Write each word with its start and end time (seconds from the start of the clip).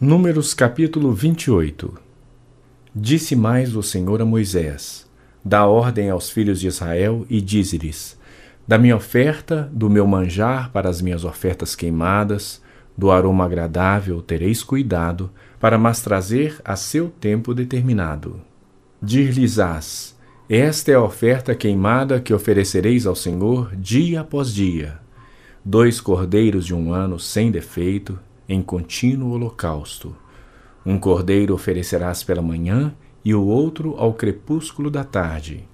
Números 0.00 0.54
capítulo 0.54 1.12
28 1.12 1.92
Disse 2.94 3.34
mais 3.34 3.74
o 3.74 3.82
Senhor 3.82 4.22
a 4.22 4.24
Moisés: 4.24 5.10
Dá 5.44 5.66
ordem 5.66 6.08
aos 6.08 6.30
filhos 6.30 6.60
de 6.60 6.68
Israel 6.68 7.26
e 7.28 7.40
dize-lhes: 7.40 8.16
Da 8.66 8.78
minha 8.78 8.94
oferta, 8.94 9.68
do 9.72 9.90
meu 9.90 10.06
manjar 10.06 10.70
para 10.70 10.88
as 10.88 11.02
minhas 11.02 11.24
ofertas 11.24 11.74
queimadas, 11.74 12.62
do 12.96 13.10
aroma 13.10 13.44
agradável 13.44 14.22
tereis 14.22 14.62
cuidado, 14.62 15.32
para 15.58 15.76
mas 15.76 16.00
trazer 16.00 16.60
a 16.64 16.76
seu 16.76 17.08
tempo 17.08 17.52
determinado. 17.52 18.40
Dir-lhes-ás: 19.02 20.16
Esta 20.48 20.92
é 20.92 20.94
a 20.94 21.02
oferta 21.02 21.56
queimada 21.56 22.20
que 22.20 22.32
oferecereis 22.32 23.04
ao 23.04 23.16
Senhor 23.16 23.74
dia 23.74 24.20
após 24.20 24.54
dia. 24.54 25.00
Dois 25.64 26.00
cordeiros 26.00 26.64
de 26.64 26.72
um 26.72 26.92
ano 26.92 27.18
sem 27.18 27.50
defeito, 27.50 28.16
em 28.48 28.62
contínuo 28.62 29.32
holocausto. 29.32 30.16
Um 30.84 30.98
cordeiro 30.98 31.54
oferecerás 31.54 32.24
pela 32.24 32.40
manhã 32.40 32.94
e 33.24 33.34
o 33.34 33.44
outro 33.44 33.94
ao 33.98 34.14
crepúsculo 34.14 34.90
da 34.90 35.04
tarde. 35.04 35.68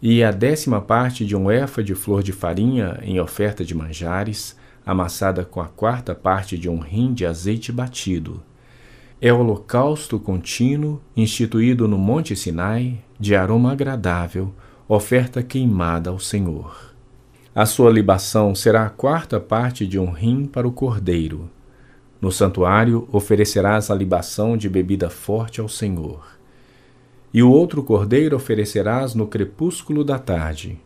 E 0.00 0.22
a 0.22 0.30
décima 0.30 0.80
parte 0.80 1.24
de 1.24 1.34
um 1.34 1.50
efa 1.50 1.82
de 1.82 1.94
flor 1.94 2.22
de 2.22 2.32
farinha 2.32 3.00
em 3.02 3.18
oferta 3.18 3.64
de 3.64 3.74
manjares, 3.74 4.56
amassada 4.84 5.44
com 5.44 5.60
a 5.60 5.66
quarta 5.66 6.14
parte 6.14 6.58
de 6.58 6.68
um 6.68 6.78
rim 6.78 7.12
de 7.12 7.24
azeite 7.24 7.72
batido. 7.72 8.42
É 9.20 9.32
holocausto 9.32 10.20
contínuo, 10.20 11.00
instituído 11.16 11.88
no 11.88 11.96
Monte 11.96 12.36
Sinai, 12.36 13.02
de 13.18 13.34
aroma 13.34 13.72
agradável, 13.72 14.52
oferta 14.86 15.42
queimada 15.42 16.10
ao 16.10 16.18
Senhor. 16.18 16.94
A 17.54 17.64
sua 17.64 17.90
libação 17.90 18.54
será 18.54 18.84
a 18.84 18.90
quarta 18.90 19.40
parte 19.40 19.86
de 19.86 19.98
um 19.98 20.10
rim 20.10 20.44
para 20.44 20.68
o 20.68 20.72
cordeiro. 20.72 21.48
No 22.24 22.32
santuário 22.32 23.06
oferecerás 23.12 23.90
a 23.90 23.94
libação 23.94 24.56
de 24.56 24.66
bebida 24.66 25.10
forte 25.10 25.60
ao 25.60 25.68
Senhor. 25.68 26.26
E 27.34 27.42
o 27.42 27.50
outro 27.50 27.82
cordeiro 27.82 28.34
oferecerás 28.34 29.14
no 29.14 29.26
crepúsculo 29.26 30.02
da 30.02 30.18
tarde, 30.18 30.80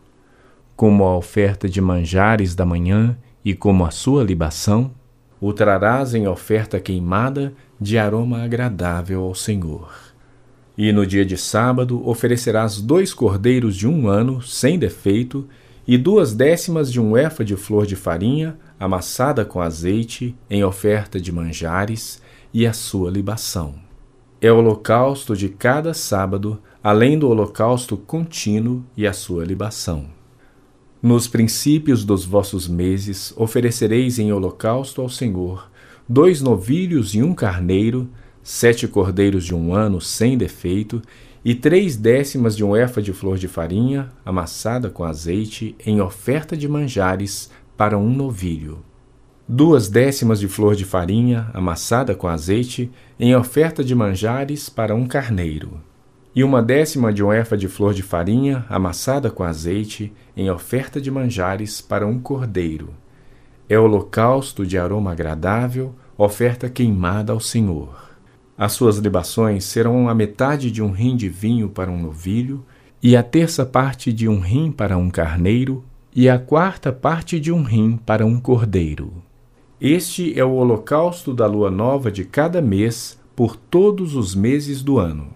como 0.75 1.05
a 1.05 1.15
oferta 1.15 1.69
de 1.69 1.79
manjares 1.79 2.55
da 2.55 2.65
manhã 2.65 3.17
e 3.45 3.53
como 3.53 3.85
a 3.85 3.89
sua 3.89 4.21
libação, 4.21 4.91
o 5.39 5.53
trarás 5.53 6.13
em 6.13 6.27
oferta 6.27 6.77
queimada 6.77 7.53
de 7.79 7.97
aroma 7.97 8.43
agradável 8.43 9.21
ao 9.23 9.33
Senhor. 9.33 9.93
E 10.77 10.91
no 10.91 11.05
dia 11.05 11.23
de 11.25 11.37
sábado 11.37 12.05
oferecerás 12.05 12.81
dois 12.81 13.13
cordeiros 13.13 13.77
de 13.77 13.87
um 13.87 14.09
ano, 14.09 14.41
sem 14.41 14.77
defeito, 14.77 15.47
e 15.87 15.97
duas 15.97 16.33
décimas 16.33 16.91
de 16.91 16.99
um 16.99 17.15
efa 17.15 17.45
de 17.45 17.55
flor 17.55 17.85
de 17.85 17.95
farinha, 17.95 18.57
amassada 18.79 19.43
com 19.43 19.59
azeite, 19.59 20.35
em 20.49 20.63
oferta 20.63 21.19
de 21.19 21.31
manjares, 21.31 22.21
e 22.53 22.65
a 22.65 22.73
sua 22.73 23.11
libação. 23.11 23.75
É 24.41 24.51
o 24.51 24.57
holocausto 24.57 25.35
de 25.35 25.49
cada 25.49 25.93
sábado, 25.93 26.59
além 26.81 27.19
do 27.19 27.27
holocausto 27.27 27.97
contínuo 27.97 28.83
e 28.95 29.05
a 29.05 29.13
sua 29.13 29.43
libação. 29.43 30.05
Nos 31.01 31.27
princípios 31.27 32.03
dos 32.03 32.25
vossos 32.25 32.67
meses 32.67 33.33
oferecereis 33.37 34.17
em 34.17 34.31
holocausto 34.31 35.01
ao 35.01 35.09
Senhor 35.09 35.69
dois 36.07 36.41
novilhos 36.41 37.13
e 37.13 37.21
um 37.21 37.35
carneiro, 37.35 38.09
sete 38.41 38.87
cordeiros 38.87 39.45
de 39.45 39.53
um 39.53 39.73
ano 39.73 40.01
sem 40.01 40.37
defeito, 40.37 41.01
e 41.45 41.53
três 41.55 41.95
décimas 41.95 42.57
de 42.57 42.63
um 42.63 42.75
efa 42.75 43.01
de 43.01 43.13
flor 43.13 43.37
de 43.37 43.47
farinha, 43.47 44.09
amassada 44.25 44.89
com 44.89 45.03
azeite, 45.03 45.75
em 45.85 46.01
oferta 46.01 46.57
de 46.57 46.67
manjares, 46.67 47.49
para 47.79 47.97
um 47.97 48.09
novilho. 48.09 48.79
Duas 49.47 49.87
décimas 49.87 50.37
de 50.37 50.49
flor 50.49 50.75
de 50.75 50.83
farinha, 50.83 51.49
amassada 51.53 52.13
com 52.13 52.27
azeite, 52.27 52.91
em 53.17 53.33
oferta 53.33 53.81
de 53.85 53.95
manjares, 53.95 54.67
para 54.67 54.93
um 54.93 55.07
carneiro. 55.07 55.79
E 56.35 56.43
uma 56.43 56.61
décima 56.61 57.13
de 57.13 57.23
um 57.23 57.29
de 57.57 57.69
flor 57.69 57.93
de 57.93 58.03
farinha, 58.03 58.65
amassada 58.67 59.31
com 59.31 59.43
azeite, 59.45 60.11
em 60.35 60.51
oferta 60.51 60.99
de 60.99 61.09
manjares, 61.09 61.79
para 61.79 62.05
um 62.05 62.19
cordeiro. 62.19 62.89
É 63.69 63.79
holocausto 63.79 64.65
de 64.65 64.77
aroma 64.77 65.13
agradável, 65.13 65.95
oferta 66.17 66.69
queimada 66.69 67.31
ao 67.31 67.39
Senhor. 67.39 68.09
As 68.57 68.73
suas 68.73 68.97
libações 68.97 69.63
serão 69.63 70.09
a 70.09 70.13
metade 70.13 70.69
de 70.69 70.83
um 70.83 70.91
rim 70.91 71.15
de 71.15 71.29
vinho 71.29 71.69
para 71.69 71.89
um 71.89 71.97
novilho, 71.97 72.65
e 73.01 73.15
a 73.15 73.23
terça 73.23 73.65
parte 73.65 74.11
de 74.11 74.27
um 74.27 74.41
rim 74.41 74.69
para 74.69 74.97
um 74.97 75.09
carneiro, 75.09 75.85
e 76.19 76.27
a 76.27 76.37
quarta 76.37 76.91
parte 76.91 77.39
de 77.39 77.49
um 77.49 77.63
rim 77.63 77.95
para 77.95 78.25
um 78.25 78.41
cordeiro. 78.41 79.23
Este 79.79 80.37
é 80.37 80.43
o 80.43 80.51
holocausto 80.51 81.33
da 81.33 81.47
lua 81.47 81.71
nova 81.71 82.11
de 82.11 82.25
cada 82.25 82.61
mês, 82.61 83.17
por 83.33 83.55
todos 83.55 84.17
os 84.17 84.35
meses 84.35 84.81
do 84.81 84.99
ano. 84.99 85.29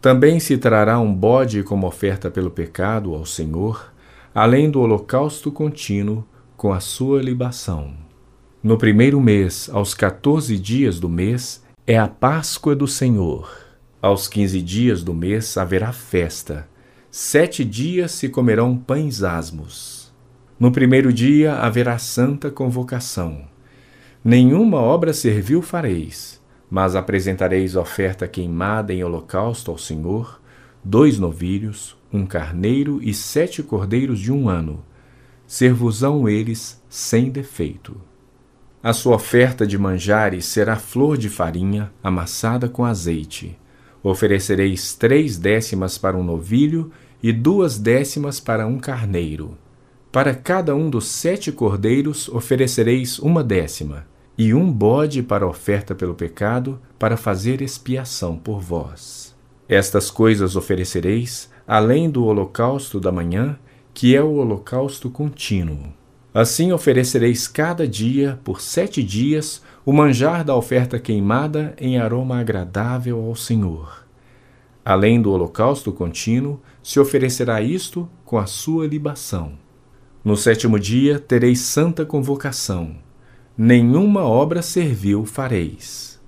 Também 0.00 0.40
se 0.40 0.56
trará 0.56 0.98
um 0.98 1.14
bode 1.14 1.62
como 1.62 1.86
oferta 1.86 2.30
pelo 2.30 2.50
pecado 2.50 3.14
ao 3.14 3.26
Senhor, 3.26 3.92
além 4.34 4.70
do 4.70 4.80
holocausto 4.80 5.52
contínuo 5.52 6.24
com 6.56 6.72
a 6.72 6.80
sua 6.80 7.20
libação. 7.20 7.92
No 8.62 8.78
primeiro 8.78 9.20
mês, 9.20 9.68
aos 9.70 9.92
quatorze 9.92 10.58
dias 10.58 10.98
do 10.98 11.10
mês, 11.10 11.62
é 11.86 11.98
a 11.98 12.08
Páscoa 12.08 12.74
do 12.74 12.88
Senhor. 12.88 13.46
Aos 14.00 14.26
quinze 14.26 14.62
dias 14.62 15.02
do 15.02 15.12
mês 15.12 15.58
haverá 15.58 15.92
festa. 15.92 16.66
Sete 17.10 17.62
dias 17.62 18.12
se 18.12 18.30
comerão 18.30 18.74
pães 18.74 19.22
asmos. 19.22 19.99
No 20.60 20.70
primeiro 20.70 21.10
dia 21.10 21.54
haverá 21.54 21.96
santa 21.96 22.50
convocação. 22.50 23.48
Nenhuma 24.22 24.76
obra 24.76 25.14
servil 25.14 25.62
fareis, 25.62 26.38
mas 26.70 26.94
apresentareis 26.94 27.76
oferta 27.76 28.28
queimada 28.28 28.92
em 28.92 29.02
holocausto 29.02 29.70
ao 29.70 29.78
Senhor, 29.78 30.38
dois 30.84 31.18
novilhos, 31.18 31.96
um 32.12 32.26
carneiro 32.26 33.00
e 33.02 33.14
sete 33.14 33.62
cordeiros 33.62 34.20
de 34.20 34.30
um 34.30 34.50
ano. 34.50 34.84
Servosão 35.46 36.28
eles 36.28 36.78
sem 36.90 37.30
defeito. 37.30 37.98
A 38.82 38.92
sua 38.92 39.14
oferta 39.14 39.66
de 39.66 39.78
manjares 39.78 40.44
será 40.44 40.76
flor 40.76 41.16
de 41.16 41.30
farinha 41.30 41.90
amassada 42.02 42.68
com 42.68 42.84
azeite. 42.84 43.58
Oferecereis 44.02 44.94
três 44.94 45.38
décimas 45.38 45.96
para 45.96 46.18
um 46.18 46.22
novilho 46.22 46.92
e 47.22 47.32
duas 47.32 47.78
décimas 47.78 48.38
para 48.40 48.66
um 48.66 48.78
carneiro. 48.78 49.56
Para 50.12 50.34
cada 50.34 50.74
um 50.74 50.90
dos 50.90 51.06
sete 51.06 51.52
cordeiros 51.52 52.28
oferecereis 52.28 53.20
uma 53.20 53.44
décima, 53.44 54.06
e 54.36 54.52
um 54.52 54.72
bode 54.72 55.22
para 55.22 55.46
oferta 55.46 55.94
pelo 55.94 56.14
pecado, 56.14 56.80
para 56.98 57.16
fazer 57.16 57.62
expiação 57.62 58.36
por 58.36 58.58
vós. 58.58 59.36
Estas 59.68 60.10
coisas 60.10 60.56
oferecereis, 60.56 61.48
além 61.64 62.10
do 62.10 62.24
holocausto 62.24 62.98
da 62.98 63.12
manhã, 63.12 63.56
que 63.94 64.16
é 64.16 64.20
o 64.20 64.34
holocausto 64.34 65.08
contínuo. 65.10 65.92
Assim 66.34 66.72
oferecereis 66.72 67.46
cada 67.46 67.86
dia, 67.86 68.40
por 68.42 68.60
sete 68.60 69.04
dias, 69.04 69.62
o 69.86 69.92
manjar 69.92 70.42
da 70.42 70.56
oferta 70.56 70.98
queimada 70.98 71.72
em 71.78 71.98
aroma 71.98 72.40
agradável 72.40 73.24
ao 73.24 73.36
Senhor. 73.36 74.04
Além 74.84 75.22
do 75.22 75.30
holocausto 75.30 75.92
contínuo, 75.92 76.60
se 76.82 76.98
oferecerá 76.98 77.62
isto 77.62 78.08
com 78.24 78.38
a 78.38 78.46
sua 78.46 78.88
libação. 78.88 79.69
No 80.24 80.36
sétimo 80.36 80.78
dia 80.78 81.18
tereis 81.18 81.60
santa 81.60 82.04
convocação. 82.04 82.96
Nenhuma 83.56 84.22
obra 84.22 84.62
servil 84.62 85.24
fareis. 85.24 86.20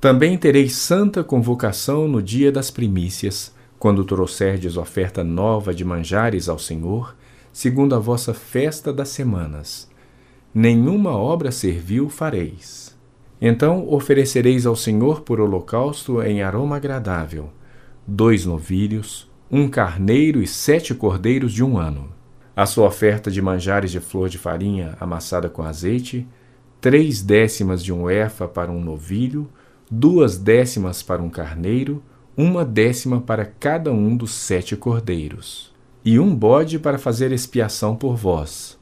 Também 0.00 0.36
tereis 0.36 0.74
santa 0.74 1.22
convocação 1.22 2.08
no 2.08 2.22
dia 2.22 2.50
das 2.50 2.70
primícias, 2.70 3.54
quando 3.78 4.04
trouxerdes 4.04 4.76
oferta 4.76 5.22
nova 5.22 5.74
de 5.74 5.84
manjares 5.84 6.48
ao 6.48 6.58
Senhor, 6.58 7.16
segundo 7.52 7.94
a 7.94 7.98
vossa 7.98 8.34
festa 8.34 8.92
das 8.92 9.10
semanas. 9.10 9.88
Nenhuma 10.52 11.12
obra 11.12 11.50
servil 11.50 12.08
fareis. 12.08 12.96
Então 13.40 13.86
oferecereis 13.88 14.66
ao 14.66 14.74
Senhor 14.74 15.20
por 15.20 15.40
holocausto 15.40 16.22
em 16.22 16.42
aroma 16.42 16.76
agradável 16.76 17.50
dois 18.06 18.46
novilhos, 18.46 19.28
um 19.50 19.68
carneiro 19.68 20.40
e 20.40 20.46
sete 20.46 20.94
cordeiros 20.94 21.52
de 21.52 21.64
um 21.64 21.76
ano. 21.76 22.15
A 22.56 22.64
sua 22.64 22.86
oferta 22.86 23.30
de 23.30 23.42
manjares 23.42 23.90
de 23.90 24.00
flor 24.00 24.30
de 24.30 24.38
farinha 24.38 24.96
amassada 24.98 25.46
com 25.46 25.62
azeite, 25.62 26.26
três 26.80 27.20
décimas 27.20 27.84
de 27.84 27.92
um 27.92 28.08
efa 28.08 28.48
para 28.48 28.72
um 28.72 28.80
novilho, 28.82 29.46
duas 29.90 30.38
décimas 30.38 31.02
para 31.02 31.22
um 31.22 31.28
carneiro, 31.28 32.02
uma 32.34 32.64
décima 32.64 33.20
para 33.20 33.44
cada 33.44 33.92
um 33.92 34.16
dos 34.16 34.32
sete 34.32 34.74
cordeiros 34.74 35.70
e 36.02 36.18
um 36.18 36.34
bode 36.34 36.78
para 36.78 36.96
fazer 36.96 37.30
expiação 37.30 37.94
por 37.94 38.16
vós. 38.16 38.78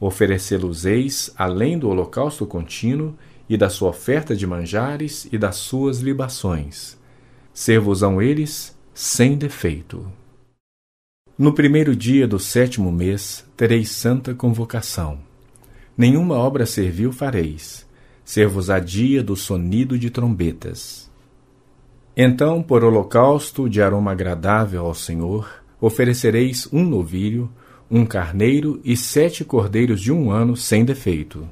Oferecê-los-eis 0.00 1.34
além 1.36 1.78
do 1.78 1.90
holocausto 1.90 2.46
contínuo 2.46 3.14
e 3.46 3.58
da 3.58 3.68
sua 3.68 3.90
oferta 3.90 4.34
de 4.34 4.46
manjares 4.46 5.28
e 5.30 5.36
das 5.36 5.56
suas 5.56 5.98
libações. 5.98 6.96
Ser-vos-ão 7.52 8.22
eles 8.22 8.74
sem 8.94 9.36
defeito. 9.36 10.10
No 11.42 11.52
primeiro 11.52 11.96
dia 11.96 12.28
do 12.28 12.38
sétimo 12.38 12.92
mês 12.92 13.44
tereis 13.56 13.90
santa 13.90 14.32
convocação. 14.32 15.18
Nenhuma 15.98 16.36
obra 16.36 16.64
servil 16.64 17.10
fareis. 17.10 17.84
ser-vos-á 18.24 18.78
dia 18.78 19.24
do 19.24 19.34
sonido 19.34 19.98
de 19.98 20.08
trombetas. 20.08 21.10
Então, 22.16 22.62
por 22.62 22.84
holocausto 22.84 23.68
de 23.68 23.82
aroma 23.82 24.12
agradável 24.12 24.86
ao 24.86 24.94
Senhor, 24.94 25.50
oferecereis 25.80 26.68
um 26.72 26.84
novilho, 26.84 27.50
um 27.90 28.06
carneiro 28.06 28.80
e 28.84 28.96
sete 28.96 29.44
cordeiros 29.44 30.00
de 30.00 30.12
um 30.12 30.30
ano 30.30 30.56
sem 30.56 30.84
defeito. 30.84 31.48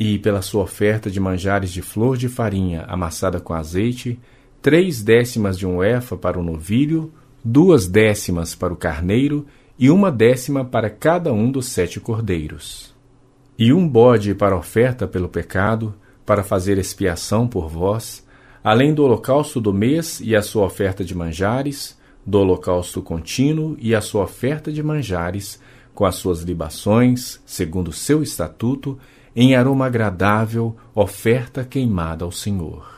E, 0.00 0.18
pela 0.18 0.40
sua 0.40 0.62
oferta 0.62 1.10
de 1.10 1.20
manjares 1.20 1.70
de 1.70 1.82
flor 1.82 2.16
de 2.16 2.30
farinha 2.30 2.86
amassada 2.88 3.38
com 3.38 3.52
azeite, 3.52 4.18
três 4.62 5.02
décimas 5.02 5.58
de 5.58 5.66
um 5.66 5.84
efa 5.84 6.16
para 6.16 6.40
o 6.40 6.42
novilho, 6.42 7.12
duas 7.44 7.86
décimas 7.86 8.54
para 8.54 8.72
o 8.72 8.76
carneiro 8.76 9.46
e 9.78 9.90
uma 9.90 10.10
décima 10.10 10.64
para 10.64 10.90
cada 10.90 11.32
um 11.32 11.50
dos 11.50 11.66
sete 11.66 12.00
cordeiros. 12.00 12.94
E 13.58 13.72
um 13.72 13.88
bode 13.88 14.34
para 14.34 14.56
oferta 14.56 15.06
pelo 15.06 15.28
pecado, 15.28 15.94
para 16.26 16.42
fazer 16.42 16.78
expiação 16.78 17.46
por 17.46 17.68
vós, 17.68 18.26
além 18.62 18.92
do 18.92 19.04
holocausto 19.04 19.60
do 19.60 19.72
mês 19.72 20.20
e 20.20 20.34
a 20.36 20.42
sua 20.42 20.66
oferta 20.66 21.04
de 21.04 21.14
manjares, 21.14 21.96
do 22.26 22.38
holocausto 22.40 23.00
contínuo 23.00 23.76
e 23.80 23.94
a 23.94 24.00
sua 24.00 24.24
oferta 24.24 24.70
de 24.70 24.82
manjares, 24.82 25.60
com 25.94 26.04
as 26.04 26.16
suas 26.16 26.42
libações, 26.42 27.40
segundo 27.46 27.88
o 27.88 27.92
seu 27.92 28.22
estatuto, 28.22 28.98
em 29.34 29.54
aroma 29.54 29.86
agradável, 29.86 30.76
oferta 30.94 31.64
queimada 31.64 32.24
ao 32.24 32.32
Senhor. 32.32 32.97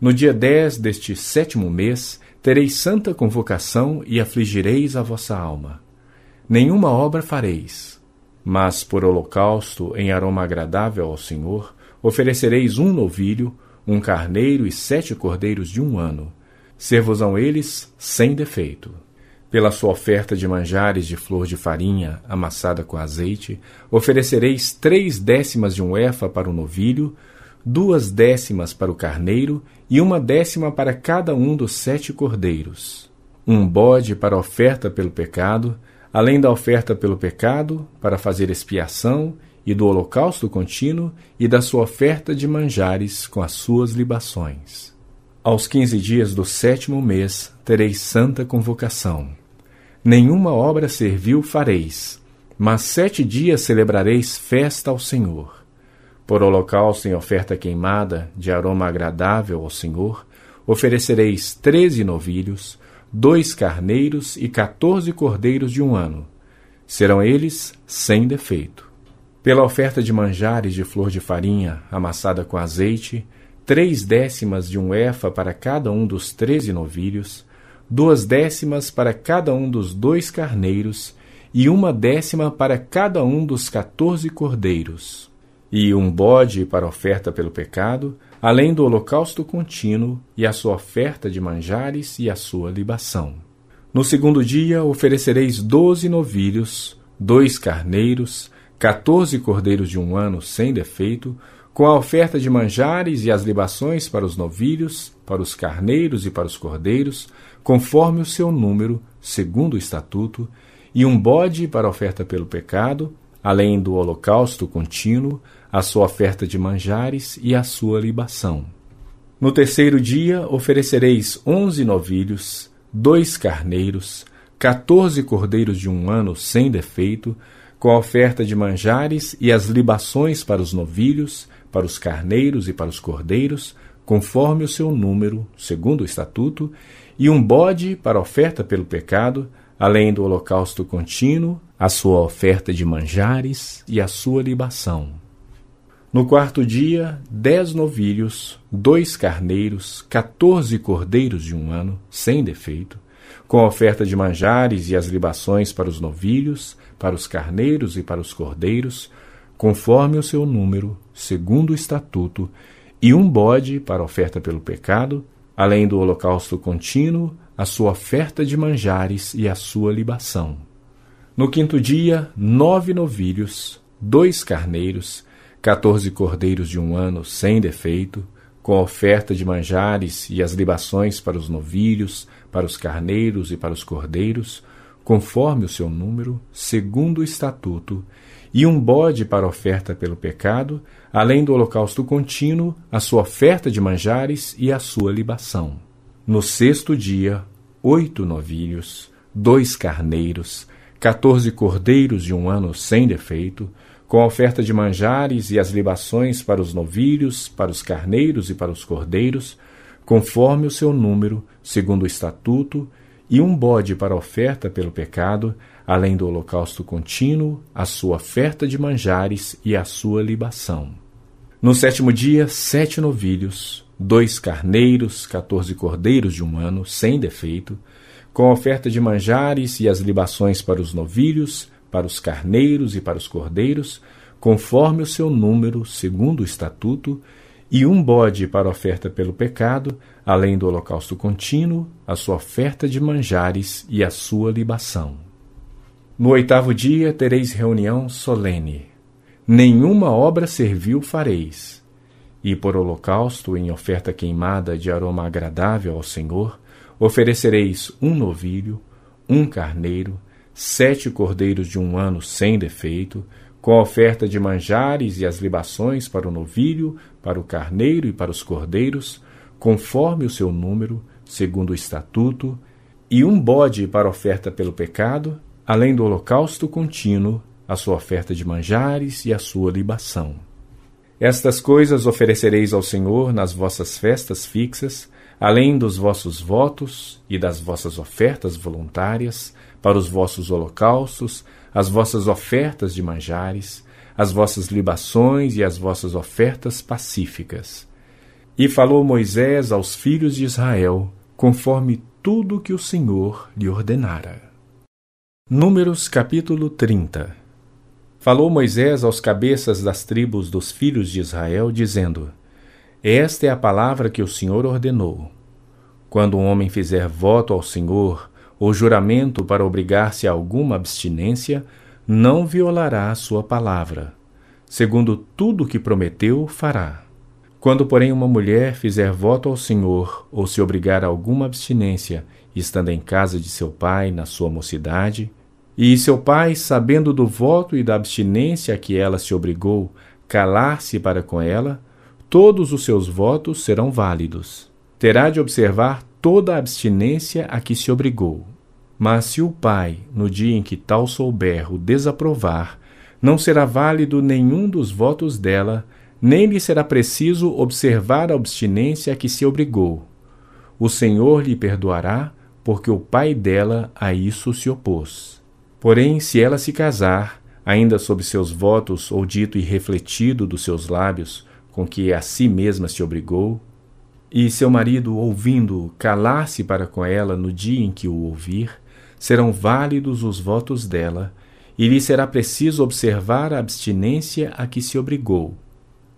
No 0.00 0.12
dia 0.12 0.34
dez 0.34 0.76
deste 0.76 1.16
sétimo 1.16 1.70
mês, 1.70 2.20
tereis 2.42 2.74
santa 2.74 3.14
convocação 3.14 4.02
e 4.06 4.20
afligireis 4.20 4.94
a 4.94 5.02
vossa 5.02 5.36
alma. 5.36 5.80
Nenhuma 6.48 6.90
obra 6.90 7.22
fareis, 7.22 8.00
mas 8.44 8.84
por 8.84 9.04
holocausto 9.04 9.96
em 9.96 10.12
aroma 10.12 10.42
agradável 10.42 11.06
ao 11.06 11.16
Senhor, 11.16 11.74
oferecereis 12.02 12.78
um 12.78 12.92
novilho, 12.92 13.56
um 13.86 13.98
carneiro 13.98 14.66
e 14.66 14.72
sete 14.72 15.14
cordeiros 15.14 15.68
de 15.68 15.80
um 15.80 15.98
ano. 15.98 16.32
Ser-vos-ão 16.76 17.38
eles 17.38 17.92
sem 17.98 18.34
defeito. 18.34 18.94
Pela 19.50 19.70
sua 19.70 19.90
oferta 19.90 20.36
de 20.36 20.46
manjares 20.46 21.06
de 21.06 21.16
flor 21.16 21.46
de 21.46 21.56
farinha 21.56 22.20
amassada 22.28 22.84
com 22.84 22.98
azeite, 22.98 23.58
oferecereis 23.90 24.72
três 24.72 25.18
décimas 25.18 25.74
de 25.74 25.82
um 25.82 25.96
efa 25.96 26.28
para 26.28 26.50
o 26.50 26.52
novilho, 26.52 27.16
duas 27.68 28.12
décimas 28.12 28.72
para 28.72 28.92
o 28.92 28.94
carneiro 28.94 29.60
e 29.90 30.00
uma 30.00 30.20
décima 30.20 30.70
para 30.70 30.94
cada 30.94 31.34
um 31.34 31.56
dos 31.56 31.72
sete 31.72 32.12
cordeiros. 32.12 33.10
Um 33.44 33.66
bode 33.66 34.14
para 34.14 34.38
oferta 34.38 34.88
pelo 34.88 35.10
pecado, 35.10 35.76
além 36.12 36.40
da 36.40 36.48
oferta 36.48 36.94
pelo 36.94 37.16
pecado, 37.16 37.86
para 38.00 38.16
fazer 38.16 38.50
expiação, 38.50 39.34
e 39.66 39.74
do 39.74 39.84
holocausto 39.84 40.48
contínuo 40.48 41.10
e 41.40 41.48
da 41.48 41.60
sua 41.60 41.82
oferta 41.82 42.32
de 42.32 42.46
manjares 42.46 43.26
com 43.26 43.42
as 43.42 43.50
suas 43.50 43.90
libações. 43.90 44.94
Aos 45.42 45.66
quinze 45.66 45.98
dias 45.98 46.36
do 46.36 46.44
sétimo 46.44 47.02
mês 47.02 47.52
tereis 47.64 48.00
santa 48.00 48.44
convocação. 48.44 49.30
Nenhuma 50.04 50.52
obra 50.52 50.88
servil 50.88 51.42
fareis, 51.42 52.22
mas 52.56 52.82
sete 52.82 53.24
dias 53.24 53.62
celebrareis 53.62 54.38
festa 54.38 54.88
ao 54.88 55.00
Senhor. 55.00 55.65
Por 56.26 56.42
holocausto 56.42 57.06
em 57.06 57.14
oferta 57.14 57.56
queimada, 57.56 58.30
de 58.36 58.50
aroma 58.50 58.86
agradável 58.86 59.62
ao 59.62 59.70
Senhor, 59.70 60.26
oferecereis 60.66 61.54
treze 61.54 62.02
novilhos, 62.02 62.78
dois 63.12 63.54
carneiros 63.54 64.36
e 64.36 64.48
quatorze 64.48 65.12
cordeiros 65.12 65.70
de 65.70 65.80
um 65.80 65.94
ano. 65.94 66.26
Serão 66.84 67.22
eles 67.22 67.74
sem 67.86 68.26
defeito. 68.26 68.90
Pela 69.40 69.62
oferta 69.62 70.02
de 70.02 70.12
manjares 70.12 70.74
de 70.74 70.82
flor 70.82 71.10
de 71.10 71.20
farinha 71.20 71.82
amassada 71.92 72.44
com 72.44 72.56
azeite, 72.56 73.24
três 73.64 74.04
décimas 74.04 74.68
de 74.68 74.78
um 74.78 74.92
efa 74.92 75.30
para 75.30 75.54
cada 75.54 75.92
um 75.92 76.04
dos 76.04 76.32
treze 76.32 76.72
novilhos, 76.72 77.46
duas 77.88 78.26
décimas 78.26 78.90
para 78.90 79.14
cada 79.14 79.54
um 79.54 79.70
dos 79.70 79.94
dois 79.94 80.30
carneiros 80.30 81.14
e 81.54 81.68
uma 81.68 81.92
décima 81.92 82.50
para 82.50 82.76
cada 82.76 83.22
um 83.22 83.46
dos 83.46 83.70
quatorze 83.70 84.28
cordeiros, 84.28 85.30
e 85.70 85.94
um 85.94 86.10
bode 86.10 86.64
para 86.64 86.86
oferta 86.86 87.32
pelo 87.32 87.50
pecado, 87.50 88.16
além 88.40 88.72
do 88.72 88.84
holocausto 88.84 89.44
contínuo 89.44 90.20
e 90.36 90.46
a 90.46 90.52
sua 90.52 90.74
oferta 90.74 91.30
de 91.30 91.40
manjares 91.40 92.18
e 92.18 92.30
a 92.30 92.36
sua 92.36 92.70
libação. 92.70 93.34
No 93.92 94.04
segundo 94.04 94.44
dia 94.44 94.84
oferecereis 94.84 95.62
doze 95.62 96.08
novilhos, 96.08 97.00
dois 97.18 97.58
carneiros, 97.58 98.50
quatorze 98.78 99.38
cordeiros 99.38 99.88
de 99.88 99.98
um 99.98 100.16
ano 100.16 100.42
sem 100.42 100.72
defeito, 100.72 101.36
com 101.72 101.86
a 101.86 101.96
oferta 101.96 102.38
de 102.38 102.48
manjares 102.48 103.24
e 103.24 103.30
as 103.30 103.42
libações 103.42 104.08
para 104.08 104.24
os 104.24 104.36
novilhos, 104.36 105.12
para 105.26 105.42
os 105.42 105.54
carneiros 105.54 106.24
e 106.24 106.30
para 106.30 106.46
os 106.46 106.56
cordeiros, 106.56 107.28
conforme 107.62 108.20
o 108.20 108.24
seu 108.24 108.50
número, 108.52 109.02
segundo 109.20 109.74
o 109.74 109.78
estatuto, 109.78 110.48
e 110.94 111.04
um 111.04 111.18
bode 111.18 111.68
para 111.68 111.88
oferta 111.88 112.24
pelo 112.24 112.46
pecado, 112.46 113.14
além 113.42 113.78
do 113.78 113.94
holocausto 113.94 114.66
contínuo, 114.66 115.40
a 115.76 115.82
sua 115.82 116.06
oferta 116.06 116.46
de 116.46 116.58
manjares 116.58 117.38
e 117.42 117.54
a 117.54 117.62
sua 117.62 118.00
libação. 118.00 118.64
No 119.38 119.52
terceiro 119.52 120.00
dia 120.00 120.40
oferecereis 120.48 121.38
onze 121.44 121.84
novilhos, 121.84 122.70
dois 122.90 123.36
carneiros, 123.36 124.24
quatorze 124.58 125.22
cordeiros 125.22 125.78
de 125.78 125.86
um 125.86 126.08
ano 126.08 126.34
sem 126.34 126.70
defeito, 126.70 127.36
com 127.78 127.90
a 127.90 127.98
oferta 127.98 128.42
de 128.42 128.56
manjares 128.56 129.36
e 129.38 129.52
as 129.52 129.66
libações 129.66 130.42
para 130.42 130.62
os 130.62 130.72
novilhos, 130.72 131.46
para 131.70 131.84
os 131.84 131.98
carneiros 131.98 132.70
e 132.70 132.72
para 132.72 132.88
os 132.88 132.98
cordeiros, 132.98 133.76
conforme 134.06 134.64
o 134.64 134.68
seu 134.68 134.90
número, 134.90 135.46
segundo 135.58 136.00
o 136.00 136.04
estatuto, 136.06 136.72
e 137.18 137.28
um 137.28 137.42
bode 137.42 137.96
para 137.96 138.18
oferta 138.18 138.64
pelo 138.64 138.86
pecado, 138.86 139.46
além 139.78 140.10
do 140.10 140.24
holocausto 140.24 140.86
contínuo, 140.86 141.60
a 141.78 141.90
sua 141.90 142.22
oferta 142.22 142.72
de 142.72 142.82
manjares 142.82 143.84
e 143.86 144.00
a 144.00 144.08
sua 144.08 144.42
libação. 144.42 145.25
No 146.16 146.24
quarto 146.24 146.64
dia, 146.64 147.20
dez 147.30 147.74
novilhos, 147.74 148.58
dois 148.72 149.18
carneiros, 149.18 150.00
quatorze 150.10 150.78
cordeiros 150.78 151.44
de 151.44 151.54
um 151.54 151.70
ano, 151.70 152.00
sem 152.08 152.42
defeito, 152.42 152.98
com 153.46 153.58
a 153.58 153.66
oferta 153.66 154.02
de 154.02 154.16
manjares 154.16 154.88
e 154.88 154.96
as 154.96 155.08
libações 155.08 155.74
para 155.74 155.90
os 155.90 156.00
novilhos, 156.00 156.74
para 156.98 157.14
os 157.14 157.26
carneiros 157.26 157.98
e 157.98 158.02
para 158.02 158.18
os 158.18 158.32
cordeiros, 158.32 159.10
conforme 159.58 160.16
o 160.16 160.22
seu 160.22 160.46
número, 160.46 160.96
segundo 161.12 161.72
o 161.72 161.74
estatuto, 161.74 162.48
e 163.02 163.12
um 163.12 163.28
bode 163.28 163.78
para 163.78 164.02
oferta 164.02 164.40
pelo 164.40 164.60
pecado, 164.60 165.22
além 165.54 165.86
do 165.86 165.98
holocausto 165.98 166.56
contínuo, 166.56 167.36
a 167.58 167.66
sua 167.66 167.90
oferta 167.90 168.42
de 168.42 168.56
manjares 168.56 169.34
e 169.34 169.46
a 169.46 169.54
sua 169.54 169.92
libação. 169.92 170.56
No 171.36 171.50
quinto 171.50 171.78
dia, 171.78 172.30
nove 172.34 172.94
novilhos, 172.94 173.82
dois 174.00 174.42
carneiros, 174.42 175.25
quatorze 175.66 176.12
cordeiros 176.12 176.68
de 176.68 176.78
um 176.78 176.96
ano 176.96 177.24
sem 177.24 177.60
defeito, 177.60 178.24
com 178.62 178.74
a 178.74 178.82
oferta 178.82 179.34
de 179.34 179.44
manjares 179.44 180.30
e 180.30 180.40
as 180.40 180.52
libações 180.52 181.18
para 181.18 181.36
os 181.36 181.48
novilhos, 181.48 182.28
para 182.52 182.64
os 182.64 182.76
carneiros 182.76 183.50
e 183.50 183.56
para 183.56 183.74
os 183.74 183.82
cordeiros, 183.82 184.62
conforme 185.02 185.64
o 185.64 185.68
seu 185.68 185.90
número, 185.90 186.40
segundo 186.52 187.18
o 187.18 187.24
estatuto, 187.24 188.04
e 188.54 188.64
um 188.64 188.78
bode 188.78 189.24
para 189.24 189.44
oferta 189.44 189.92
pelo 189.92 190.14
pecado, 190.14 190.80
além 191.12 191.44
do 191.44 191.52
holocausto 191.52 192.04
contínuo, 192.04 192.72
a 192.90 193.00
sua 193.00 193.22
oferta 193.22 193.68
de 193.68 193.80
manjares 193.80 194.54
e 194.56 194.70
a 194.70 194.78
sua 194.78 195.10
libação. 195.10 195.80
No 196.24 196.42
sexto 196.42 196.96
dia, 196.96 197.42
oito 197.82 198.24
novilhos, 198.24 199.10
dois 199.34 199.74
carneiros, 199.74 200.68
quatorze 201.00 201.50
cordeiros 201.50 202.22
de 202.22 202.32
um 202.32 202.48
ano 202.48 202.72
sem 202.72 203.08
defeito, 203.08 203.68
com 204.06 204.20
a 204.20 204.26
oferta 204.26 204.62
de 204.62 204.72
manjares 204.72 205.50
e 205.50 205.58
as 205.58 205.70
libações 205.70 206.42
para 206.42 206.60
os 206.60 206.72
novilhos, 206.72 207.48
para 207.48 207.70
os 207.70 207.82
carneiros 207.82 208.50
e 208.50 208.54
para 208.54 208.70
os 208.70 208.84
cordeiros, 208.84 209.58
conforme 210.04 210.66
o 210.66 210.70
seu 210.70 210.92
número, 210.92 211.44
segundo 211.62 212.04
o 212.04 212.06
estatuto, 212.06 212.88
e 213.28 213.40
um 213.40 213.54
bode 213.56 213.96
para 213.96 214.14
oferta 214.14 214.70
pelo 214.70 214.92
pecado, 214.92 215.54
além 215.84 216.16
do 216.16 216.28
holocausto 216.28 216.84
contínuo, 216.84 217.60
a 217.74 217.84
sua 217.84 218.16
oferta 218.16 218.68
de 218.68 218.78
manjares 218.78 219.56
e 219.64 219.74
a 219.74 219.84
sua 219.84 220.22
libação. 220.22 220.94
No 221.60 221.74
sétimo 221.74 222.12
dia, 222.12 222.46
sete 222.46 223.00
novilhos, 223.00 223.84
dois 223.98 224.38
carneiros, 224.38 225.26
quatorze 225.26 225.74
cordeiros 225.74 226.34
de 226.34 226.44
um 226.44 226.56
ano, 226.56 226.86
sem 226.86 227.18
defeito, 227.18 227.76
com 228.32 228.44
a 228.44 228.52
oferta 228.52 228.88
de 228.88 229.00
manjares 229.00 229.80
e 229.80 229.88
as 229.88 229.98
libações 229.98 230.62
para 230.62 230.80
os 230.80 230.94
novilhos, 230.94 231.68
para 231.90 232.06
os 232.06 232.20
carneiros 232.20 232.96
e 232.96 233.00
para 233.00 233.18
os 233.18 233.28
cordeiros, 233.28 234.02
conforme 234.38 235.02
o 235.02 235.06
seu 235.06 235.30
número, 235.30 235.84
segundo 235.84 236.40
o 236.40 236.44
estatuto, 236.44 237.20
e 237.70 237.84
um 237.84 238.02
bode 238.02 238.46
para 238.46 238.68
oferta 238.68 239.10
pelo 239.10 239.32
pecado, 239.32 239.98
além 240.24 240.56
do 240.56 240.66
holocausto 240.68 241.16
contínuo, 241.16 241.88
a 242.06 242.14
sua 242.14 242.36
oferta 242.36 242.88
de 242.88 243.00
manjares 243.00 243.84
e 243.88 244.04
a 244.04 244.10
sua 244.10 244.52
libação. 244.52 245.16
No 246.18 246.30
oitavo 246.30 246.72
dia 246.72 247.12
tereis 247.12 247.52
reunião 247.52 248.08
solene. 248.08 248.86
Nenhuma 249.46 250.10
obra 250.10 250.46
servil 250.46 251.02
fareis. 251.02 251.84
e 252.42 252.54
por 252.54 252.76
holocausto 252.76 253.56
em 253.56 253.72
oferta 253.72 254.12
queimada 254.12 254.78
de 254.78 254.88
aroma 254.88 255.26
agradável 255.26 255.96
ao 255.96 256.02
Senhor, 256.04 256.60
oferecereis 256.96 257.90
um 258.00 258.14
novilho, 258.14 258.80
um 259.28 259.44
carneiro, 259.44 260.16
sete 260.58 261.10
cordeiros 261.10 261.68
de 261.68 261.78
um 261.78 261.98
ano 261.98 262.22
sem 262.22 262.58
defeito, 262.58 263.22
com 263.60 263.72
a 263.72 263.82
oferta 263.82 264.26
de 264.26 264.40
manjares 264.40 265.20
e 265.20 265.26
as 265.26 265.38
libações 265.38 266.08
para 266.08 266.26
o 266.26 266.30
novilho, 266.30 266.96
para 267.22 267.38
o 267.38 267.44
carneiro 267.44 268.08
e 268.08 268.12
para 268.12 268.30
os 268.30 268.42
cordeiros, 268.42 269.22
conforme 269.58 270.24
o 270.24 270.30
seu 270.30 270.50
número, 270.50 271.04
segundo 271.26 271.70
o 271.70 271.74
estatuto, 271.74 272.58
e 273.10 273.22
um 273.22 273.38
bode 273.38 273.86
para 273.86 274.08
oferta 274.08 274.50
pelo 274.50 274.72
pecado, 274.72 275.38
além 275.66 275.94
do 275.94 276.04
holocausto 276.04 276.66
contínuo, 276.66 277.42
a 277.68 277.76
sua 277.76 277.96
oferta 277.96 278.34
de 278.34 278.46
manjares 278.46 279.26
e 279.26 279.34
a 279.34 279.38
sua 279.38 279.70
libação. 279.70 280.36
Estas 281.20 281.60
coisas 281.60 282.06
oferecereis 282.06 282.72
ao 282.72 282.82
Senhor 282.82 283.30
nas 283.30 283.52
vossas 283.52 283.98
festas 283.98 284.46
fixas, 284.46 285.10
além 285.38 285.76
dos 285.76 285.98
vossos 285.98 286.40
votos 286.40 287.22
e 287.28 287.38
das 287.38 287.60
vossas 287.60 287.98
ofertas 287.98 288.56
voluntárias, 288.56 289.54
para 289.86 289.98
os 289.98 290.08
vossos 290.08 290.50
holocaustos, 290.50 291.44
as 291.72 291.88
vossas 291.88 292.26
ofertas 292.26 292.92
de 292.92 293.00
manjares, 293.00 293.84
as 294.16 294.32
vossas 294.32 294.66
libações 294.66 295.56
e 295.56 295.62
as 295.62 295.78
vossas 295.78 296.16
ofertas 296.16 296.82
pacíficas. 296.82 297.86
E 298.58 298.68
falou 298.68 299.04
Moisés 299.04 299.70
aos 299.70 299.94
filhos 299.94 300.34
de 300.34 300.44
Israel, 300.44 301.12
conforme 301.36 302.02
tudo 302.20 302.58
que 302.58 302.72
o 302.72 302.78
Senhor 302.80 303.48
lhe 303.56 303.68
ordenara. 303.68 304.50
Números 305.48 306.08
capítulo 306.08 306.68
30 306.68 307.36
Falou 308.18 308.50
Moisés 308.50 309.04
aos 309.04 309.20
cabeças 309.20 309.84
das 309.84 310.02
tribos 310.02 310.50
dos 310.50 310.72
filhos 310.72 311.08
de 311.12 311.20
Israel, 311.20 311.70
dizendo: 311.70 312.32
Esta 313.00 313.46
é 313.46 313.50
a 313.50 313.56
palavra 313.56 314.10
que 314.10 314.20
o 314.20 314.26
Senhor 314.26 314.66
ordenou. 314.66 315.30
Quando 316.10 316.36
um 316.36 316.44
homem 316.44 316.68
fizer 316.68 317.06
voto 317.06 317.54
ao 317.54 317.62
Senhor, 317.62 318.28
ou 318.58 318.72
juramento 318.72 319.44
para 319.44 319.64
obrigar-se 319.64 320.26
a 320.26 320.32
alguma 320.32 320.76
abstinência, 320.76 321.64
não 322.06 322.46
violará 322.46 323.10
a 323.10 323.14
sua 323.14 323.42
palavra. 323.42 324.14
Segundo 324.68 325.16
tudo 325.36 325.64
o 325.64 325.66
que 325.66 325.78
prometeu, 325.78 326.46
fará. 326.46 327.02
Quando, 327.60 327.86
porém, 327.86 328.12
uma 328.12 328.28
mulher 328.28 328.74
fizer 328.74 329.10
voto 329.12 329.48
ao 329.48 329.56
Senhor, 329.56 330.26
ou 330.30 330.46
se 330.46 330.60
obrigar 330.60 331.04
a 331.04 331.08
alguma 331.08 331.46
abstinência, 331.46 332.24
estando 332.54 332.90
em 332.90 333.00
casa 333.00 333.38
de 333.38 333.48
seu 333.48 333.70
pai 333.70 334.10
na 334.10 334.24
sua 334.24 334.48
mocidade, 334.48 335.30
e 335.76 335.96
seu 335.98 336.16
pai, 336.16 336.54
sabendo 336.54 337.12
do 337.12 337.26
voto 337.26 337.76
e 337.76 337.82
da 337.82 337.94
abstinência 337.94 338.74
a 338.74 338.78
que 338.78 338.96
ela 338.96 339.18
se 339.18 339.34
obrigou, 339.34 339.92
calar-se 340.26 340.98
para 340.98 341.22
com 341.22 341.40
ela, 341.40 341.80
todos 342.30 342.72
os 342.72 342.84
seus 342.84 343.08
votos 343.08 343.62
serão 343.62 343.90
válidos. 343.90 344.70
Terá 344.98 345.28
de 345.28 345.38
observar 345.38 346.02
toda 346.26 346.56
a 346.56 346.58
abstinência 346.58 347.44
a 347.44 347.60
que 347.60 347.76
se 347.76 347.88
obrigou. 347.88 348.44
Mas 348.98 349.26
se 349.26 349.40
o 349.40 349.48
pai, 349.48 349.98
no 350.12 350.28
dia 350.28 350.56
em 350.56 350.60
que 350.60 350.76
tal 350.76 351.06
souber, 351.06 351.72
o 351.72 351.78
desaprovar, 351.78 352.80
não 353.22 353.38
será 353.38 353.64
válido 353.64 354.20
nenhum 354.20 354.68
dos 354.68 354.90
votos 354.90 355.38
dela, 355.38 355.86
nem 356.20 356.46
lhe 356.46 356.58
será 356.58 356.82
preciso 356.82 357.56
observar 357.56 358.32
a 358.32 358.34
abstinência 358.34 359.12
a 359.12 359.16
que 359.16 359.28
se 359.28 359.46
obrigou. 359.46 360.04
O 360.80 360.88
Senhor 360.88 361.46
lhe 361.46 361.54
perdoará, 361.54 362.32
porque 362.64 362.90
o 362.90 362.98
pai 362.98 363.32
dela 363.32 363.92
a 363.94 364.12
isso 364.12 364.52
se 364.52 364.68
opôs. 364.68 365.40
Porém, 365.78 366.18
se 366.18 366.40
ela 366.40 366.58
se 366.58 366.72
casar, 366.72 367.40
ainda 367.64 368.00
sob 368.00 368.24
seus 368.24 368.50
votos 368.50 369.12
ou 369.12 369.24
dito 369.24 369.56
e 369.58 369.60
refletido 369.60 370.44
dos 370.44 370.64
seus 370.64 370.88
lábios, 370.88 371.46
com 371.70 371.86
que 371.86 372.12
a 372.12 372.20
si 372.20 372.48
mesma 372.48 372.88
se 372.88 373.00
obrigou, 373.00 373.60
e 374.30 374.50
seu 374.50 374.68
marido, 374.68 375.16
ouvindo, 375.16 375.94
calar-se 375.98 376.64
para 376.64 376.86
com 376.86 377.04
ela 377.04 377.36
no 377.36 377.52
dia 377.52 377.84
em 377.84 377.92
que 377.92 378.08
o 378.08 378.14
ouvir, 378.14 378.70
serão 379.18 379.52
válidos 379.52 380.22
os 380.22 380.40
votos 380.40 380.86
dela, 380.86 381.32
e 381.78 381.88
lhe 381.88 382.00
será 382.00 382.26
preciso 382.26 382.82
observar 382.82 383.52
a 383.52 383.58
abstinência 383.58 384.52
a 384.56 384.66
que 384.66 384.80
se 384.80 384.98
obrigou. 384.98 385.54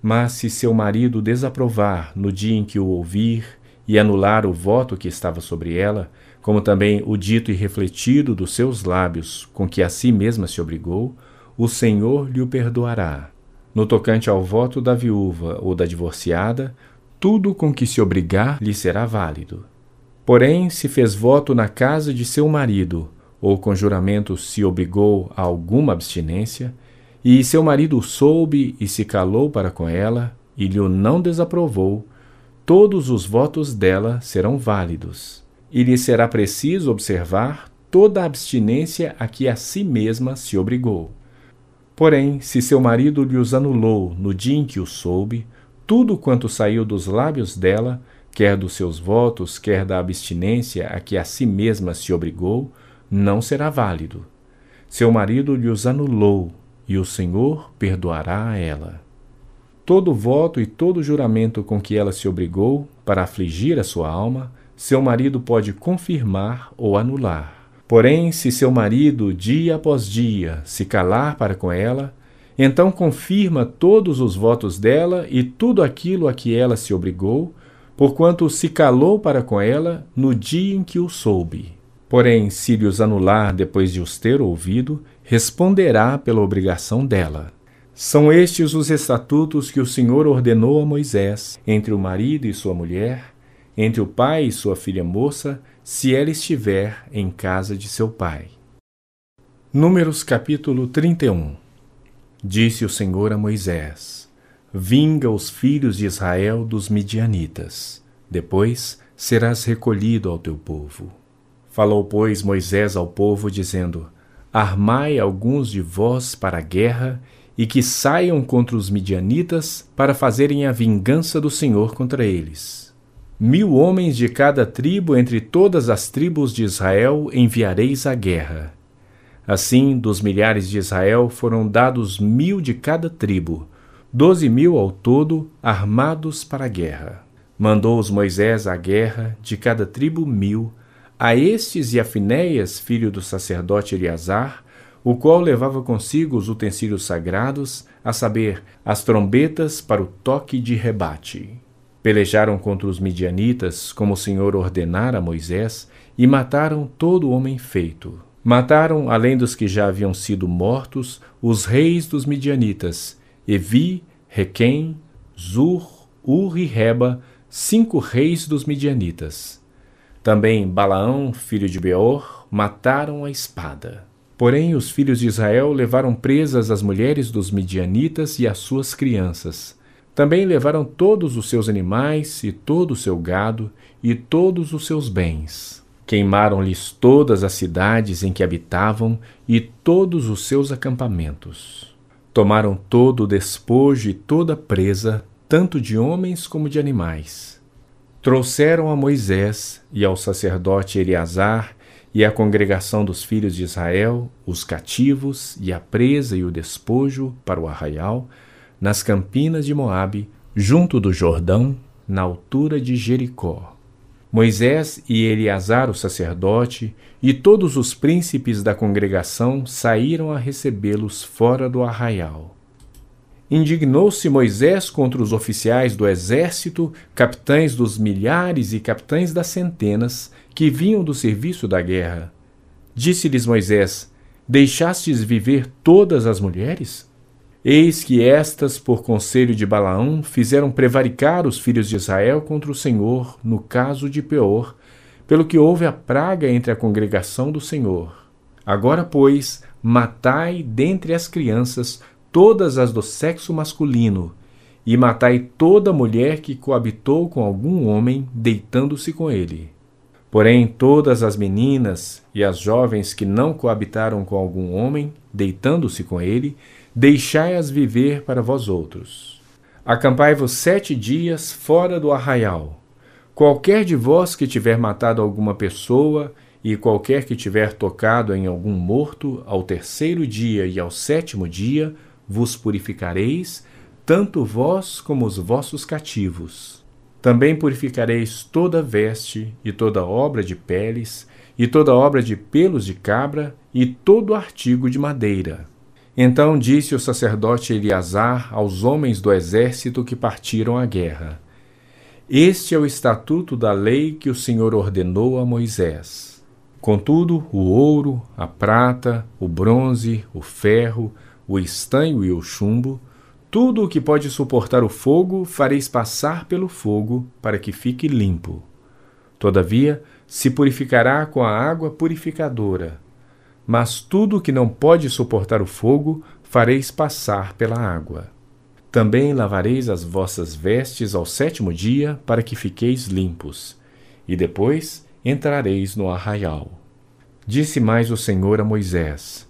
Mas 0.00 0.32
se 0.32 0.48
seu 0.48 0.72
marido 0.72 1.20
desaprovar 1.20 2.12
no 2.14 2.30
dia 2.30 2.56
em 2.56 2.64
que 2.64 2.78
o 2.78 2.86
ouvir 2.86 3.44
e 3.86 3.98
anular 3.98 4.46
o 4.46 4.52
voto 4.52 4.96
que 4.96 5.08
estava 5.08 5.40
sobre 5.40 5.76
ela, 5.76 6.10
como 6.40 6.60
também 6.60 7.02
o 7.04 7.16
dito 7.16 7.50
e 7.50 7.54
refletido 7.54 8.34
dos 8.34 8.54
seus 8.54 8.84
lábios, 8.84 9.48
com 9.52 9.68
que 9.68 9.82
a 9.82 9.88
si 9.88 10.12
mesma 10.12 10.46
se 10.46 10.60
obrigou, 10.60 11.14
o 11.56 11.68
Senhor 11.68 12.30
lhe 12.30 12.40
o 12.40 12.46
perdoará. 12.46 13.30
No 13.74 13.84
tocante 13.84 14.30
ao 14.30 14.42
voto 14.42 14.80
da 14.80 14.94
viúva 14.94 15.58
ou 15.60 15.74
da 15.74 15.84
divorciada, 15.84 16.74
tudo 17.18 17.54
com 17.54 17.72
que 17.72 17.86
se 17.86 18.00
obrigar 18.00 18.58
lhe 18.60 18.74
será 18.74 19.06
válido. 19.06 19.64
Porém, 20.24 20.70
se 20.70 20.88
fez 20.88 21.14
voto 21.14 21.54
na 21.54 21.68
casa 21.68 22.12
de 22.12 22.24
seu 22.24 22.48
marido, 22.48 23.08
ou 23.40 23.58
com 23.58 23.74
juramento 23.74 24.36
se 24.36 24.64
obrigou 24.64 25.32
a 25.36 25.42
alguma 25.42 25.92
abstinência, 25.92 26.74
e 27.24 27.42
seu 27.42 27.62
marido 27.62 28.00
soube 28.02 28.76
e 28.78 28.86
se 28.86 29.04
calou 29.04 29.50
para 29.50 29.70
com 29.70 29.88
ela, 29.88 30.36
e 30.56 30.66
lhe 30.66 30.80
o 30.80 30.88
não 30.88 31.20
desaprovou, 31.20 32.06
todos 32.66 33.10
os 33.10 33.24
votos 33.24 33.74
dela 33.74 34.20
serão 34.20 34.58
válidos 34.58 35.46
e 35.70 35.82
lhe 35.82 35.96
será 35.98 36.26
preciso 36.26 36.90
observar 36.90 37.70
toda 37.90 38.22
a 38.22 38.24
abstinência 38.24 39.14
a 39.18 39.26
que 39.26 39.48
a 39.48 39.56
si 39.56 39.84
mesma 39.84 40.36
se 40.36 40.56
obrigou. 40.56 41.12
Porém, 41.94 42.40
se 42.40 42.62
seu 42.62 42.80
marido 42.80 43.24
lhe 43.24 43.36
os 43.36 43.54
anulou 43.54 44.14
no 44.18 44.32
dia 44.32 44.56
em 44.56 44.64
que 44.64 44.78
o 44.78 44.86
soube, 44.86 45.46
tudo 45.88 46.18
quanto 46.18 46.50
saiu 46.50 46.84
dos 46.84 47.06
lábios 47.06 47.56
dela, 47.56 48.02
quer 48.30 48.58
dos 48.58 48.74
seus 48.74 48.98
votos, 48.98 49.58
quer 49.58 49.86
da 49.86 49.98
abstinência 49.98 50.86
a 50.86 51.00
que 51.00 51.16
a 51.16 51.24
si 51.24 51.46
mesma 51.46 51.94
se 51.94 52.12
obrigou, 52.12 52.70
não 53.10 53.40
será 53.40 53.70
válido. 53.70 54.26
Seu 54.86 55.10
marido 55.10 55.56
lhe 55.56 55.66
os 55.66 55.86
anulou, 55.86 56.52
e 56.86 56.98
o 56.98 57.06
Senhor 57.06 57.70
perdoará 57.78 58.50
a 58.50 58.58
ela. 58.58 59.00
Todo 59.86 60.12
voto 60.12 60.60
e 60.60 60.66
todo 60.66 61.02
juramento 61.02 61.64
com 61.64 61.80
que 61.80 61.96
ela 61.96 62.12
se 62.12 62.28
obrigou 62.28 62.86
para 63.02 63.22
afligir 63.22 63.78
a 63.78 63.82
sua 63.82 64.10
alma, 64.10 64.52
seu 64.76 65.00
marido 65.00 65.40
pode 65.40 65.72
confirmar 65.72 66.70
ou 66.76 66.98
anular. 66.98 67.70
Porém, 67.88 68.30
se 68.30 68.52
seu 68.52 68.70
marido, 68.70 69.32
dia 69.32 69.76
após 69.76 70.06
dia, 70.06 70.60
se 70.66 70.84
calar 70.84 71.36
para 71.36 71.54
com 71.54 71.72
ela, 71.72 72.12
então 72.58 72.90
confirma 72.90 73.64
todos 73.64 74.20
os 74.20 74.34
votos 74.34 74.80
dela 74.80 75.26
e 75.30 75.44
tudo 75.44 75.80
aquilo 75.80 76.26
a 76.26 76.34
que 76.34 76.56
ela 76.56 76.76
se 76.76 76.92
obrigou, 76.92 77.54
porquanto 77.96 78.50
se 78.50 78.68
calou 78.68 79.20
para 79.20 79.42
com 79.42 79.60
ela 79.60 80.04
no 80.16 80.34
dia 80.34 80.74
em 80.74 80.82
que 80.82 80.98
o 80.98 81.08
soube. 81.08 81.78
Porém, 82.08 82.50
se 82.50 82.74
lhe 82.74 82.86
os 82.86 83.00
anular 83.00 83.54
depois 83.54 83.92
de 83.92 84.00
os 84.00 84.18
ter 84.18 84.40
ouvido, 84.40 85.02
responderá 85.22 86.18
pela 86.18 86.40
obrigação 86.40 87.06
dela. 87.06 87.52
São 87.94 88.32
estes 88.32 88.74
os 88.74 88.90
estatutos 88.90 89.70
que 89.70 89.80
o 89.80 89.86
Senhor 89.86 90.26
ordenou 90.26 90.80
a 90.80 90.86
Moisés 90.86 91.60
entre 91.66 91.92
o 91.92 91.98
marido 91.98 92.46
e 92.46 92.54
sua 92.54 92.72
mulher, 92.72 93.34
entre 93.76 94.00
o 94.00 94.06
pai 94.06 94.44
e 94.44 94.52
sua 94.52 94.74
filha 94.74 95.04
moça, 95.04 95.60
se 95.84 96.14
ela 96.14 96.30
estiver 96.30 97.04
em 97.12 97.30
casa 97.30 97.76
de 97.76 97.88
seu 97.88 98.08
pai. 98.08 98.46
Números 99.72 100.22
capítulo 100.24 100.86
31 100.86 101.67
Disse 102.42 102.84
o 102.84 102.88
Senhor 102.88 103.32
a 103.32 103.38
Moisés: 103.38 104.28
Vinga 104.72 105.28
os 105.28 105.50
filhos 105.50 105.96
de 105.96 106.06
Israel 106.06 106.64
dos 106.64 106.88
midianitas. 106.88 108.02
Depois 108.30 109.00
serás 109.16 109.64
recolhido 109.64 110.30
ao 110.30 110.38
teu 110.38 110.56
povo. 110.56 111.10
Falou, 111.68 112.04
pois, 112.04 112.42
Moisés 112.42 112.96
ao 112.96 113.08
povo, 113.08 113.50
dizendo: 113.50 114.08
Armai 114.52 115.18
alguns 115.18 115.68
de 115.68 115.80
vós 115.80 116.36
para 116.36 116.58
a 116.58 116.62
guerra 116.62 117.20
e 117.56 117.66
que 117.66 117.82
saiam 117.82 118.40
contra 118.40 118.76
os 118.76 118.88
midianitas 118.88 119.88
para 119.96 120.14
fazerem 120.14 120.64
a 120.64 120.70
vingança 120.70 121.40
do 121.40 121.50
Senhor 121.50 121.92
contra 121.92 122.24
eles. 122.24 122.94
Mil 123.38 123.74
homens 123.74 124.16
de 124.16 124.28
cada 124.28 124.64
tribo 124.64 125.16
entre 125.16 125.40
todas 125.40 125.88
as 125.88 126.08
tribos 126.08 126.54
de 126.54 126.62
Israel 126.62 127.30
enviareis 127.32 128.06
à 128.06 128.14
guerra. 128.14 128.77
Assim, 129.48 129.98
dos 129.98 130.20
milhares 130.20 130.68
de 130.68 130.76
Israel 130.76 131.30
foram 131.30 131.66
dados 131.66 132.18
mil 132.18 132.60
de 132.60 132.74
cada 132.74 133.08
tribo, 133.08 133.66
doze 134.12 134.46
mil 134.46 134.76
ao 134.76 134.92
todo, 134.92 135.50
armados 135.62 136.44
para 136.44 136.66
a 136.66 136.68
guerra. 136.68 137.24
Mandou-os 137.58 138.10
Moisés 138.10 138.66
à 138.66 138.76
guerra, 138.76 139.38
de 139.40 139.56
cada 139.56 139.86
tribo 139.86 140.26
mil, 140.26 140.70
a 141.18 141.34
estes 141.34 141.94
e 141.94 141.98
a 141.98 142.04
Finéias, 142.04 142.78
filho 142.78 143.10
do 143.10 143.22
sacerdote 143.22 143.94
Eleazar, 143.94 144.62
o 145.02 145.16
qual 145.16 145.40
levava 145.40 145.80
consigo 145.80 146.36
os 146.36 146.50
utensílios 146.50 147.06
sagrados, 147.06 147.86
a 148.04 148.12
saber, 148.12 148.62
as 148.84 149.02
trombetas 149.02 149.80
para 149.80 150.02
o 150.02 150.08
toque 150.22 150.60
de 150.60 150.74
rebate. 150.74 151.58
Pelejaram 152.02 152.58
contra 152.58 152.86
os 152.86 153.00
midianitas, 153.00 153.94
como 153.94 154.12
o 154.12 154.16
Senhor 154.16 154.54
ordenara 154.54 155.16
a 155.16 155.22
Moisés, 155.22 155.90
e 156.18 156.26
mataram 156.26 156.86
todo 156.98 157.30
homem 157.30 157.56
feito. 157.56 158.27
Mataram, 158.48 159.10
além 159.10 159.36
dos 159.36 159.54
que 159.54 159.68
já 159.68 159.88
haviam 159.88 160.14
sido 160.14 160.48
mortos, 160.48 161.20
os 161.42 161.66
reis 161.66 162.06
dos 162.06 162.24
midianitas, 162.24 163.20
Evi, 163.46 164.02
Requem, 164.26 164.96
Zur, 165.38 166.08
Ur 166.24 166.56
e 166.56 166.64
Reba, 166.64 167.20
cinco 167.50 167.98
reis 167.98 168.48
dos 168.48 168.64
midianitas. 168.64 169.62
Também 170.22 170.66
Balaão, 170.66 171.30
filho 171.30 171.68
de 171.68 171.78
Beor, 171.78 172.46
mataram 172.50 173.26
a 173.26 173.30
espada. 173.30 174.06
Porém, 174.38 174.74
os 174.74 174.90
filhos 174.90 175.20
de 175.20 175.26
Israel 175.26 175.70
levaram 175.70 176.14
presas 176.14 176.70
as 176.70 176.80
mulheres 176.80 177.30
dos 177.30 177.50
midianitas 177.50 178.38
e 178.38 178.48
as 178.48 178.56
suas 178.56 178.94
crianças. 178.94 179.78
Também 180.14 180.46
levaram 180.46 180.86
todos 180.86 181.36
os 181.36 181.50
seus 181.50 181.68
animais 181.68 182.42
e 182.42 182.50
todo 182.50 182.92
o 182.92 182.96
seu 182.96 183.18
gado 183.18 183.70
e 184.02 184.14
todos 184.14 184.72
os 184.72 184.86
seus 184.86 185.10
bens. 185.10 185.77
Queimaram-lhes 186.08 186.90
todas 186.90 187.44
as 187.44 187.52
cidades 187.52 188.22
em 188.22 188.32
que 188.32 188.42
habitavam 188.42 189.18
e 189.46 189.60
todos 189.60 190.30
os 190.30 190.46
seus 190.46 190.72
acampamentos. 190.72 191.94
Tomaram 192.32 192.80
todo 192.88 193.24
o 193.24 193.26
despojo 193.26 194.08
e 194.08 194.14
toda 194.14 194.54
a 194.54 194.56
presa, 194.56 195.22
tanto 195.46 195.78
de 195.78 195.98
homens 195.98 196.46
como 196.46 196.66
de 196.66 196.80
animais. 196.80 197.60
Trouxeram 198.22 198.90
a 198.90 198.96
Moisés 198.96 199.82
e 199.92 200.02
ao 200.02 200.16
sacerdote 200.16 200.98
Eleazar 200.98 201.76
e 202.14 202.24
à 202.24 202.32
congregação 202.32 203.04
dos 203.04 203.22
filhos 203.22 203.54
de 203.54 203.64
Israel 203.64 204.30
os 204.46 204.64
cativos 204.64 205.58
e 205.60 205.74
a 205.74 205.78
presa 205.78 206.38
e 206.38 206.42
o 206.42 206.50
despojo 206.50 207.36
para 207.44 207.60
o 207.60 207.68
arraial, 207.68 208.26
nas 208.80 209.02
campinas 209.02 209.66
de 209.66 209.74
Moabe, 209.74 210.26
junto 210.56 210.98
do 210.98 211.12
Jordão, 211.12 211.76
na 212.08 212.22
altura 212.22 212.80
de 212.80 212.96
Jericó. 212.96 213.77
Moisés 214.30 215.02
e 215.08 215.24
Eleazar, 215.24 215.88
o 215.88 215.94
sacerdote, 215.94 216.94
e 217.22 217.32
todos 217.32 217.76
os 217.76 217.94
príncipes 217.94 218.62
da 218.62 218.74
congregação 218.74 219.64
saíram 219.64 220.30
a 220.30 220.38
recebê-los 220.38 221.22
fora 221.22 221.68
do 221.68 221.82
arraial. 221.82 222.54
Indignou-se 223.50 224.28
Moisés 224.28 224.90
contra 224.90 225.22
os 225.22 225.32
oficiais 225.32 225.96
do 225.96 226.06
exército, 226.06 226.92
capitães 227.14 227.74
dos 227.74 227.96
milhares 227.96 228.74
e 228.74 228.80
capitães 228.80 229.32
das 229.32 229.46
centenas, 229.46 230.30
que 230.54 230.68
vinham 230.68 231.02
do 231.02 231.14
serviço 231.14 231.66
da 231.66 231.80
guerra. 231.80 232.30
Disse-lhes 232.94 233.46
Moisés: 233.46 234.12
Deixastes 234.46 235.22
viver 235.22 235.66
todas 235.82 236.26
as 236.26 236.40
mulheres? 236.40 237.07
Eis 237.70 238.02
que 238.02 238.24
estas, 238.24 238.78
por 238.78 239.02
conselho 239.02 239.54
de 239.54 239.66
Balaão, 239.66 240.22
fizeram 240.22 240.70
prevaricar 240.70 241.46
os 241.46 241.58
filhos 241.58 241.86
de 241.86 241.96
Israel 241.96 242.40
contra 242.40 242.70
o 242.70 242.74
Senhor, 242.74 243.38
no 243.44 243.58
caso 243.58 244.08
de 244.08 244.22
Peor, 244.22 244.74
pelo 245.26 245.44
que 245.44 245.58
houve 245.58 245.84
a 245.84 245.92
praga 245.92 246.48
entre 246.48 246.72
a 246.72 246.76
congregação 246.76 247.52
do 247.52 247.60
Senhor. 247.60 248.10
Agora, 248.64 249.04
pois, 249.04 249.62
matai 249.82 250.62
dentre 250.62 251.12
as 251.12 251.28
crianças 251.28 252.02
todas 252.32 252.78
as 252.78 252.90
do 252.90 253.02
sexo 253.02 253.52
masculino, 253.52 254.32
e 254.86 254.96
matai 254.96 255.38
toda 255.58 255.92
mulher 255.92 256.40
que 256.40 256.54
coabitou 256.54 257.28
com 257.28 257.44
algum 257.44 257.86
homem, 257.86 258.26
deitando-se 258.32 259.12
com 259.12 259.30
ele. 259.30 259.68
Porém, 260.30 260.66
todas 260.66 261.22
as 261.22 261.36
meninas 261.36 262.22
e 262.34 262.42
as 262.42 262.58
jovens 262.58 263.12
que 263.12 263.26
não 263.26 263.52
coabitaram 263.52 264.24
com 264.24 264.36
algum 264.36 264.72
homem, 264.72 265.12
deitando-se 265.34 266.02
com 266.02 266.18
ele, 266.18 266.56
deixai-as 266.98 267.70
viver 267.70 268.22
para 268.22 268.42
vós 268.42 268.68
outros. 268.68 269.40
Acampai-vos 269.84 270.50
sete 270.50 270.96
dias 270.96 271.52
fora 271.52 272.00
do 272.00 272.10
arraial. 272.10 272.82
Qualquer 273.36 273.84
de 273.84 273.94
vós 273.94 274.34
que 274.34 274.48
tiver 274.48 274.76
matado 274.76 275.22
alguma 275.22 275.54
pessoa, 275.54 276.34
e 276.62 276.76
qualquer 276.76 277.24
que 277.24 277.36
tiver 277.36 277.72
tocado 277.72 278.34
em 278.34 278.48
algum 278.48 278.72
morto, 278.72 279.44
ao 279.46 279.62
terceiro 279.62 280.26
dia 280.26 280.66
e 280.66 280.80
ao 280.80 280.90
sétimo 280.90 281.48
dia, 281.48 281.94
vos 282.28 282.56
purificareis, 282.56 283.64
tanto 284.04 284.44
vós 284.44 285.00
como 285.00 285.24
os 285.24 285.38
vossos 285.38 285.84
cativos. 285.84 286.84
Também 287.22 287.54
purificareis 287.54 288.42
toda 288.42 288.82
veste, 288.82 289.54
e 289.64 289.70
toda 289.70 290.04
obra 290.04 290.42
de 290.42 290.56
peles, 290.56 291.28
e 291.56 291.68
toda 291.68 291.94
obra 291.94 292.20
de 292.20 292.34
pelos 292.34 292.84
de 292.84 292.94
cabra, 292.94 293.54
e 293.72 293.86
todo 293.86 294.34
artigo 294.34 294.90
de 294.90 294.98
madeira. 294.98 295.77
Então 296.20 296.58
disse 296.58 296.96
o 296.96 296.98
sacerdote 296.98 297.72
Eleazar 297.72 298.52
aos 298.52 298.82
homens 298.82 299.20
do 299.20 299.32
exército 299.32 300.02
que 300.02 300.16
partiram 300.16 300.76
à 300.76 300.84
guerra: 300.84 301.40
Este 302.28 302.74
é 302.74 302.78
o 302.78 302.84
estatuto 302.84 303.56
da 303.56 303.70
lei 303.70 304.14
que 304.14 304.28
o 304.28 304.34
Senhor 304.34 304.74
ordenou 304.74 305.38
a 305.38 305.46
Moisés. 305.46 306.44
Contudo, 306.80 307.46
o 307.52 307.58
ouro, 307.58 308.20
a 308.36 308.48
prata, 308.48 309.24
o 309.38 309.46
bronze, 309.46 310.24
o 310.34 310.42
ferro, 310.42 311.14
o 311.46 311.56
estanho 311.56 312.24
e 312.24 312.32
o 312.32 312.42
chumbo, 312.42 313.00
tudo 313.48 313.84
o 313.84 313.88
que 313.88 314.00
pode 314.00 314.28
suportar 314.28 314.82
o 314.82 314.88
fogo 314.88 315.44
fareis 315.44 315.86
passar 315.86 316.46
pelo 316.46 316.66
fogo, 316.66 317.28
para 317.40 317.60
que 317.60 317.70
fique 317.70 318.08
limpo. 318.08 318.60
Todavia, 319.38 320.02
se 320.26 320.50
purificará 320.50 321.24
com 321.26 321.44
a 321.44 321.56
água 321.56 321.92
purificadora. 321.92 322.98
Mas 323.70 324.00
tudo 324.00 324.38
o 324.38 324.40
que 324.40 324.50
não 324.50 324.66
pode 324.66 325.10
suportar 325.10 325.60
o 325.60 325.66
fogo 325.66 326.24
fareis 326.42 326.90
passar 326.90 327.52
pela 327.52 327.78
água. 327.78 328.30
Também 328.90 329.34
lavareis 329.34 329.90
as 329.90 330.02
vossas 330.02 330.54
vestes 330.54 331.14
ao 331.14 331.26
sétimo 331.26 331.70
dia, 331.70 332.18
para 332.24 332.42
que 332.42 332.56
fiqueis 332.56 333.08
limpos, 333.08 333.76
e 334.26 334.34
depois 334.34 335.06
entrareis 335.22 335.96
no 335.96 336.08
arraial. 336.08 336.80
Disse 337.46 337.78
mais 337.78 338.10
o 338.10 338.16
Senhor 338.16 338.58
a 338.58 338.64
Moisés: 338.64 339.46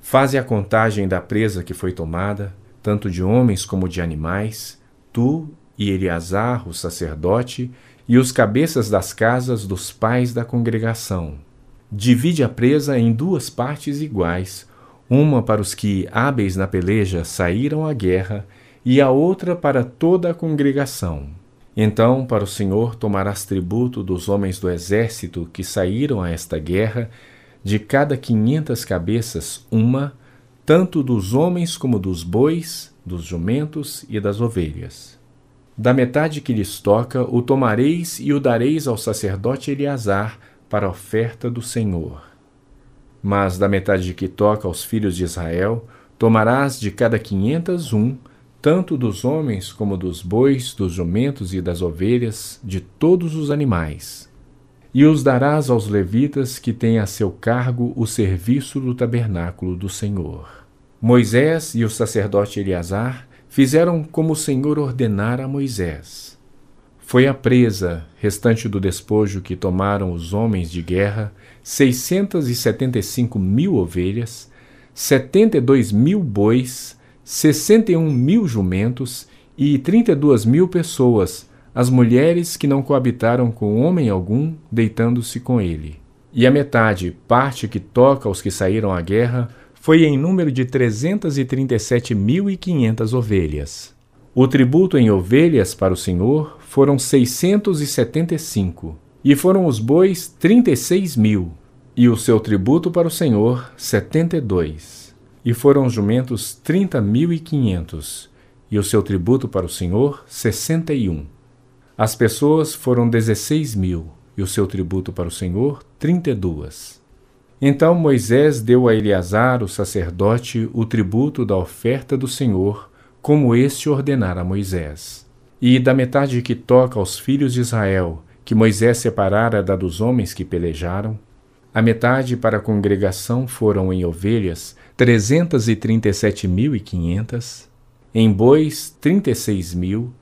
Faze 0.00 0.38
a 0.38 0.42
contagem 0.42 1.06
da 1.06 1.20
presa 1.20 1.62
que 1.62 1.74
foi 1.74 1.92
tomada, 1.92 2.56
tanto 2.82 3.10
de 3.10 3.22
homens 3.22 3.66
como 3.66 3.86
de 3.86 4.00
animais, 4.00 4.80
tu 5.12 5.50
e 5.76 5.90
Eleazar, 5.90 6.66
o 6.66 6.72
sacerdote, 6.72 7.70
e 8.08 8.16
os 8.16 8.32
cabeças 8.32 8.88
das 8.88 9.12
casas 9.12 9.66
dos 9.66 9.92
pais 9.92 10.32
da 10.32 10.46
congregação. 10.46 11.49
Divide 11.92 12.44
a 12.44 12.48
presa 12.48 12.98
em 12.98 13.12
duas 13.12 13.50
partes 13.50 14.00
iguais, 14.00 14.68
uma 15.08 15.42
para 15.42 15.60
os 15.60 15.74
que, 15.74 16.08
hábeis 16.12 16.54
na 16.54 16.68
peleja, 16.68 17.24
saíram 17.24 17.84
à 17.84 17.92
guerra, 17.92 18.46
e 18.84 19.00
a 19.00 19.10
outra 19.10 19.56
para 19.56 19.82
toda 19.82 20.30
a 20.30 20.34
congregação. 20.34 21.28
Então, 21.76 22.24
para 22.24 22.44
o 22.44 22.46
Senhor 22.46 22.94
tomarás 22.94 23.44
tributo 23.44 24.02
dos 24.02 24.28
homens 24.28 24.60
do 24.60 24.70
exército 24.70 25.48
que 25.52 25.64
saíram 25.64 26.22
a 26.22 26.30
esta 26.30 26.58
guerra, 26.58 27.10
de 27.62 27.78
cada 27.78 28.16
quinhentas 28.16 28.84
cabeças, 28.84 29.66
uma, 29.70 30.14
tanto 30.64 31.02
dos 31.02 31.34
homens 31.34 31.76
como 31.76 31.98
dos 31.98 32.22
bois, 32.22 32.94
dos 33.04 33.24
jumentos 33.24 34.04
e 34.08 34.20
das 34.20 34.40
ovelhas. 34.40 35.18
Da 35.76 35.92
metade 35.92 36.40
que 36.40 36.52
lhes 36.52 36.78
toca, 36.78 37.22
o 37.22 37.42
tomareis 37.42 38.20
e 38.20 38.32
o 38.32 38.38
dareis 38.38 38.86
ao 38.86 38.96
sacerdote 38.96 39.70
Eleazar 39.70 40.38
para 40.70 40.86
a 40.86 40.90
oferta 40.90 41.50
do 41.50 41.60
Senhor. 41.60 42.22
Mas 43.22 43.58
da 43.58 43.68
metade 43.68 44.14
que 44.14 44.28
toca 44.28 44.66
aos 44.66 44.82
filhos 44.82 45.14
de 45.14 45.24
Israel, 45.24 45.86
tomarás 46.18 46.80
de 46.80 46.90
cada 46.90 47.18
quinhentas 47.18 47.92
um, 47.92 48.16
tanto 48.62 48.96
dos 48.96 49.22
homens 49.22 49.70
como 49.70 49.98
dos 49.98 50.22
bois, 50.22 50.72
dos 50.72 50.94
jumentos 50.94 51.52
e 51.52 51.60
das 51.60 51.82
ovelhas, 51.82 52.58
de 52.64 52.80
todos 52.80 53.34
os 53.34 53.50
animais 53.50 54.30
e 54.92 55.04
os 55.04 55.22
darás 55.22 55.70
aos 55.70 55.86
levitas 55.88 56.58
que 56.58 56.72
têm 56.72 56.98
a 56.98 57.06
seu 57.06 57.30
cargo 57.30 57.92
o 57.96 58.06
serviço 58.06 58.80
do 58.80 58.94
tabernáculo 58.94 59.76
do 59.76 59.88
Senhor. 59.88 60.66
Moisés 61.00 61.74
e 61.74 61.84
o 61.84 61.90
sacerdote 61.90 62.60
Eleazar 62.60 63.28
fizeram 63.48 64.02
como 64.02 64.32
o 64.32 64.36
Senhor 64.36 64.78
ordenara 64.78 65.44
a 65.44 65.48
Moisés. 65.48 66.38
Foi 67.10 67.26
a 67.26 67.34
presa, 67.34 68.04
restante 68.20 68.68
do 68.68 68.78
despojo 68.78 69.40
que 69.40 69.56
tomaram 69.56 70.12
os 70.12 70.32
homens 70.32 70.70
de 70.70 70.80
guerra, 70.80 71.32
seiscentas 71.60 72.46
e 72.46 72.54
setenta 72.54 73.00
e 73.00 73.02
cinco 73.02 73.36
mil 73.36 73.74
ovelhas, 73.74 74.48
setenta 74.94 75.58
e 75.58 75.60
dois 75.60 75.90
mil 75.90 76.22
bois, 76.22 76.96
sessenta 77.24 77.90
e 77.90 77.96
um 77.96 78.12
mil 78.12 78.46
jumentos 78.46 79.26
e 79.58 79.76
trinta 79.76 80.12
e 80.12 80.14
duas 80.14 80.44
mil 80.44 80.68
pessoas, 80.68 81.50
as 81.74 81.90
mulheres 81.90 82.56
que 82.56 82.68
não 82.68 82.80
coabitaram 82.80 83.50
com 83.50 83.80
homem 83.82 84.08
algum, 84.08 84.54
deitando-se 84.70 85.40
com 85.40 85.60
ele. 85.60 85.96
E 86.32 86.46
a 86.46 86.50
metade, 86.52 87.16
parte 87.26 87.66
que 87.66 87.80
toca 87.80 88.28
aos 88.28 88.40
que 88.40 88.52
saíram 88.52 88.92
à 88.92 89.00
guerra, 89.00 89.48
foi 89.74 90.04
em 90.04 90.16
número 90.16 90.52
de 90.52 90.64
trezentas 90.64 91.38
e 91.38 91.44
trinta 91.44 91.74
e 91.74 91.78
sete 91.80 92.14
mil 92.14 92.48
e 92.48 92.56
quinhentas 92.56 93.12
ovelhas. 93.12 93.98
O 94.42 94.48
tributo 94.48 94.96
em 94.96 95.10
ovelhas 95.10 95.74
para 95.74 95.92
o 95.92 95.96
Senhor 95.98 96.56
foram 96.60 96.98
seiscentos 96.98 97.82
e 97.82 97.86
setenta 97.86 98.34
e 98.34 98.38
cinco, 98.38 98.96
e 99.22 99.36
foram 99.36 99.66
os 99.66 99.78
bois 99.78 100.28
trinta 100.28 100.70
e 100.70 100.76
seis 100.78 101.14
mil, 101.14 101.52
e 101.94 102.08
o 102.08 102.16
seu 102.16 102.40
tributo 102.40 102.90
para 102.90 103.06
o 103.06 103.10
Senhor 103.10 103.70
setenta 103.76 104.38
e 104.38 104.40
dois, 104.40 105.14
e 105.44 105.52
foram 105.52 105.84
os 105.84 105.92
jumentos 105.92 106.54
trinta 106.54 107.02
mil 107.02 107.34
e 107.34 107.38
quinhentos, 107.38 108.30
e 108.70 108.78
o 108.78 108.82
seu 108.82 109.02
tributo 109.02 109.46
para 109.46 109.66
o 109.66 109.68
Senhor 109.68 110.24
sessenta 110.26 110.94
e 110.94 111.06
um. 111.10 111.26
As 111.94 112.14
pessoas 112.14 112.74
foram 112.74 113.10
dezesseis 113.10 113.74
mil, 113.74 114.06
e 114.38 114.42
o 114.42 114.46
seu 114.46 114.66
tributo 114.66 115.12
para 115.12 115.28
o 115.28 115.30
Senhor, 115.30 115.82
trinta 115.98 116.30
e 116.30 116.34
duas. 116.34 116.98
Então 117.60 117.94
Moisés 117.94 118.62
deu 118.62 118.88
a 118.88 118.94
Eleazar, 118.94 119.62
o 119.62 119.68
sacerdote, 119.68 120.66
o 120.72 120.86
tributo 120.86 121.44
da 121.44 121.58
oferta 121.58 122.16
do 122.16 122.26
Senhor, 122.26 122.89
como 123.22 123.54
este 123.54 123.88
ordenara 123.88 124.40
a 124.40 124.44
Moisés. 124.44 125.26
E 125.60 125.78
da 125.78 125.92
metade 125.92 126.40
que 126.42 126.54
toca 126.54 126.98
aos 126.98 127.18
filhos 127.18 127.52
de 127.52 127.60
Israel, 127.60 128.22
que 128.44 128.54
Moisés 128.54 128.98
separara 128.98 129.62
da 129.62 129.76
dos 129.76 130.00
homens 130.00 130.32
que 130.32 130.44
pelejaram, 130.44 131.18
a 131.72 131.80
metade 131.80 132.36
para 132.36 132.56
a 132.56 132.60
congregação 132.60 133.46
foram 133.46 133.92
em 133.92 134.04
ovelhas 134.04 134.74
trezentas 134.96 135.68
e 135.68 135.76
trinta 135.76 136.08
e 136.08 136.12
sete 136.12 136.48
mil 136.48 136.74
e 136.74 136.80
quinhentas, 136.80 137.68
em 138.12 138.32
bois 138.32 138.90
trinta 139.00 139.30
e 139.30 139.34
seis 139.34 139.72
mil, 139.72 140.12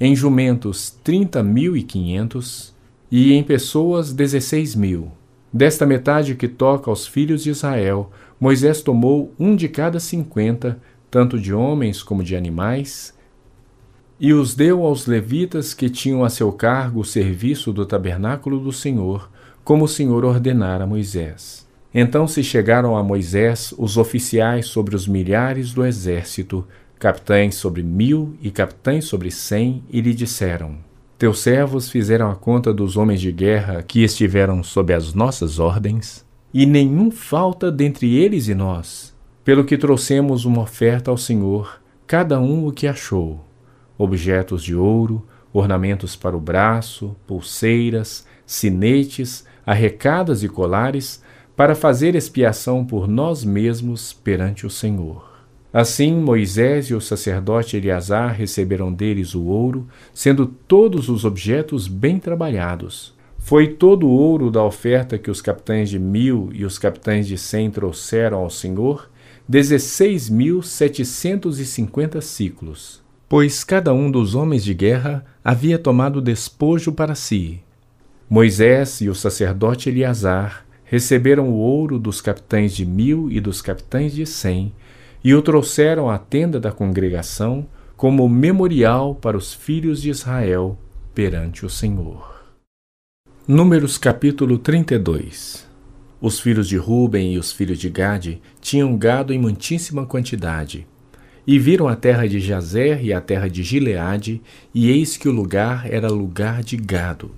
em 0.00 0.16
jumentos 0.16 0.96
trinta 1.04 1.42
mil 1.42 1.76
e 1.76 1.82
quinhentos, 1.82 2.74
e 3.10 3.32
em 3.32 3.42
pessoas 3.42 4.12
dezesseis 4.12 4.74
mil. 4.74 5.10
Desta 5.52 5.84
metade 5.84 6.34
que 6.34 6.46
toca 6.46 6.90
aos 6.90 7.06
filhos 7.06 7.42
de 7.42 7.50
Israel, 7.50 8.10
Moisés 8.40 8.80
tomou 8.80 9.34
um 9.38 9.56
de 9.56 9.68
cada 9.68 9.98
cinquenta, 9.98 10.80
tanto 11.10 11.38
de 11.38 11.52
homens 11.54 12.02
como 12.02 12.22
de 12.22 12.36
animais, 12.36 13.14
e 14.20 14.32
os 14.32 14.54
deu 14.54 14.84
aos 14.84 15.06
levitas 15.06 15.72
que 15.72 15.88
tinham 15.88 16.24
a 16.24 16.28
seu 16.28 16.50
cargo 16.50 17.00
o 17.00 17.04
serviço 17.04 17.72
do 17.72 17.86
tabernáculo 17.86 18.58
do 18.58 18.72
Senhor, 18.72 19.30
como 19.62 19.84
o 19.84 19.88
Senhor 19.88 20.24
ordenara 20.24 20.84
a 20.84 20.86
Moisés. 20.86 21.66
Então 21.94 22.26
se 22.26 22.42
chegaram 22.42 22.96
a 22.96 23.02
Moisés 23.02 23.72
os 23.78 23.96
oficiais 23.96 24.66
sobre 24.66 24.96
os 24.96 25.06
milhares 25.06 25.72
do 25.72 25.84
exército, 25.84 26.66
capitães 26.98 27.54
sobre 27.54 27.82
mil 27.82 28.36
e 28.42 28.50
capitães 28.50 29.04
sobre 29.04 29.30
cem, 29.30 29.82
e 29.88 30.00
lhe 30.00 30.12
disseram: 30.12 30.78
Teus 31.16 31.40
servos 31.40 31.88
fizeram 31.88 32.30
a 32.30 32.34
conta 32.34 32.72
dos 32.72 32.96
homens 32.96 33.20
de 33.20 33.30
guerra 33.32 33.82
que 33.82 34.02
estiveram 34.02 34.62
sob 34.62 34.92
as 34.92 35.14
nossas 35.14 35.58
ordens, 35.58 36.24
e 36.52 36.66
nenhum 36.66 37.10
falta 37.10 37.70
dentre 37.70 38.16
eles 38.16 38.48
e 38.48 38.54
nós, 38.54 39.07
pelo 39.48 39.64
que 39.64 39.78
trouxemos 39.78 40.44
uma 40.44 40.60
oferta 40.60 41.10
ao 41.10 41.16
Senhor, 41.16 41.80
cada 42.06 42.38
um 42.38 42.66
o 42.66 42.70
que 42.70 42.86
achou 42.86 43.46
objetos 43.96 44.62
de 44.62 44.76
ouro, 44.76 45.26
ornamentos 45.54 46.14
para 46.14 46.36
o 46.36 46.40
braço, 46.40 47.16
pulseiras, 47.26 48.26
sinetes, 48.44 49.46
arrecadas 49.64 50.42
e 50.42 50.50
colares, 50.50 51.22
para 51.56 51.74
fazer 51.74 52.14
expiação 52.14 52.84
por 52.84 53.08
nós 53.08 53.42
mesmos 53.42 54.12
perante 54.12 54.66
o 54.66 54.70
Senhor. 54.70 55.26
Assim 55.72 56.14
Moisés 56.14 56.90
e 56.90 56.94
o 56.94 57.00
sacerdote 57.00 57.74
Eleazar 57.74 58.34
receberam 58.34 58.92
deles 58.92 59.34
o 59.34 59.44
ouro, 59.44 59.88
sendo 60.12 60.44
todos 60.44 61.08
os 61.08 61.24
objetos 61.24 61.88
bem 61.88 62.18
trabalhados. 62.18 63.14
Foi 63.38 63.68
todo 63.68 64.06
o 64.06 64.10
ouro 64.10 64.50
da 64.50 64.62
oferta 64.62 65.16
que 65.16 65.30
os 65.30 65.40
capitães 65.40 65.88
de 65.88 65.98
mil 65.98 66.50
e 66.52 66.66
os 66.66 66.78
capitães 66.78 67.26
de 67.26 67.38
cem 67.38 67.70
trouxeram 67.70 68.40
ao 68.40 68.50
Senhor, 68.50 69.08
dezesseis 69.48 70.28
mil 70.28 70.62
setecentos 70.62 71.58
e 71.58 71.64
cinquenta 71.64 72.20
ciclos 72.20 73.02
pois 73.28 73.62
cada 73.62 73.92
um 73.92 74.10
dos 74.10 74.34
homens 74.34 74.64
de 74.64 74.72
guerra 74.72 75.24
havia 75.44 75.78
tomado 75.78 76.20
despojo 76.20 76.92
para 76.92 77.14
si. 77.14 77.60
Moisés 78.28 79.00
e 79.00 79.08
o 79.08 79.14
sacerdote 79.14 79.90
Eleazar 79.90 80.64
receberam 80.84 81.50
o 81.50 81.56
ouro 81.56 81.98
dos 81.98 82.20
capitães 82.20 82.74
de 82.74 82.86
mil 82.86 83.30
e 83.30 83.40
dos 83.40 83.60
capitães 83.60 84.14
de 84.14 84.24
cem 84.24 84.72
e 85.22 85.34
o 85.34 85.42
trouxeram 85.42 86.08
à 86.08 86.16
tenda 86.16 86.58
da 86.58 86.72
congregação 86.72 87.66
como 87.96 88.28
memorial 88.28 89.14
para 89.14 89.36
os 89.36 89.52
filhos 89.52 90.00
de 90.00 90.08
Israel 90.08 90.78
perante 91.14 91.66
o 91.66 91.70
Senhor. 91.70 92.46
Números 93.46 93.98
capítulo 93.98 94.56
32 94.56 95.67
Os 96.20 96.40
filhos 96.40 96.68
de 96.68 96.76
Ruben 96.76 97.34
e 97.34 97.38
os 97.38 97.52
filhos 97.52 97.78
de 97.78 97.88
Gade 97.88 98.40
tinham 98.60 98.96
gado 98.96 99.32
em 99.32 99.38
muitíssima 99.38 100.04
quantidade, 100.04 100.86
e 101.46 101.58
viram 101.58 101.86
a 101.86 101.94
terra 101.94 102.28
de 102.28 102.40
Jazer 102.40 103.04
e 103.04 103.12
a 103.12 103.20
terra 103.20 103.48
de 103.48 103.62
Gileade, 103.62 104.42
e 104.74 104.90
eis 104.90 105.16
que 105.16 105.28
o 105.28 105.32
lugar 105.32 105.90
era 105.90 106.08
lugar 106.08 106.62
de 106.62 106.76
gado. 106.76 107.30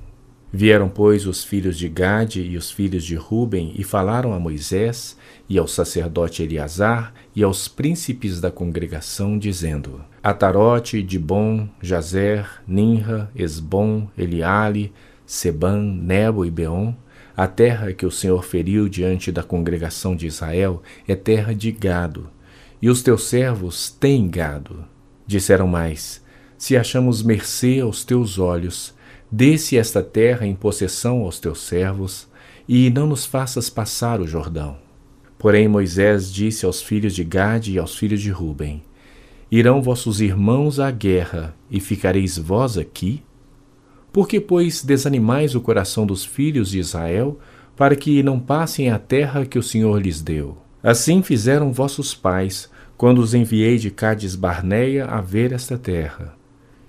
Vieram, 0.53 0.89
pois, 0.89 1.27
os 1.27 1.45
filhos 1.45 1.79
de 1.79 1.89
Gade 1.89 2.43
e 2.43 2.57
os 2.57 2.73
filhos 2.73 3.05
de 3.05 3.15
Ruben 3.15 3.73
e 3.79 3.85
falaram 3.85 4.33
a 4.33 4.41
Moisés 4.41 5.17
e 5.49 5.57
ao 5.57 5.69
sacerdote 5.69 6.43
Eleazar 6.43 7.15
e 7.37 7.45
aos 7.45 7.69
príncipes 7.69 8.41
da 8.41 8.51
congregação, 8.51 9.39
dizendo: 9.39 10.05
Atarote, 10.21 11.05
Dibon, 11.05 11.69
Jazer, 11.81 12.63
Ninra, 12.67 13.31
Esbom, 13.37 14.09
Eliale, 14.19 14.93
Seban, 15.25 15.83
Nebo 15.85 16.45
e 16.45 16.51
Beon, 16.51 16.95
a 17.41 17.47
terra 17.47 17.95
que 17.95 18.05
o 18.05 18.11
Senhor 18.11 18.45
feriu 18.45 18.87
diante 18.87 19.33
da 19.33 19.43
congregação 19.43 20.15
de 20.15 20.27
Israel 20.27 20.83
é 21.09 21.17
terra 21.17 21.55
de 21.55 21.73
gado 21.73 22.29
e 22.83 22.91
os 22.91 23.03
teus 23.03 23.29
servos 23.29 23.89
têm 23.89 24.29
gado. 24.29 24.85
Disseram 25.27 25.67
mais: 25.67 26.23
Se 26.59 26.77
achamos 26.77 27.23
mercê 27.23 27.81
aos 27.81 28.05
teus 28.05 28.39
olhos, 28.39 28.95
desce 29.33 29.79
esta 29.79 30.03
terra 30.03 30.47
em 30.47 30.55
possessão 30.55 31.23
aos 31.23 31.41
teus 31.41 31.63
servos, 31.63 32.29
e 32.69 32.91
não 32.91 33.07
nos 33.07 33.25
faças 33.25 33.71
passar 33.71 34.21
o 34.21 34.27
Jordão. 34.27 34.77
Porém 35.39 35.67
Moisés 35.67 36.31
disse 36.31 36.67
aos 36.67 36.83
filhos 36.83 37.15
de 37.15 37.25
Gade 37.25 37.73
e 37.73 37.79
aos 37.79 37.97
filhos 37.97 38.21
de 38.21 38.31
Ruben: 38.31 38.83
Irão 39.51 39.81
vossos 39.81 40.21
irmãos 40.21 40.79
à 40.79 40.91
guerra, 40.91 41.57
e 41.71 41.81
ficareis 41.81 42.37
vós 42.37 42.77
aqui? 42.77 43.23
Por 44.13 44.27
que, 44.27 44.41
pois, 44.41 44.83
desanimais 44.83 45.55
o 45.55 45.61
coração 45.61 46.05
dos 46.05 46.25
filhos 46.25 46.71
de 46.71 46.79
Israel, 46.79 47.39
para 47.77 47.95
que 47.95 48.23
não 48.23 48.41
passem 48.41 48.91
a 48.91 48.99
terra 48.99 49.47
que 49.47 49.59
o 49.59 49.63
Senhor 49.63 50.01
lhes 50.01 50.21
deu? 50.21 50.59
Assim 50.83 51.23
fizeram 51.23 51.73
vossos 51.73 52.15
pais, 52.15 52.69
quando 52.97 53.19
os 53.19 53.35
enviei 53.35 53.79
de 53.79 53.91
Cádiz 53.91 54.35
Barneia 54.35 55.07
a 55.07 55.21
ver 55.21 55.53
esta 55.53 55.79
terra. 55.79 56.35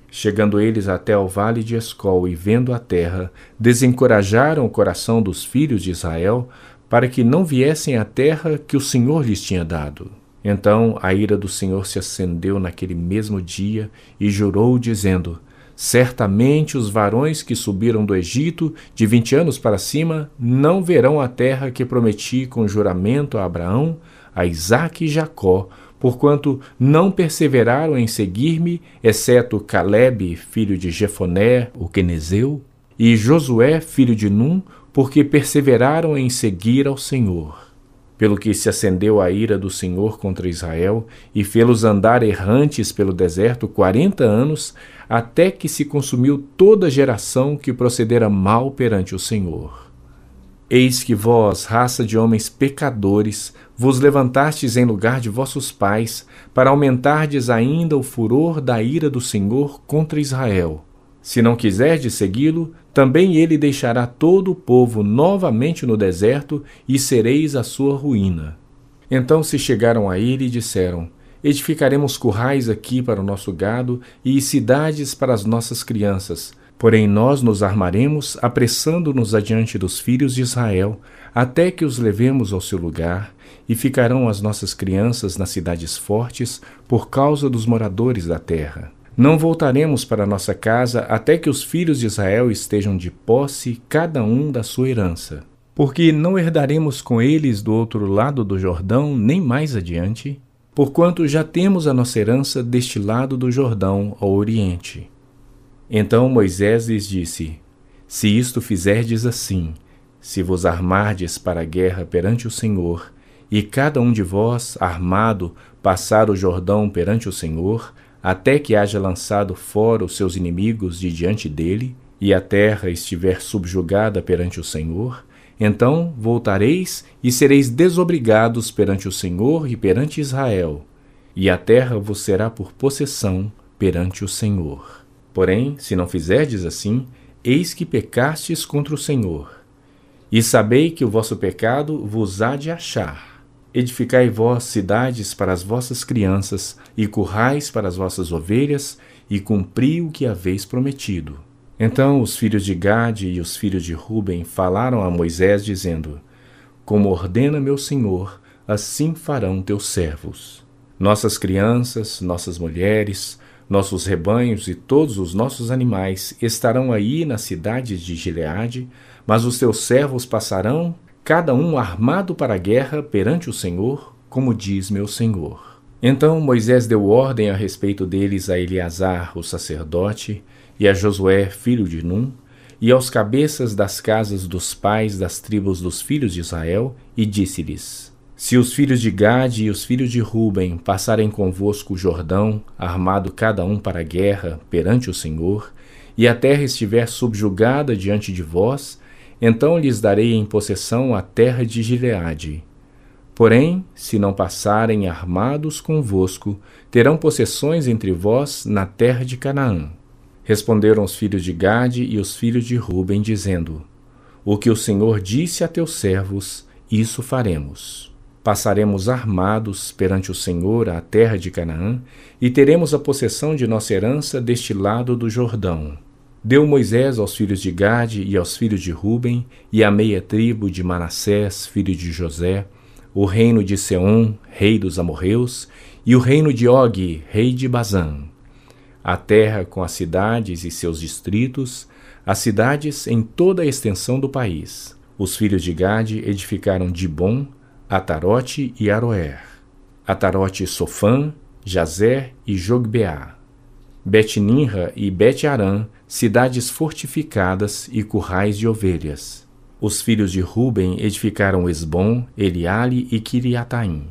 Chegando 0.09 0.59
eles 0.59 0.89
até 0.89 1.13
ao 1.13 1.27
vale 1.27 1.63
de 1.63 1.75
Escol 1.75 2.27
e 2.27 2.35
vendo 2.35 2.73
a 2.73 2.79
terra, 2.79 3.31
desencorajaram 3.57 4.65
o 4.65 4.69
coração 4.69 5.21
dos 5.21 5.45
filhos 5.45 5.81
de 5.81 5.91
Israel 5.91 6.49
para 6.89 7.07
que 7.07 7.23
não 7.23 7.45
viessem 7.45 7.95
à 7.95 8.03
terra 8.03 8.57
que 8.57 8.75
o 8.75 8.81
Senhor 8.81 9.25
lhes 9.25 9.41
tinha 9.41 9.63
dado. 9.63 10.11
Então 10.43 10.97
a 11.01 11.13
ira 11.13 11.37
do 11.37 11.47
Senhor 11.47 11.85
se 11.85 11.97
acendeu 11.97 12.59
naquele 12.59 12.93
mesmo 12.93 13.41
dia 13.41 13.89
e 14.19 14.29
jurou, 14.29 14.77
dizendo: 14.77 15.39
Certamente 15.83 16.77
os 16.77 16.91
varões 16.91 17.41
que 17.41 17.55
subiram 17.55 18.05
do 18.05 18.15
Egito 18.15 18.71
de 18.93 19.07
vinte 19.07 19.33
anos 19.33 19.57
para 19.57 19.79
cima 19.79 20.29
não 20.37 20.83
verão 20.83 21.19
a 21.19 21.27
terra 21.27 21.71
que 21.71 21.83
prometi 21.83 22.45
com 22.45 22.67
juramento 22.67 23.35
a 23.35 23.45
Abraão, 23.45 23.97
a 24.35 24.45
Isaque 24.45 25.05
e 25.05 25.07
Jacó, 25.07 25.69
porquanto 25.99 26.61
não 26.79 27.09
perseveraram 27.09 27.97
em 27.97 28.05
seguir-me, 28.05 28.79
exceto 29.01 29.59
Caleb, 29.59 30.35
filho 30.35 30.77
de 30.77 30.91
Jefoné, 30.91 31.71
o 31.73 31.89
quenezeu, 31.89 32.61
e 32.97 33.17
Josué, 33.17 33.81
filho 33.81 34.15
de 34.15 34.29
Num, 34.29 34.61
porque 34.93 35.23
perseveraram 35.23 36.15
em 36.15 36.29
seguir 36.29 36.85
ao 36.85 36.95
Senhor 36.95 37.70
pelo 38.21 38.37
que 38.37 38.53
se 38.53 38.69
acendeu 38.69 39.19
a 39.19 39.31
ira 39.31 39.57
do 39.57 39.67
Senhor 39.67 40.19
contra 40.19 40.47
Israel 40.47 41.07
e 41.33 41.43
fê-los 41.43 41.83
andar 41.83 42.21
errantes 42.21 42.91
pelo 42.91 43.11
deserto 43.11 43.67
quarenta 43.67 44.23
anos, 44.23 44.75
até 45.09 45.49
que 45.49 45.67
se 45.67 45.85
consumiu 45.85 46.45
toda 46.55 46.87
geração 46.87 47.57
que 47.57 47.73
procedera 47.73 48.29
mal 48.29 48.69
perante 48.69 49.15
o 49.15 49.17
Senhor. 49.17 49.91
Eis 50.69 51.03
que 51.03 51.15
vós, 51.15 51.65
raça 51.65 52.05
de 52.05 52.15
homens 52.15 52.47
pecadores, 52.47 53.55
vos 53.75 53.99
levantastes 53.99 54.77
em 54.77 54.85
lugar 54.85 55.19
de 55.19 55.27
vossos 55.27 55.71
pais, 55.71 56.27
para 56.53 56.69
aumentardes 56.69 57.49
ainda 57.49 57.97
o 57.97 58.03
furor 58.03 58.61
da 58.61 58.83
ira 58.83 59.09
do 59.09 59.19
Senhor 59.19 59.81
contra 59.87 60.21
Israel. 60.21 60.85
Se 61.23 61.41
não 61.41 61.55
quiserdes 61.55 62.13
segui-lo, 62.13 62.73
também 62.93 63.37
ele 63.37 63.57
deixará 63.57 64.05
todo 64.05 64.51
o 64.51 64.55
povo 64.55 65.03
novamente 65.03 65.85
no 65.85 65.95
deserto 65.95 66.63
e 66.87 66.99
sereis 66.99 67.55
a 67.55 67.63
sua 67.63 67.95
ruína. 67.95 68.57
Então 69.09 69.43
se 69.43 69.57
chegaram 69.57 70.09
a 70.09 70.19
ele 70.19 70.45
e 70.45 70.49
disseram: 70.49 71.09
Edificaremos 71.43 72.17
currais 72.17 72.69
aqui 72.69 73.01
para 73.01 73.19
o 73.19 73.23
nosso 73.23 73.51
gado 73.51 74.01
e 74.23 74.41
cidades 74.41 75.15
para 75.15 75.33
as 75.33 75.45
nossas 75.45 75.83
crianças. 75.83 76.53
Porém, 76.77 77.07
nós 77.07 77.41
nos 77.41 77.61
armaremos, 77.61 78.37
apressando-nos 78.41 79.35
adiante 79.35 79.77
dos 79.77 79.99
filhos 79.99 80.33
de 80.33 80.41
Israel, 80.41 80.99
até 81.33 81.69
que 81.69 81.85
os 81.85 81.99
levemos 81.99 82.51
ao 82.51 82.59
seu 82.59 82.79
lugar, 82.79 83.33
e 83.69 83.75
ficarão 83.75 84.27
as 84.27 84.41
nossas 84.41 84.73
crianças 84.73 85.37
nas 85.37 85.49
cidades 85.49 85.95
fortes, 85.95 86.59
por 86.87 87.09
causa 87.09 87.49
dos 87.49 87.67
moradores 87.67 88.25
da 88.25 88.39
terra. 88.39 88.91
Não 89.21 89.37
voltaremos 89.37 90.03
para 90.03 90.25
nossa 90.25 90.55
casa 90.55 91.01
até 91.01 91.37
que 91.37 91.47
os 91.47 91.61
filhos 91.61 91.99
de 91.99 92.07
Israel 92.07 92.49
estejam 92.49 92.97
de 92.97 93.11
posse, 93.11 93.79
cada 93.87 94.23
um 94.23 94.51
da 94.51 94.63
sua 94.63 94.89
herança. 94.89 95.43
Porque 95.75 96.11
não 96.11 96.39
herdaremos 96.39 97.03
com 97.03 97.21
eles 97.21 97.61
do 97.61 97.71
outro 97.71 98.07
lado 98.07 98.43
do 98.43 98.57
Jordão, 98.57 99.15
nem 99.15 99.39
mais 99.39 99.75
adiante, 99.75 100.41
porquanto 100.73 101.27
já 101.27 101.43
temos 101.43 101.85
a 101.85 101.93
nossa 101.93 102.19
herança 102.19 102.63
deste 102.63 102.97
lado 102.97 103.37
do 103.37 103.51
Jordão 103.51 104.17
ao 104.19 104.31
oriente. 104.31 105.07
Então 105.87 106.27
Moisés 106.27 106.89
lhes 106.89 107.07
disse: 107.07 107.59
Se 108.07 108.27
isto 108.27 108.59
fizerdes 108.59 109.23
assim, 109.23 109.75
se 110.19 110.41
vos 110.41 110.65
armardes 110.65 111.37
para 111.37 111.61
a 111.61 111.65
guerra 111.65 112.05
perante 112.05 112.47
o 112.47 112.51
Senhor, 112.51 113.13
e 113.51 113.61
cada 113.61 114.01
um 114.01 114.11
de 114.11 114.23
vós, 114.23 114.79
armado, 114.79 115.53
passar 115.79 116.31
o 116.31 116.35
Jordão 116.35 116.89
perante 116.89 117.29
o 117.29 117.31
Senhor, 117.31 117.93
até 118.21 118.59
que 118.59 118.75
haja 118.75 118.99
lançado 118.99 119.55
fora 119.55 120.05
os 120.05 120.15
seus 120.15 120.35
inimigos 120.35 120.99
de 120.99 121.11
diante 121.11 121.49
dele, 121.49 121.95
e 122.19 122.33
a 122.33 122.39
terra 122.39 122.89
estiver 122.89 123.41
subjugada 123.41 124.21
perante 124.21 124.59
o 124.59 124.63
Senhor, 124.63 125.25
então 125.59 126.13
voltareis 126.17 127.03
e 127.23 127.31
sereis 127.31 127.69
desobrigados 127.69 128.71
perante 128.71 129.07
o 129.07 129.11
Senhor 129.11 129.69
e 129.69 129.75
perante 129.75 130.21
Israel, 130.21 130.85
e 131.35 131.49
a 131.49 131.57
terra 131.57 131.97
vos 131.97 132.21
será 132.21 132.49
por 132.49 132.71
possessão 132.71 133.51
perante 133.79 134.23
o 134.23 134.27
Senhor. 134.27 135.05
Porém, 135.33 135.75
se 135.79 135.95
não 135.95 136.07
fizerdes 136.07 136.65
assim, 136.65 137.07
eis 137.43 137.73
que 137.73 137.85
pecastes 137.85 138.65
contra 138.65 138.93
o 138.93 138.97
Senhor. 138.97 139.61
E 140.31 140.43
sabei 140.43 140.91
que 140.91 141.03
o 141.03 141.09
vosso 141.09 141.35
pecado 141.37 142.05
vos 142.05 142.41
há 142.41 142.55
de 142.55 142.69
achar. 142.69 143.30
Edificai 143.73 144.29
vós 144.29 144.65
cidades 144.65 145.33
para 145.33 145.53
as 145.53 145.63
vossas 145.63 146.03
crianças, 146.03 146.77
e 146.97 147.07
currais 147.07 147.71
para 147.71 147.87
as 147.87 147.95
vossas 147.95 148.31
ovelhas, 148.31 148.97
e 149.29 149.39
cumpri 149.39 150.01
o 150.01 150.11
que 150.11 150.25
haveis 150.25 150.65
prometido. 150.65 151.39
Então 151.79 152.21
os 152.21 152.35
filhos 152.35 152.65
de 152.65 152.75
Gade 152.75 153.29
e 153.29 153.39
os 153.39 153.55
filhos 153.55 153.83
de 153.83 153.93
Ruben 153.93 154.43
falaram 154.43 155.01
a 155.01 155.09
Moisés, 155.09 155.63
dizendo: 155.63 156.19
Como 156.83 157.09
ordena 157.09 157.59
meu 157.61 157.77
senhor, 157.77 158.41
assim 158.67 159.15
farão 159.15 159.61
teus 159.61 159.87
servos. 159.87 160.63
Nossas 160.99 161.37
crianças, 161.37 162.21
nossas 162.21 162.59
mulheres, 162.59 163.39
nossos 163.69 164.05
rebanhos 164.05 164.67
e 164.67 164.75
todos 164.75 165.17
os 165.17 165.33
nossos 165.33 165.71
animais 165.71 166.35
estarão 166.41 166.91
aí 166.91 167.23
nas 167.23 167.41
cidades 167.41 168.01
de 168.01 168.15
Gileade, 168.15 168.89
mas 169.25 169.45
os 169.45 169.57
teus 169.57 169.79
servos 169.85 170.25
passarão, 170.25 170.93
cada 171.23 171.53
um 171.53 171.77
armado 171.77 172.33
para 172.33 172.55
a 172.55 172.57
guerra 172.57 173.03
perante 173.03 173.49
o 173.49 173.53
Senhor, 173.53 174.15
como 174.29 174.53
diz 174.53 174.89
meu 174.89 175.07
senhor. 175.07 175.79
Então 176.01 176.41
Moisés 176.41 176.87
deu 176.87 177.07
ordem 177.07 177.51
a 177.51 177.55
respeito 177.55 178.07
deles 178.07 178.49
a 178.49 178.59
Eleazar, 178.59 179.37
o 179.37 179.43
sacerdote, 179.43 180.43
e 180.79 180.87
a 180.87 180.93
Josué, 180.93 181.45
filho 181.45 181.87
de 181.87 182.03
Num, 182.03 182.31
e 182.79 182.91
aos 182.91 183.11
cabeças 183.11 183.75
das 183.75 184.01
casas 184.01 184.47
dos 184.47 184.73
pais 184.73 185.19
das 185.19 185.39
tribos 185.39 185.79
dos 185.79 186.01
filhos 186.01 186.33
de 186.33 186.39
Israel, 186.39 186.95
e 187.15 187.23
disse-lhes: 187.23 188.11
Se 188.35 188.57
os 188.57 188.73
filhos 188.73 188.99
de 188.99 189.11
Gade 189.11 189.65
e 189.65 189.69
os 189.69 189.85
filhos 189.85 190.11
de 190.11 190.19
Ruben 190.19 190.79
passarem 190.79 191.29
convosco 191.29 191.93
o 191.93 191.97
Jordão, 191.97 192.63
armado 192.79 193.31
cada 193.31 193.63
um 193.63 193.77
para 193.77 193.99
a 193.99 194.03
guerra 194.03 194.59
perante 194.71 195.07
o 195.07 195.13
Senhor, 195.13 195.71
e 196.17 196.27
a 196.27 196.33
terra 196.33 196.63
estiver 196.63 197.07
subjugada 197.07 197.95
diante 197.95 198.33
de 198.33 198.41
vós, 198.41 198.99
então 199.41 199.77
lhes 199.79 199.99
darei 199.99 200.33
em 200.33 200.45
possessão 200.45 201.15
a 201.15 201.21
terra 201.21 201.65
de 201.65 201.81
Gileade. 201.81 202.63
Porém, 203.33 203.83
se 203.95 204.19
não 204.19 204.33
passarem 204.33 205.07
armados 205.07 205.81
convosco, 205.81 206.59
terão 206.91 207.17
possessões 207.17 207.87
entre 207.87 208.11
vós 208.11 208.65
na 208.65 208.85
terra 208.85 209.25
de 209.25 209.37
Canaã. 209.37 209.89
Responderam 210.43 211.03
os 211.03 211.15
filhos 211.15 211.43
de 211.43 211.51
Gade 211.51 212.03
e 212.03 212.19
os 212.19 212.35
filhos 212.35 212.65
de 212.65 212.75
Ruben, 212.75 213.21
dizendo: 213.21 213.81
O 214.45 214.57
que 214.57 214.69
o 214.69 214.75
Senhor 214.75 215.19
disse 215.19 215.63
a 215.63 215.67
teus 215.67 215.95
servos, 215.95 216.67
isso 216.91 217.23
faremos. 217.23 218.11
Passaremos 218.43 219.07
armados 219.07 219.91
perante 219.91 220.31
o 220.31 220.35
Senhor 220.35 220.89
à 220.89 220.99
terra 220.99 221.37
de 221.37 221.49
Canaã 221.49 222.01
e 222.39 222.49
teremos 222.49 222.93
a 222.93 222.99
possessão 222.99 223.55
de 223.55 223.67
nossa 223.67 223.93
herança 223.93 224.41
deste 224.41 224.73
lado 224.73 225.15
do 225.15 225.29
Jordão. 225.29 225.97
Deu 226.43 226.65
Moisés 226.65 227.19
aos 227.19 227.35
filhos 227.35 227.61
de 227.61 227.71
Gade 227.71 228.23
e 228.23 228.35
aos 228.35 228.57
filhos 228.57 228.81
de 228.81 228.91
Ruben 228.91 229.45
e 229.71 229.83
à 229.83 229.91
meia 229.91 230.21
tribo 230.21 230.69
de 230.69 230.83
Manassés, 230.83 231.67
filho 231.67 231.95
de 231.95 232.11
José, 232.11 232.65
o 233.13 233.25
reino 233.25 233.63
de 233.63 233.77
Seom, 233.77 234.33
rei 234.49 234.79
dos 234.79 234.97
amorreus, 234.97 235.67
e 236.05 236.15
o 236.15 236.19
reino 236.19 236.51
de 236.53 236.67
Og, 236.67 237.23
rei 237.29 237.53
de 237.53 237.67
Bazã 237.67 238.31
a 239.03 239.17
terra 239.17 239.65
com 239.65 239.83
as 239.83 239.91
cidades 239.91 240.63
e 240.63 240.71
seus 240.71 240.99
distritos, 240.99 241.87
as 242.25 242.37
cidades 242.37 243.07
em 243.07 243.21
toda 243.21 243.63
a 243.63 243.65
extensão 243.65 244.19
do 244.19 244.29
país. 244.29 244.97
Os 245.17 245.35
filhos 245.35 245.63
de 245.63 245.73
Gade 245.73 246.19
edificaram 246.19 246.91
Dibon, 246.91 247.47
Atarote 247.89 248.73
e 248.79 248.89
Aroer. 248.89 249.41
Atarote 250.05 250.65
Sofã, 250.67 251.33
Jazer 251.65 252.33
e 252.45 252.55
Jogbeá. 252.57 253.35
Bet-Ninra 254.03 254.91
e 254.95 255.11
Bet-Arã, 255.11 255.87
cidades 256.13 256.69
fortificadas 256.69 257.87
e 257.91 258.03
currais 258.03 258.57
de 258.57 258.67
ovelhas. 258.67 259.47
Os 259.79 260.01
filhos 260.01 260.31
de 260.31 260.41
Ruben 260.41 260.99
edificaram 260.99 261.69
Esbom, 261.69 262.25
Eliale 262.37 263.07
e 263.11 263.19
Kiriataim. 263.19 264.07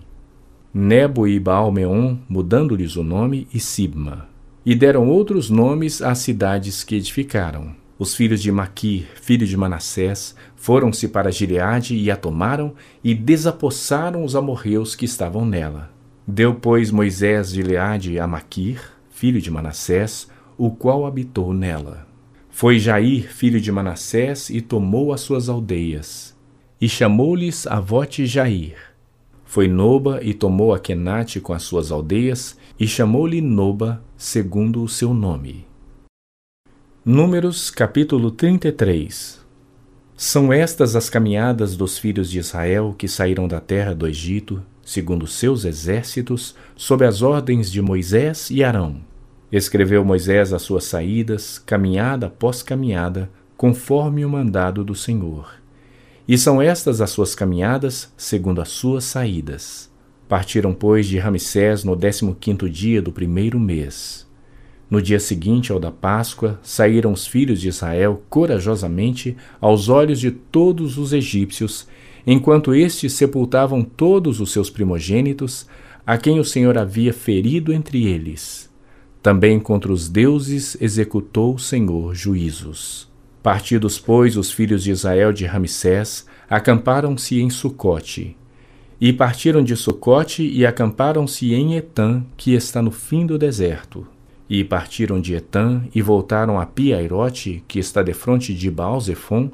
Nebo 0.72 1.28
e 1.28 1.38
Baalmeon, 1.38 2.16
mudando-lhes 2.28 2.96
o 2.96 3.02
nome, 3.02 3.46
e 3.52 3.60
Sibma 3.60 4.30
e 4.64 4.74
deram 4.74 5.08
outros 5.08 5.48
nomes 5.48 6.02
às 6.02 6.18
cidades 6.18 6.84
que 6.84 6.96
edificaram. 6.96 7.74
Os 7.98 8.14
filhos 8.14 8.40
de 8.40 8.50
Maquir, 8.50 9.06
filho 9.20 9.46
de 9.46 9.56
Manassés, 9.56 10.34
foram-se 10.56 11.08
para 11.08 11.30
Gileade 11.30 11.96
e 11.96 12.10
a 12.10 12.16
tomaram 12.16 12.74
e 13.04 13.14
desapossaram 13.14 14.24
os 14.24 14.34
amorreus 14.34 14.94
que 14.94 15.04
estavam 15.04 15.44
nela. 15.44 15.90
Deu, 16.26 16.54
pois, 16.54 16.90
Moisés 16.90 17.50
Gileade 17.50 18.18
a 18.18 18.26
Maquir, 18.26 18.80
filho 19.10 19.40
de 19.40 19.50
Manassés, 19.50 20.28
o 20.62 20.70
qual 20.70 21.06
habitou 21.06 21.54
nela. 21.54 22.06
Foi 22.50 22.78
Jair, 22.78 23.32
filho 23.32 23.58
de 23.58 23.72
Manassés, 23.72 24.50
e 24.50 24.60
tomou 24.60 25.10
as 25.10 25.22
suas 25.22 25.48
aldeias. 25.48 26.36
E 26.78 26.86
chamou-lhes 26.86 27.66
Avote 27.66 28.26
Jair. 28.26 28.76
Foi 29.42 29.66
Noba 29.66 30.20
e 30.22 30.34
tomou 30.34 30.74
a 30.74 30.78
Kenate 30.78 31.40
com 31.40 31.54
as 31.54 31.62
suas 31.62 31.90
aldeias, 31.90 32.58
e 32.78 32.86
chamou-lhe 32.86 33.40
Noba, 33.40 34.04
segundo 34.18 34.82
o 34.82 34.88
seu 34.88 35.14
nome. 35.14 35.66
Números 37.02 37.70
capítulo 37.70 38.30
33 38.30 39.40
São 40.14 40.52
estas 40.52 40.94
as 40.94 41.08
caminhadas 41.08 41.74
dos 41.74 41.96
filhos 41.96 42.30
de 42.30 42.38
Israel 42.38 42.94
que 42.98 43.08
saíram 43.08 43.48
da 43.48 43.60
terra 43.60 43.94
do 43.94 44.06
Egito, 44.06 44.62
segundo 44.84 45.26
seus 45.26 45.64
exércitos, 45.64 46.54
sob 46.76 47.06
as 47.06 47.22
ordens 47.22 47.72
de 47.72 47.80
Moisés 47.80 48.50
e 48.50 48.62
Arão. 48.62 49.08
Escreveu 49.52 50.04
Moisés 50.04 50.52
as 50.52 50.62
suas 50.62 50.84
saídas, 50.84 51.58
caminhada 51.58 52.26
após 52.26 52.62
caminhada, 52.62 53.30
conforme 53.56 54.24
o 54.24 54.28
mandado 54.28 54.84
do 54.84 54.94
Senhor 54.94 55.60
e 56.30 56.38
são 56.38 56.62
estas 56.62 57.00
as 57.00 57.10
suas 57.10 57.34
caminhadas, 57.34 58.12
segundo 58.16 58.60
as 58.60 58.68
suas 58.68 59.02
saídas. 59.02 59.90
Partiram, 60.28 60.72
pois, 60.72 61.08
de 61.08 61.18
Ramsés 61.18 61.82
no 61.82 61.96
décimo 61.96 62.36
quinto 62.38 62.70
dia 62.70 63.02
do 63.02 63.10
primeiro 63.10 63.58
mês. 63.58 64.28
No 64.88 65.02
dia 65.02 65.18
seguinte 65.18 65.72
ao 65.72 65.80
da 65.80 65.90
Páscoa, 65.90 66.60
saíram 66.62 67.12
os 67.12 67.26
filhos 67.26 67.60
de 67.60 67.66
Israel 67.66 68.22
corajosamente 68.30 69.36
aos 69.60 69.88
olhos 69.88 70.20
de 70.20 70.30
todos 70.30 70.98
os 70.98 71.12
egípcios, 71.12 71.88
enquanto 72.24 72.76
estes 72.76 73.12
sepultavam 73.14 73.82
todos 73.82 74.38
os 74.38 74.52
seus 74.52 74.70
primogênitos, 74.70 75.66
a 76.06 76.16
quem 76.16 76.38
o 76.38 76.44
Senhor 76.44 76.78
havia 76.78 77.12
ferido 77.12 77.72
entre 77.72 78.06
eles. 78.06 78.69
Também 79.22 79.60
contra 79.60 79.92
os 79.92 80.08
deuses 80.08 80.76
executou 80.80 81.54
o 81.54 81.58
Senhor 81.58 82.14
juízos. 82.14 83.08
Partidos, 83.42 83.98
pois, 83.98 84.36
os 84.36 84.50
filhos 84.50 84.82
de 84.82 84.90
Israel 84.90 85.32
de 85.32 85.44
Ramsés, 85.44 86.26
acamparam-se 86.48 87.40
em 87.40 87.50
Sucote. 87.50 88.36
E 89.00 89.12
partiram 89.12 89.62
de 89.62 89.76
Sucote 89.76 90.46
e 90.46 90.64
acamparam-se 90.64 91.54
em 91.54 91.74
Etã, 91.74 92.22
que 92.36 92.52
está 92.52 92.82
no 92.82 92.90
fim 92.90 93.26
do 93.26 93.38
deserto. 93.38 94.06
E 94.48 94.64
partiram 94.64 95.20
de 95.20 95.34
Etã 95.34 95.82
e 95.94 96.02
voltaram 96.02 96.58
a 96.58 96.66
Piairote, 96.66 97.62
que 97.68 97.78
está 97.78 98.02
defronte 98.02 98.54
de 98.54 98.70
Baal-Zephon, 98.70 99.50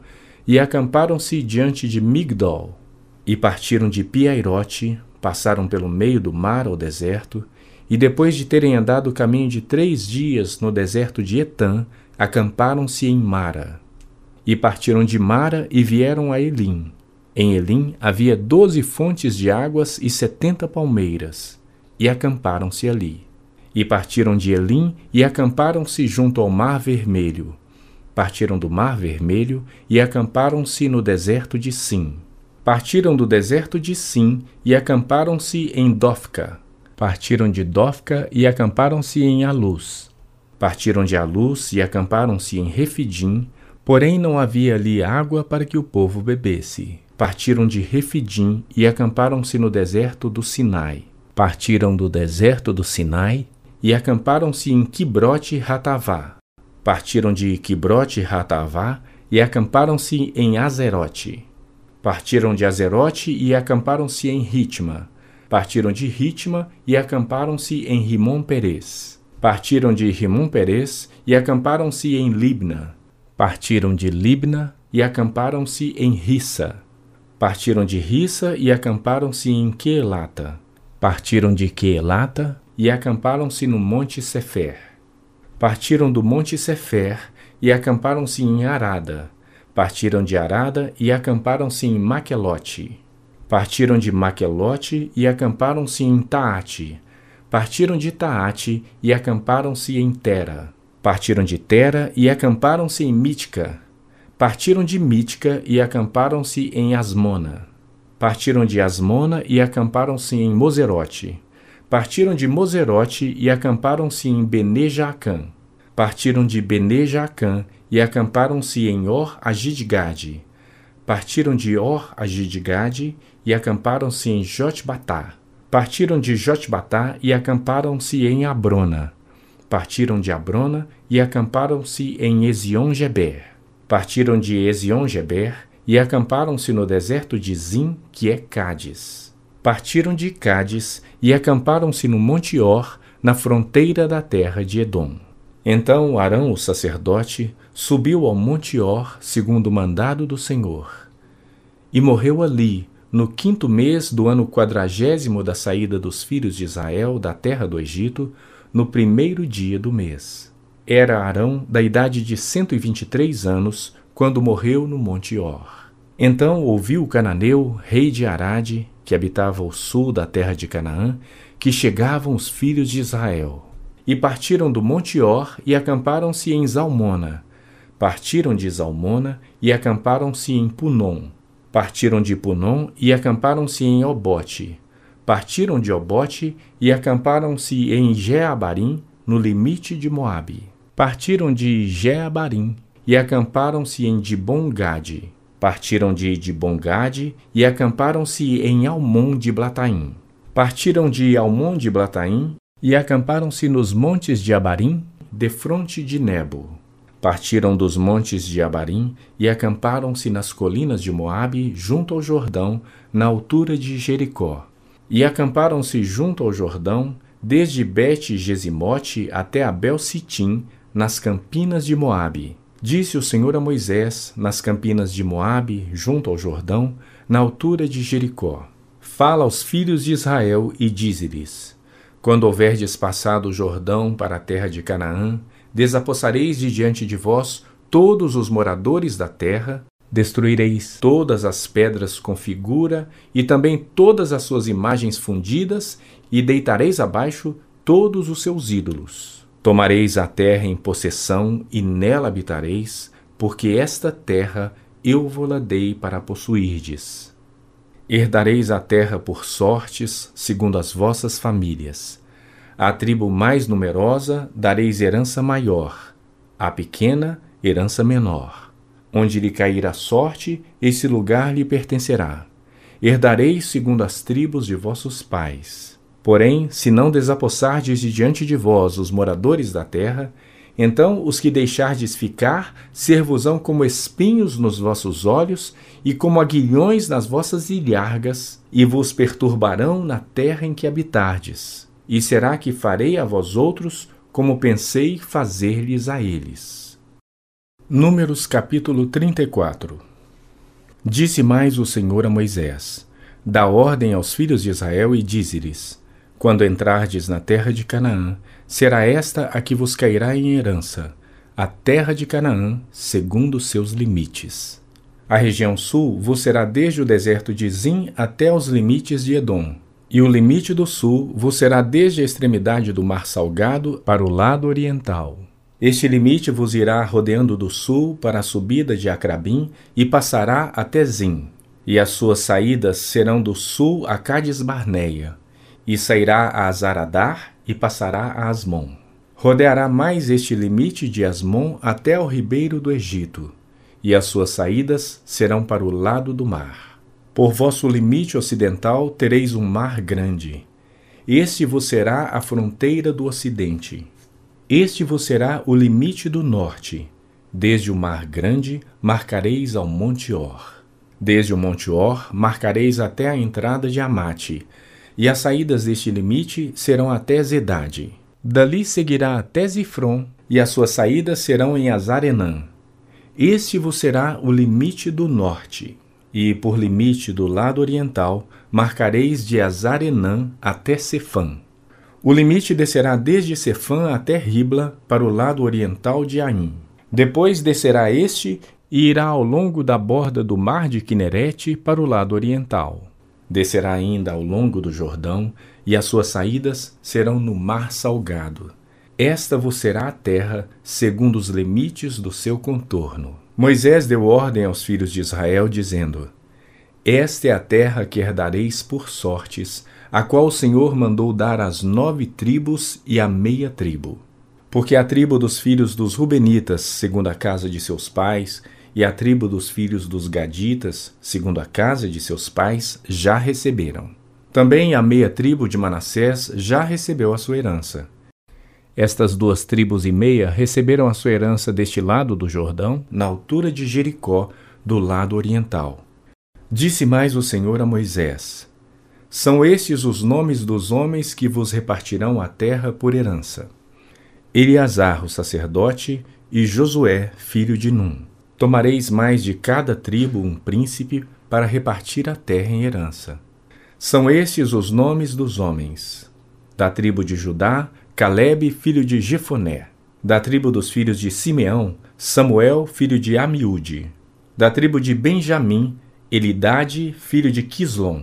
e 0.46 0.58
acamparam-se 0.58 1.42
diante 1.42 1.88
de 1.88 2.00
Migdol. 2.00 2.76
E 3.26 3.36
partiram 3.36 3.88
de 3.88 4.02
Piairote, 4.04 4.98
passaram 5.20 5.66
pelo 5.66 5.88
meio 5.88 6.20
do 6.20 6.32
mar 6.32 6.66
ao 6.66 6.76
deserto, 6.76 7.44
e 7.88 7.96
depois 7.96 8.34
de 8.34 8.44
terem 8.44 8.74
andado 8.74 9.10
o 9.10 9.12
caminho 9.12 9.48
de 9.48 9.60
três 9.60 10.06
dias 10.06 10.60
no 10.60 10.72
deserto 10.72 11.22
de 11.22 11.38
Etã, 11.38 11.86
acamparam-se 12.18 13.06
em 13.06 13.16
Mara. 13.16 13.80
E 14.46 14.56
partiram 14.56 15.04
de 15.04 15.18
Mara 15.18 15.66
e 15.70 15.82
vieram 15.82 16.32
a 16.32 16.40
Elim. 16.40 16.92
Em 17.34 17.54
Elim 17.54 17.94
havia 18.00 18.36
doze 18.36 18.82
fontes 18.82 19.36
de 19.36 19.50
águas 19.50 19.98
e 20.00 20.08
setenta 20.08 20.66
palmeiras, 20.66 21.60
e 21.98 22.08
acamparam-se 22.08 22.88
ali. 22.88 23.26
E 23.74 23.84
partiram 23.84 24.36
de 24.36 24.52
Elim 24.52 24.94
e 25.12 25.22
acamparam-se 25.22 26.06
junto 26.06 26.40
ao 26.40 26.48
Mar 26.48 26.80
Vermelho. 26.80 27.54
Partiram 28.14 28.58
do 28.58 28.70
Mar 28.70 28.96
Vermelho 28.96 29.62
e 29.90 30.00
acamparam-se 30.00 30.88
no 30.88 31.02
deserto 31.02 31.58
de 31.58 31.70
Sim. 31.70 32.14
Partiram 32.64 33.14
do 33.14 33.26
deserto 33.26 33.78
de 33.78 33.94
Sim 33.94 34.40
e 34.64 34.74
acamparam-se 34.74 35.70
em 35.74 35.92
Dofca. 35.92 36.58
Partiram 36.96 37.50
de 37.50 37.62
Dofca 37.62 38.26
e 38.32 38.46
acamparam-se 38.46 39.22
em 39.22 39.44
Aluz. 39.44 40.10
Partiram 40.58 41.04
de 41.04 41.14
Aluz 41.14 41.70
e 41.74 41.82
acamparam-se 41.82 42.58
em 42.58 42.70
Refidim, 42.70 43.50
porém 43.84 44.18
não 44.18 44.38
havia 44.38 44.76
ali 44.76 45.02
água 45.02 45.44
para 45.44 45.66
que 45.66 45.76
o 45.76 45.82
povo 45.82 46.22
bebesse. 46.22 46.98
Partiram 47.14 47.66
de 47.66 47.82
Refidim 47.82 48.64
e 48.74 48.86
acamparam-se 48.86 49.58
no 49.58 49.68
deserto 49.68 50.30
do 50.30 50.42
Sinai. 50.42 51.04
Partiram 51.34 51.94
do 51.94 52.08
deserto 52.08 52.72
do 52.72 52.82
Sinai 52.82 53.46
e 53.82 53.92
acamparam-se 53.92 54.72
em 54.72 54.82
Quibrote 54.82 55.58
Ratavá. 55.58 56.36
Partiram 56.82 57.30
de 57.30 57.58
Quibrote 57.58 58.22
Ratavá 58.22 59.02
e 59.30 59.38
acamparam-se 59.38 60.32
em 60.34 60.56
Azerote. 60.56 61.44
Partiram 62.00 62.54
de 62.54 62.64
Azerote 62.64 63.36
e 63.36 63.54
acamparam-se 63.54 64.30
em 64.30 64.40
Ritma. 64.40 65.10
Partiram 65.48 65.92
de 65.92 66.06
Ritma 66.06 66.68
e 66.86 66.96
acamparam-se 66.96 67.86
em 67.86 68.00
Rimon 68.00 68.42
Perez. 68.42 69.22
Partiram 69.40 69.94
de 69.94 70.10
Rimon 70.10 70.48
Perez 70.48 71.08
e 71.26 71.36
acamparam-se 71.36 72.16
em 72.16 72.30
Libna. 72.30 72.96
Partiram 73.36 73.94
de 73.94 74.10
Libna 74.10 74.74
e 74.92 75.02
acamparam-se 75.02 75.94
em 75.96 76.14
Rissa. 76.14 76.82
Partiram 77.38 77.84
de 77.84 77.98
Rissa 77.98 78.56
e 78.56 78.72
acamparam-se 78.72 79.50
em 79.50 79.70
Quelata. 79.70 80.58
Partiram 80.98 81.54
de 81.54 81.68
Quelata 81.68 82.60
e 82.76 82.90
acamparam-se 82.90 83.66
no 83.66 83.78
Monte 83.78 84.20
Sefer. 84.20 84.76
Partiram 85.58 86.10
do 86.10 86.22
Monte 86.22 86.58
Sefer 86.58 87.18
e 87.60 87.70
acamparam-se 87.70 88.42
em 88.42 88.64
Arada. 88.64 89.30
Partiram 89.74 90.24
de 90.24 90.36
Arada 90.36 90.92
e 90.98 91.12
acamparam-se 91.12 91.86
em 91.86 91.98
Maquelote. 91.98 92.98
Partiram 93.48 93.96
de 93.96 94.10
Maquelote 94.10 95.12
e 95.14 95.24
acamparam-se 95.24 96.02
em 96.02 96.20
Taate. 96.20 97.00
Partiram 97.48 97.96
de 97.96 98.10
Taate 98.10 98.82
e 99.00 99.12
acamparam-se 99.12 99.96
em 99.98 100.10
Tera. 100.10 100.74
Partiram 101.00 101.44
de 101.44 101.56
Tera 101.56 102.12
e 102.16 102.28
acamparam-se 102.28 103.04
em 103.04 103.12
Mítica. 103.12 103.80
Partiram 104.36 104.82
de 104.82 104.98
Mítica 104.98 105.62
e 105.64 105.80
acamparam-se 105.80 106.70
em 106.74 106.96
Asmona. 106.96 107.68
Partiram 108.18 108.66
de 108.66 108.80
Asmona 108.80 109.44
e 109.46 109.60
acamparam-se 109.60 110.34
em 110.34 110.52
Moserote. 110.52 111.40
Partiram 111.88 112.34
de 112.34 112.48
Moserote 112.48 113.32
e 113.38 113.48
acamparam-se 113.48 114.28
em 114.28 114.44
Benejacã. 114.44 115.44
Partiram 115.94 116.44
de 116.44 116.60
Benejacã 116.60 117.64
e 117.88 118.00
acamparam-se 118.00 118.88
em 118.88 119.08
Or 119.08 119.38
Agidgade. 119.40 120.44
Partiram 121.06 121.54
de 121.54 121.78
Or 121.78 122.12
Agidgade 122.16 123.16
e 123.46 123.54
acamparam-se 123.54 124.28
em 124.28 124.42
Jotbatá. 124.42 125.34
Partiram 125.70 126.18
de 126.18 126.34
Jotbatá 126.34 127.16
e 127.22 127.32
acamparam-se 127.32 128.26
em 128.26 128.44
Abrona. 128.44 129.12
Partiram 129.70 130.20
de 130.20 130.32
Abrona 130.32 130.88
e 131.08 131.20
acamparam-se 131.20 132.16
em 132.18 132.46
Ezion-Geber. 132.46 133.44
Partiram 133.86 134.38
de 134.38 134.56
Ezion-Geber 134.56 135.54
e 135.86 135.96
acamparam-se 135.96 136.72
no 136.72 136.84
deserto 136.84 137.38
de 137.38 137.54
Zim, 137.54 137.96
que 138.10 138.28
é 138.30 138.36
Cádiz. 138.36 139.32
Partiram 139.62 140.14
de 140.14 140.30
Cádiz 140.30 141.02
e 141.22 141.32
acamparam-se 141.32 142.08
no 142.08 142.18
Monte 142.18 142.58
Or, 142.58 142.98
na 143.22 143.34
fronteira 143.34 144.08
da 144.08 144.20
terra 144.20 144.64
de 144.64 144.80
Edom. 144.80 145.16
Então 145.64 146.18
Arão, 146.18 146.52
o 146.52 146.56
sacerdote, 146.56 147.54
subiu 147.72 148.26
ao 148.26 148.34
Monte 148.34 148.80
Or, 148.80 149.16
segundo 149.20 149.68
o 149.68 149.72
mandado 149.72 150.26
do 150.26 150.38
Senhor. 150.38 151.08
E 151.92 152.00
morreu 152.00 152.42
ali, 152.42 152.88
no 153.10 153.28
quinto 153.28 153.68
mês 153.68 154.12
do 154.12 154.28
ano 154.28 154.46
quadragésimo 154.46 155.42
da 155.42 155.54
saída 155.54 155.98
dos 155.98 156.22
filhos 156.22 156.56
de 156.56 156.64
Israel 156.64 157.18
da 157.18 157.32
terra 157.32 157.66
do 157.66 157.78
Egito, 157.78 158.32
no 158.72 158.86
primeiro 158.86 159.46
dia 159.46 159.78
do 159.78 159.92
mês. 159.92 160.52
Era 160.86 161.24
Arão 161.24 161.64
da 161.68 161.80
idade 161.80 162.22
de 162.22 162.36
123 162.36 163.46
anos 163.46 163.94
quando 164.14 164.42
morreu 164.42 164.86
no 164.86 164.98
Monte 164.98 165.38
Or. 165.38 165.90
Então 166.18 166.62
ouviu 166.62 167.02
o 167.02 167.06
cananeu, 167.06 167.78
rei 167.84 168.10
de 168.10 168.24
Arade, 168.24 168.88
que 169.04 169.14
habitava 169.14 169.62
ao 169.62 169.70
sul 169.70 170.12
da 170.12 170.26
terra 170.26 170.54
de 170.54 170.66
Canaã, 170.66 171.18
que 171.58 171.70
chegavam 171.70 172.34
os 172.34 172.48
filhos 172.48 172.90
de 172.90 173.00
Israel. 173.00 173.66
E 174.06 174.14
partiram 174.14 174.70
do 174.70 174.82
Monte 174.82 175.20
Or 175.20 175.58
e 175.64 175.74
acamparam-se 175.74 176.52
em 176.52 176.66
Zalmona. 176.66 177.44
Partiram 177.98 178.54
de 178.54 178.68
Zalmona 178.68 179.40
e 179.60 179.72
acamparam-se 179.72 180.52
em 180.52 180.68
Punom. 180.68 181.35
Partiram 181.72 182.22
de 182.22 182.34
Punom 182.36 182.88
e 182.96 183.12
acamparam-se 183.12 183.84
em 183.84 184.04
Obote. 184.04 184.80
Partiram 185.24 185.80
de 185.80 185.92
Obote 185.92 186.56
e 186.80 186.92
acamparam-se 186.92 187.92
em 187.92 188.14
Jeabarim, 188.14 189.02
no 189.26 189.38
limite 189.38 189.96
de 189.96 190.08
Moabe 190.08 190.76
partiram 190.96 191.52
de 191.52 191.86
Jeabarim 191.86 192.74
e 193.06 193.14
acamparam-se 193.14 194.06
em 194.06 194.18
Dibongade. 194.18 195.30
Partiram 195.60 196.14
de 196.14 196.36
Dibongade 196.38 197.34
e 197.54 197.66
acamparam-se 197.66 198.62
em 198.62 198.86
Almon 198.86 199.36
de 199.36 199.52
Blataim. 199.52 200.14
Partiram 200.54 201.10
de 201.10 201.36
Almon 201.36 201.76
de 201.76 201.90
Blataim 201.90 202.56
e 202.82 202.96
acamparam-se 202.96 203.68
nos 203.68 203.92
montes 203.92 204.40
de 204.40 204.54
Abarim, 204.54 205.04
defronte 205.30 206.02
de 206.02 206.18
Nebo. 206.18 206.70
Partiram 207.26 207.76
dos 207.76 207.96
montes 207.96 208.46
de 208.46 208.62
Abarim 208.62 209.16
e 209.36 209.48
acamparam-se 209.48 210.30
nas 210.30 210.52
colinas 210.52 211.02
de 211.02 211.10
Moabe, 211.10 211.72
junto 211.74 212.14
ao 212.14 212.22
Jordão, 212.22 212.80
na 213.12 213.24
altura 213.24 213.76
de 213.76 213.98
Jericó. 213.98 214.64
E 215.10 215.24
acamparam-se 215.24 216.04
junto 216.04 216.44
ao 216.44 216.52
Jordão, 216.52 217.16
desde 217.42 217.82
Bet-Gesimote 217.82 219.28
até 219.32 219.64
Abel-Sitim, 219.64 220.66
nas 220.94 221.18
campinas 221.18 221.84
de 221.84 221.96
Moabe. 221.96 222.56
Disse 222.80 223.18
o 223.18 223.22
Senhor 223.22 223.56
a 223.56 223.60
Moisés, 223.60 224.32
nas 224.36 224.60
campinas 224.60 225.12
de 225.12 225.24
Moabe, 225.24 225.88
junto 225.92 226.30
ao 226.30 226.38
Jordão, 226.38 226.94
na 227.28 227.40
altura 227.40 227.88
de 227.88 228.04
Jericó: 228.04 228.68
Fala 229.00 229.42
aos 229.42 229.64
filhos 229.64 230.04
de 230.04 230.12
Israel 230.12 230.72
e 230.78 230.88
dize-lhes: 230.88 231.76
Quando 232.22 232.44
houverdes 232.44 232.94
passado 232.94 233.48
o 233.48 233.52
Jordão 233.52 234.14
para 234.14 234.36
a 234.36 234.40
terra 234.40 234.68
de 234.68 234.80
Canaã, 234.80 235.40
desapossareis 235.76 236.58
de 236.58 236.72
diante 236.72 237.04
de 237.04 237.18
vós 237.18 237.62
todos 237.90 238.34
os 238.34 238.48
moradores 238.48 239.14
da 239.14 239.28
terra, 239.28 239.84
destruireis 240.10 240.96
todas 240.98 241.44
as 241.44 241.66
pedras 241.66 242.18
com 242.18 242.34
figura 242.34 243.10
e 243.34 243.42
também 243.42 243.76
todas 243.94 244.32
as 244.32 244.42
suas 244.42 244.68
imagens 244.68 245.18
fundidas, 245.18 246.00
e 246.32 246.40
deitareis 246.40 246.98
abaixo 246.98 247.56
todos 247.84 248.30
os 248.30 248.40
seus 248.42 248.70
ídolos. 248.70 249.46
Tomareis 249.62 250.16
a 250.16 250.26
terra 250.26 250.64
em 250.64 250.74
possessão 250.74 251.66
e 251.70 251.82
nela 251.82 252.28
habitareis, 252.28 253.12
porque 253.36 253.68
esta 253.68 254.10
terra 254.10 254.74
eu 255.04 255.28
vou-la 255.28 255.58
dei 255.58 255.94
para 255.94 256.22
possuirdes. 256.22 257.36
Herdareis 258.08 258.70
a 258.70 258.80
terra 258.80 259.18
por 259.18 259.44
sortes, 259.44 260.32
segundo 260.34 260.78
as 260.78 260.90
vossas 260.90 261.38
famílias. 261.38 262.24
À 262.78 262.92
tribo 262.92 263.30
mais 263.30 263.66
numerosa 263.66 264.50
dareis 264.54 265.00
herança 265.00 265.42
maior, 265.42 266.14
à 266.58 266.70
pequena, 266.70 267.40
herança 267.64 268.04
menor. 268.04 268.70
Onde 269.10 269.40
lhe 269.40 269.50
cair 269.50 269.86
a 269.86 269.94
sorte, 269.94 270.62
esse 270.80 271.08
lugar 271.08 271.54
lhe 271.54 271.64
pertencerá. 271.64 272.44
Herdareis 273.02 273.64
segundo 273.64 274.04
as 274.04 274.20
tribos 274.20 274.66
de 274.66 274.74
vossos 274.74 275.22
pais. 275.22 275.98
Porém, 276.22 276.68
se 276.68 276.90
não 276.90 277.10
desapossardes 277.10 277.98
de 277.98 278.12
diante 278.12 278.44
de 278.44 278.56
vós 278.56 278.98
os 278.98 279.10
moradores 279.10 279.72
da 279.72 279.82
terra, 279.82 280.30
então 280.76 281.24
os 281.24 281.40
que 281.40 281.50
deixardes 281.50 282.14
ficar 282.14 282.74
ser-vos-ão 282.92 283.58
como 283.58 283.86
espinhos 283.86 284.58
nos 284.58 284.78
vossos 284.78 285.24
olhos 285.24 285.74
e 286.04 286.12
como 286.12 286.42
aguilhões 286.42 287.08
nas 287.08 287.26
vossas 287.26 287.70
ilhargas, 287.70 288.60
e 288.70 288.84
vos 288.84 289.14
perturbarão 289.14 290.04
na 290.04 290.18
terra 290.18 290.66
em 290.66 290.74
que 290.74 290.86
habitardes. 290.86 291.85
E 292.08 292.22
será 292.22 292.56
que 292.56 292.72
farei 292.72 293.16
a 293.16 293.24
vós 293.24 293.56
outros 293.56 294.08
como 294.30 294.58
pensei 294.58 295.18
fazer-lhes 295.18 296.08
a 296.08 296.22
eles. 296.22 296.98
Números 297.88 298.46
capítulo 298.46 299.06
34 299.06 299.98
Disse 301.04 301.42
mais 301.42 301.78
o 301.78 301.86
Senhor 301.86 302.26
a 302.26 302.30
Moisés: 302.30 303.06
Dá 303.44 303.66
ordem 303.66 304.12
aos 304.12 304.34
filhos 304.34 304.62
de 304.62 304.70
Israel 304.70 305.14
e 305.14 305.22
dize-lhes: 305.22 306.00
quando 306.38 306.64
entrardes 306.64 307.28
na 307.28 307.40
terra 307.40 307.72
de 307.72 307.84
Canaã, 307.84 308.36
será 308.66 309.06
esta 309.06 309.46
a 309.46 309.60
que 309.60 309.74
vos 309.74 309.96
cairá 309.96 310.36
em 310.36 310.54
herança, 310.54 311.14
a 311.56 311.66
terra 311.66 312.14
de 312.14 312.26
Canaã, 312.26 312.80
segundo 312.90 313.58
seus 313.58 313.92
limites. 313.92 314.82
A 315.28 315.36
região 315.36 315.76
sul 315.76 316.20
vos 316.20 316.42
será 316.42 316.64
desde 316.64 317.00
o 317.00 317.04
deserto 317.04 317.54
de 317.54 317.68
Zim 317.70 318.12
até 318.16 318.52
os 318.52 318.68
limites 318.68 319.24
de 319.24 319.34
Edom, 319.34 319.76
e 320.10 320.22
o 320.22 320.28
limite 320.28 320.72
do 320.72 320.86
sul 320.86 321.32
vos 321.34 321.56
será 321.56 321.82
desde 321.82 322.22
a 322.22 322.24
extremidade 322.24 322.92
do 322.92 323.02
mar 323.02 323.26
salgado 323.26 324.02
para 324.04 324.24
o 324.24 324.28
lado 324.28 324.66
oriental. 324.66 325.38
Este 325.80 326.08
limite 326.08 326.50
vos 326.50 326.74
irá 326.74 327.04
rodeando 327.04 327.56
do 327.56 327.68
sul 327.68 328.16
para 328.16 328.38
a 328.38 328.42
subida 328.42 328.96
de 328.96 329.10
Acrabim 329.10 329.70
e 329.94 330.04
passará 330.04 330.72
até 330.74 331.04
Zim, 331.04 331.48
e 331.86 331.98
as 331.98 332.10
suas 332.10 332.40
saídas 332.40 332.98
serão 332.98 333.42
do 333.42 333.54
sul 333.54 334.06
a 334.06 334.16
Cades 334.16 334.62
Barneia 334.62 335.36
e 335.86 335.96
sairá 335.96 336.48
a 336.48 336.66
Azaradar 336.66 337.54
e 337.66 337.74
passará 337.74 338.24
a 338.24 338.48
Asmon. 338.48 338.88
Rodeará 339.34 339.88
mais 339.88 340.30
este 340.30 340.54
limite 340.54 341.08
de 341.08 341.24
Asmon 341.24 341.78
até 341.80 342.14
ao 342.14 342.26
ribeiro 342.26 342.80
do 342.80 342.90
Egito, 342.90 343.52
e 344.02 344.14
as 344.14 344.24
suas 344.24 344.50
saídas 344.50 345.20
serão 345.24 345.62
para 345.62 345.84
o 345.84 345.90
lado 345.90 346.32
do 346.32 346.44
mar. 346.44 346.95
Por 347.36 347.52
vosso 347.52 347.86
limite 347.86 348.38
ocidental 348.38 349.10
tereis 349.10 349.54
um 349.54 349.62
mar 349.62 350.00
grande. 350.00 350.66
este 351.28 351.66
vos 351.66 351.84
será 351.86 352.30
a 352.32 352.40
fronteira 352.40 353.12
do 353.12 353.26
ocidente. 353.26 354.06
Este 354.70 355.04
vos 355.04 355.26
será 355.26 355.62
o 355.66 355.74
limite 355.74 356.30
do 356.30 356.42
norte. 356.42 357.10
Desde 357.52 357.92
o 357.92 357.94
mar 357.94 358.24
grande 358.24 358.80
marcareis 359.02 359.76
ao 359.76 359.86
monte 359.86 360.32
Or. 360.32 360.82
Desde 361.20 361.52
o 361.52 361.58
monte 361.58 361.90
Or 361.90 362.26
marcareis 362.32 362.98
até 362.98 363.28
a 363.28 363.36
entrada 363.36 363.90
de 363.90 364.00
Amate, 364.00 364.66
e 365.14 365.28
as 365.28 365.36
saídas 365.36 365.84
deste 365.84 366.10
limite 366.10 366.72
serão 366.74 367.10
até 367.10 367.42
Zedade. 367.42 368.14
Dali 368.42 368.82
seguirá 368.82 369.38
até 369.38 369.68
Zifron, 369.68 370.26
e 370.48 370.58
as 370.58 370.70
suas 370.70 370.88
saídas 370.88 371.40
serão 371.40 371.76
em 371.76 371.90
Azarenã. 371.90 372.64
Este 373.38 373.76
vos 373.76 373.98
será 373.98 374.40
o 374.42 374.50
limite 374.50 375.10
do 375.10 375.28
norte, 375.28 375.98
e 376.38 376.54
por 376.54 376.78
limite 376.78 377.32
do 377.32 377.46
lado 377.46 377.80
oriental 377.80 378.46
marcareis 378.70 379.48
de 379.48 379.58
Azarenã 379.58 380.50
até 380.60 380.98
Cefã. 380.98 381.56
O 382.22 382.30
limite 382.30 382.74
descerá 382.74 383.16
desde 383.16 383.56
Cefã 383.56 384.10
até 384.14 384.36
Ribla, 384.36 384.98
para 385.08 385.24
o 385.24 385.30
lado 385.30 385.62
oriental 385.62 386.26
de 386.26 386.38
Aim. 386.42 386.74
Depois 387.10 387.62
descerá 387.62 388.12
este 388.12 388.60
e 388.90 389.08
irá 389.08 389.24
ao 389.24 389.42
longo 389.42 389.82
da 389.82 389.96
borda 389.96 390.44
do 390.44 390.58
mar 390.58 390.90
de 390.90 391.00
Quinerete 391.00 391.74
para 391.74 392.02
o 392.02 392.04
lado 392.04 392.34
oriental. 392.34 393.04
Descerá 393.48 393.94
ainda 393.94 394.32
ao 394.32 394.42
longo 394.42 394.78
do 394.82 394.92
Jordão, 394.92 395.54
e 395.86 395.96
as 395.96 396.04
suas 396.04 396.26
saídas 396.26 396.98
serão 397.00 397.40
no 397.40 397.54
mar 397.54 397.92
salgado. 397.92 398.74
Esta 399.16 399.56
vos 399.56 399.76
será 399.76 400.08
a 400.08 400.12
terra, 400.12 400.68
segundo 400.82 401.36
os 401.36 401.48
limites 401.48 402.18
do 402.18 402.30
seu 402.30 402.58
contorno. 402.58 403.45
Moisés 403.56 404.06
deu 404.06 404.24
ordem 404.24 404.66
aos 404.66 404.84
filhos 404.84 405.10
de 405.10 405.20
Israel, 405.20 405.66
dizendo: 405.66 406.28
Esta 407.02 407.48
é 407.48 407.52
a 407.52 407.58
terra 407.58 408.04
que 408.04 408.20
herdareis 408.20 408.82
por 408.82 409.08
sortes, 409.08 409.86
a 410.12 410.22
qual 410.22 410.46
o 410.46 410.50
Senhor 410.50 410.94
mandou 410.94 411.32
dar 411.32 411.58
às 411.58 411.82
nove 411.82 412.26
tribos 412.26 413.00
e 413.06 413.18
à 413.18 413.26
meia 413.26 413.70
tribo. 413.70 414.18
Porque 414.70 414.94
a 414.94 415.02
tribo 415.02 415.38
dos 415.38 415.58
filhos 415.58 415.96
dos 415.96 416.14
Rubenitas, 416.16 416.82
segundo 416.82 417.28
a 417.28 417.34
casa 417.34 417.70
de 417.70 417.80
seus 417.80 418.10
pais, 418.10 418.62
e 418.94 419.02
a 419.02 419.10
tribo 419.10 419.48
dos 419.48 419.70
filhos 419.70 420.06
dos 420.06 420.28
Gaditas, 420.28 421.14
segundo 421.18 421.58
a 421.58 421.64
casa 421.64 422.10
de 422.10 422.20
seus 422.20 422.50
pais, 422.50 423.00
já 423.08 423.38
receberam. 423.38 424.10
Também 424.52 424.94
a 424.94 425.00
meia 425.00 425.30
tribo 425.30 425.66
de 425.66 425.78
Manassés 425.78 426.52
já 426.54 426.82
recebeu 426.82 427.32
a 427.32 427.38
sua 427.38 427.56
herança. 427.56 428.06
Estas 428.96 429.36
duas 429.36 429.62
tribos 429.62 430.06
e 430.06 430.12
meia 430.12 430.48
receberam 430.48 431.06
a 431.06 431.12
sua 431.12 431.30
herança 431.30 431.70
deste 431.70 432.00
lado 432.00 432.34
do 432.34 432.48
Jordão, 432.48 433.04
na 433.10 433.26
altura 433.26 433.70
de 433.70 433.86
Jericó, 433.86 434.48
do 434.84 434.98
lado 434.98 435.36
oriental. 435.36 436.02
Disse 436.72 437.04
mais 437.04 437.36
o 437.36 437.42
Senhor 437.42 437.82
a 437.82 437.84
Moisés: 437.84 438.66
São 439.28 439.62
estes 439.62 440.04
os 440.04 440.22
nomes 440.22 440.64
dos 440.64 440.90
homens 440.90 441.34
que 441.34 441.46
vos 441.46 441.72
repartirão 441.72 442.40
a 442.40 442.48
terra 442.48 442.90
por 442.90 443.14
herança: 443.14 443.68
Eleazar, 444.54 445.22
o 445.22 445.28
sacerdote, 445.28 446.24
e 446.50 446.64
Josué, 446.64 447.32
filho 447.36 447.76
de 447.76 447.90
Num. 447.90 448.22
Tomareis 448.56 449.10
mais 449.10 449.44
de 449.44 449.52
cada 449.52 449.94
tribo 449.94 450.40
um 450.40 450.54
príncipe 450.54 451.22
para 451.50 451.66
repartir 451.66 452.30
a 452.30 452.34
terra 452.34 452.70
em 452.70 452.84
herança. 452.84 453.38
São 453.98 454.30
estes 454.30 454.72
os 454.72 454.90
nomes 454.90 455.36
dos 455.36 455.58
homens. 455.58 456.30
Da 456.76 456.90
tribo 456.90 457.24
de 457.24 457.36
Judá, 457.36 457.90
Caleb, 458.16 458.70
filho 458.70 459.04
de 459.04 459.20
Jefoné. 459.20 459.88
Da 460.24 460.40
tribo 460.40 460.72
dos 460.72 460.90
filhos 460.90 461.20
de 461.20 461.30
Simeão, 461.30 461.96
Samuel, 462.16 462.86
filho 462.86 463.18
de 463.18 463.36
Amiúde. 463.36 464.10
Da 464.56 464.70
tribo 464.70 464.98
de 464.98 465.14
Benjamim, 465.14 465.98
Elidade, 466.32 467.14
filho 467.18 467.52
de 467.52 467.62
Quislon. 467.62 468.22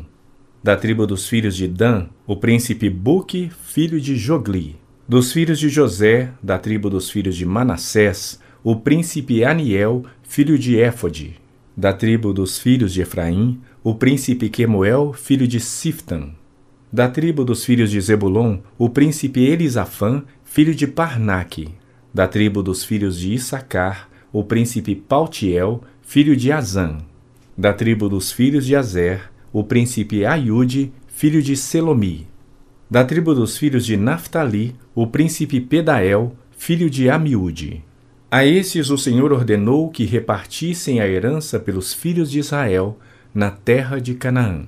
Da 0.63 0.75
tribo 0.75 1.05
dos 1.05 1.27
filhos 1.29 1.55
de 1.55 1.67
Dan, 1.67 2.07
o 2.25 2.35
príncipe 2.35 2.89
Buque, 2.89 3.51
filho 3.65 4.01
de 4.01 4.15
Jogli. 4.15 4.77
Dos 5.07 5.31
filhos 5.31 5.59
de 5.59 5.69
José, 5.69 6.31
da 6.41 6.57
tribo 6.57 6.89
dos 6.89 7.11
filhos 7.11 7.35
de 7.35 7.45
Manassés, 7.45 8.39
o 8.63 8.75
príncipe 8.75 9.45
Aniel, 9.45 10.03
filho 10.23 10.57
de 10.57 10.79
Éfode. 10.79 11.35
Da 11.77 11.93
tribo 11.93 12.33
dos 12.33 12.57
filhos 12.57 12.93
de 12.93 13.03
Efraim, 13.03 13.61
o 13.83 13.93
príncipe 13.93 14.49
Quemuel, 14.49 15.13
filho 15.13 15.47
de 15.47 15.59
Siftan. 15.59 16.31
Da 16.93 17.09
tribo 17.09 17.43
dos 17.43 17.65
filhos 17.65 17.89
de 17.89 17.99
Zebulon, 17.99 18.59
o 18.77 18.87
príncipe 18.87 19.43
Elisafã, 19.43 20.23
filho 20.43 20.75
de 20.75 20.85
Parnaque. 20.85 21.69
Da 22.13 22.27
tribo 22.27 22.61
dos 22.61 22.85
filhos 22.85 23.17
de 23.17 23.33
Issacar, 23.33 24.07
o 24.31 24.43
príncipe 24.43 24.93
Paltiel, 24.93 25.81
filho 26.03 26.37
de 26.37 26.51
Azan. 26.51 26.99
Da 27.57 27.73
tribo 27.73 28.07
dos 28.07 28.31
filhos 28.31 28.63
de 28.63 28.75
Azer, 28.75 29.31
o 29.51 29.63
príncipe 29.63 30.23
Aiude, 30.23 30.93
filho 31.07 31.41
de 31.41 31.57
Selomi. 31.57 32.27
Da 32.87 33.03
tribo 33.03 33.33
dos 33.33 33.57
filhos 33.57 33.87
de 33.87 33.97
Naphtali, 33.97 34.75
o 34.93 35.07
príncipe 35.07 35.59
Pedael, 35.59 36.35
filho 36.55 36.91
de 36.91 37.09
Amiúde. 37.09 37.83
A 38.29 38.45
estes 38.45 38.91
o 38.91 38.99
Senhor 38.99 39.33
ordenou 39.33 39.89
que 39.89 40.05
repartissem 40.05 41.01
a 41.01 41.07
herança 41.07 41.59
pelos 41.59 41.91
filhos 41.91 42.29
de 42.29 42.37
Israel 42.37 42.99
na 43.33 43.49
terra 43.49 43.99
de 43.99 44.13
Canaã. 44.13 44.67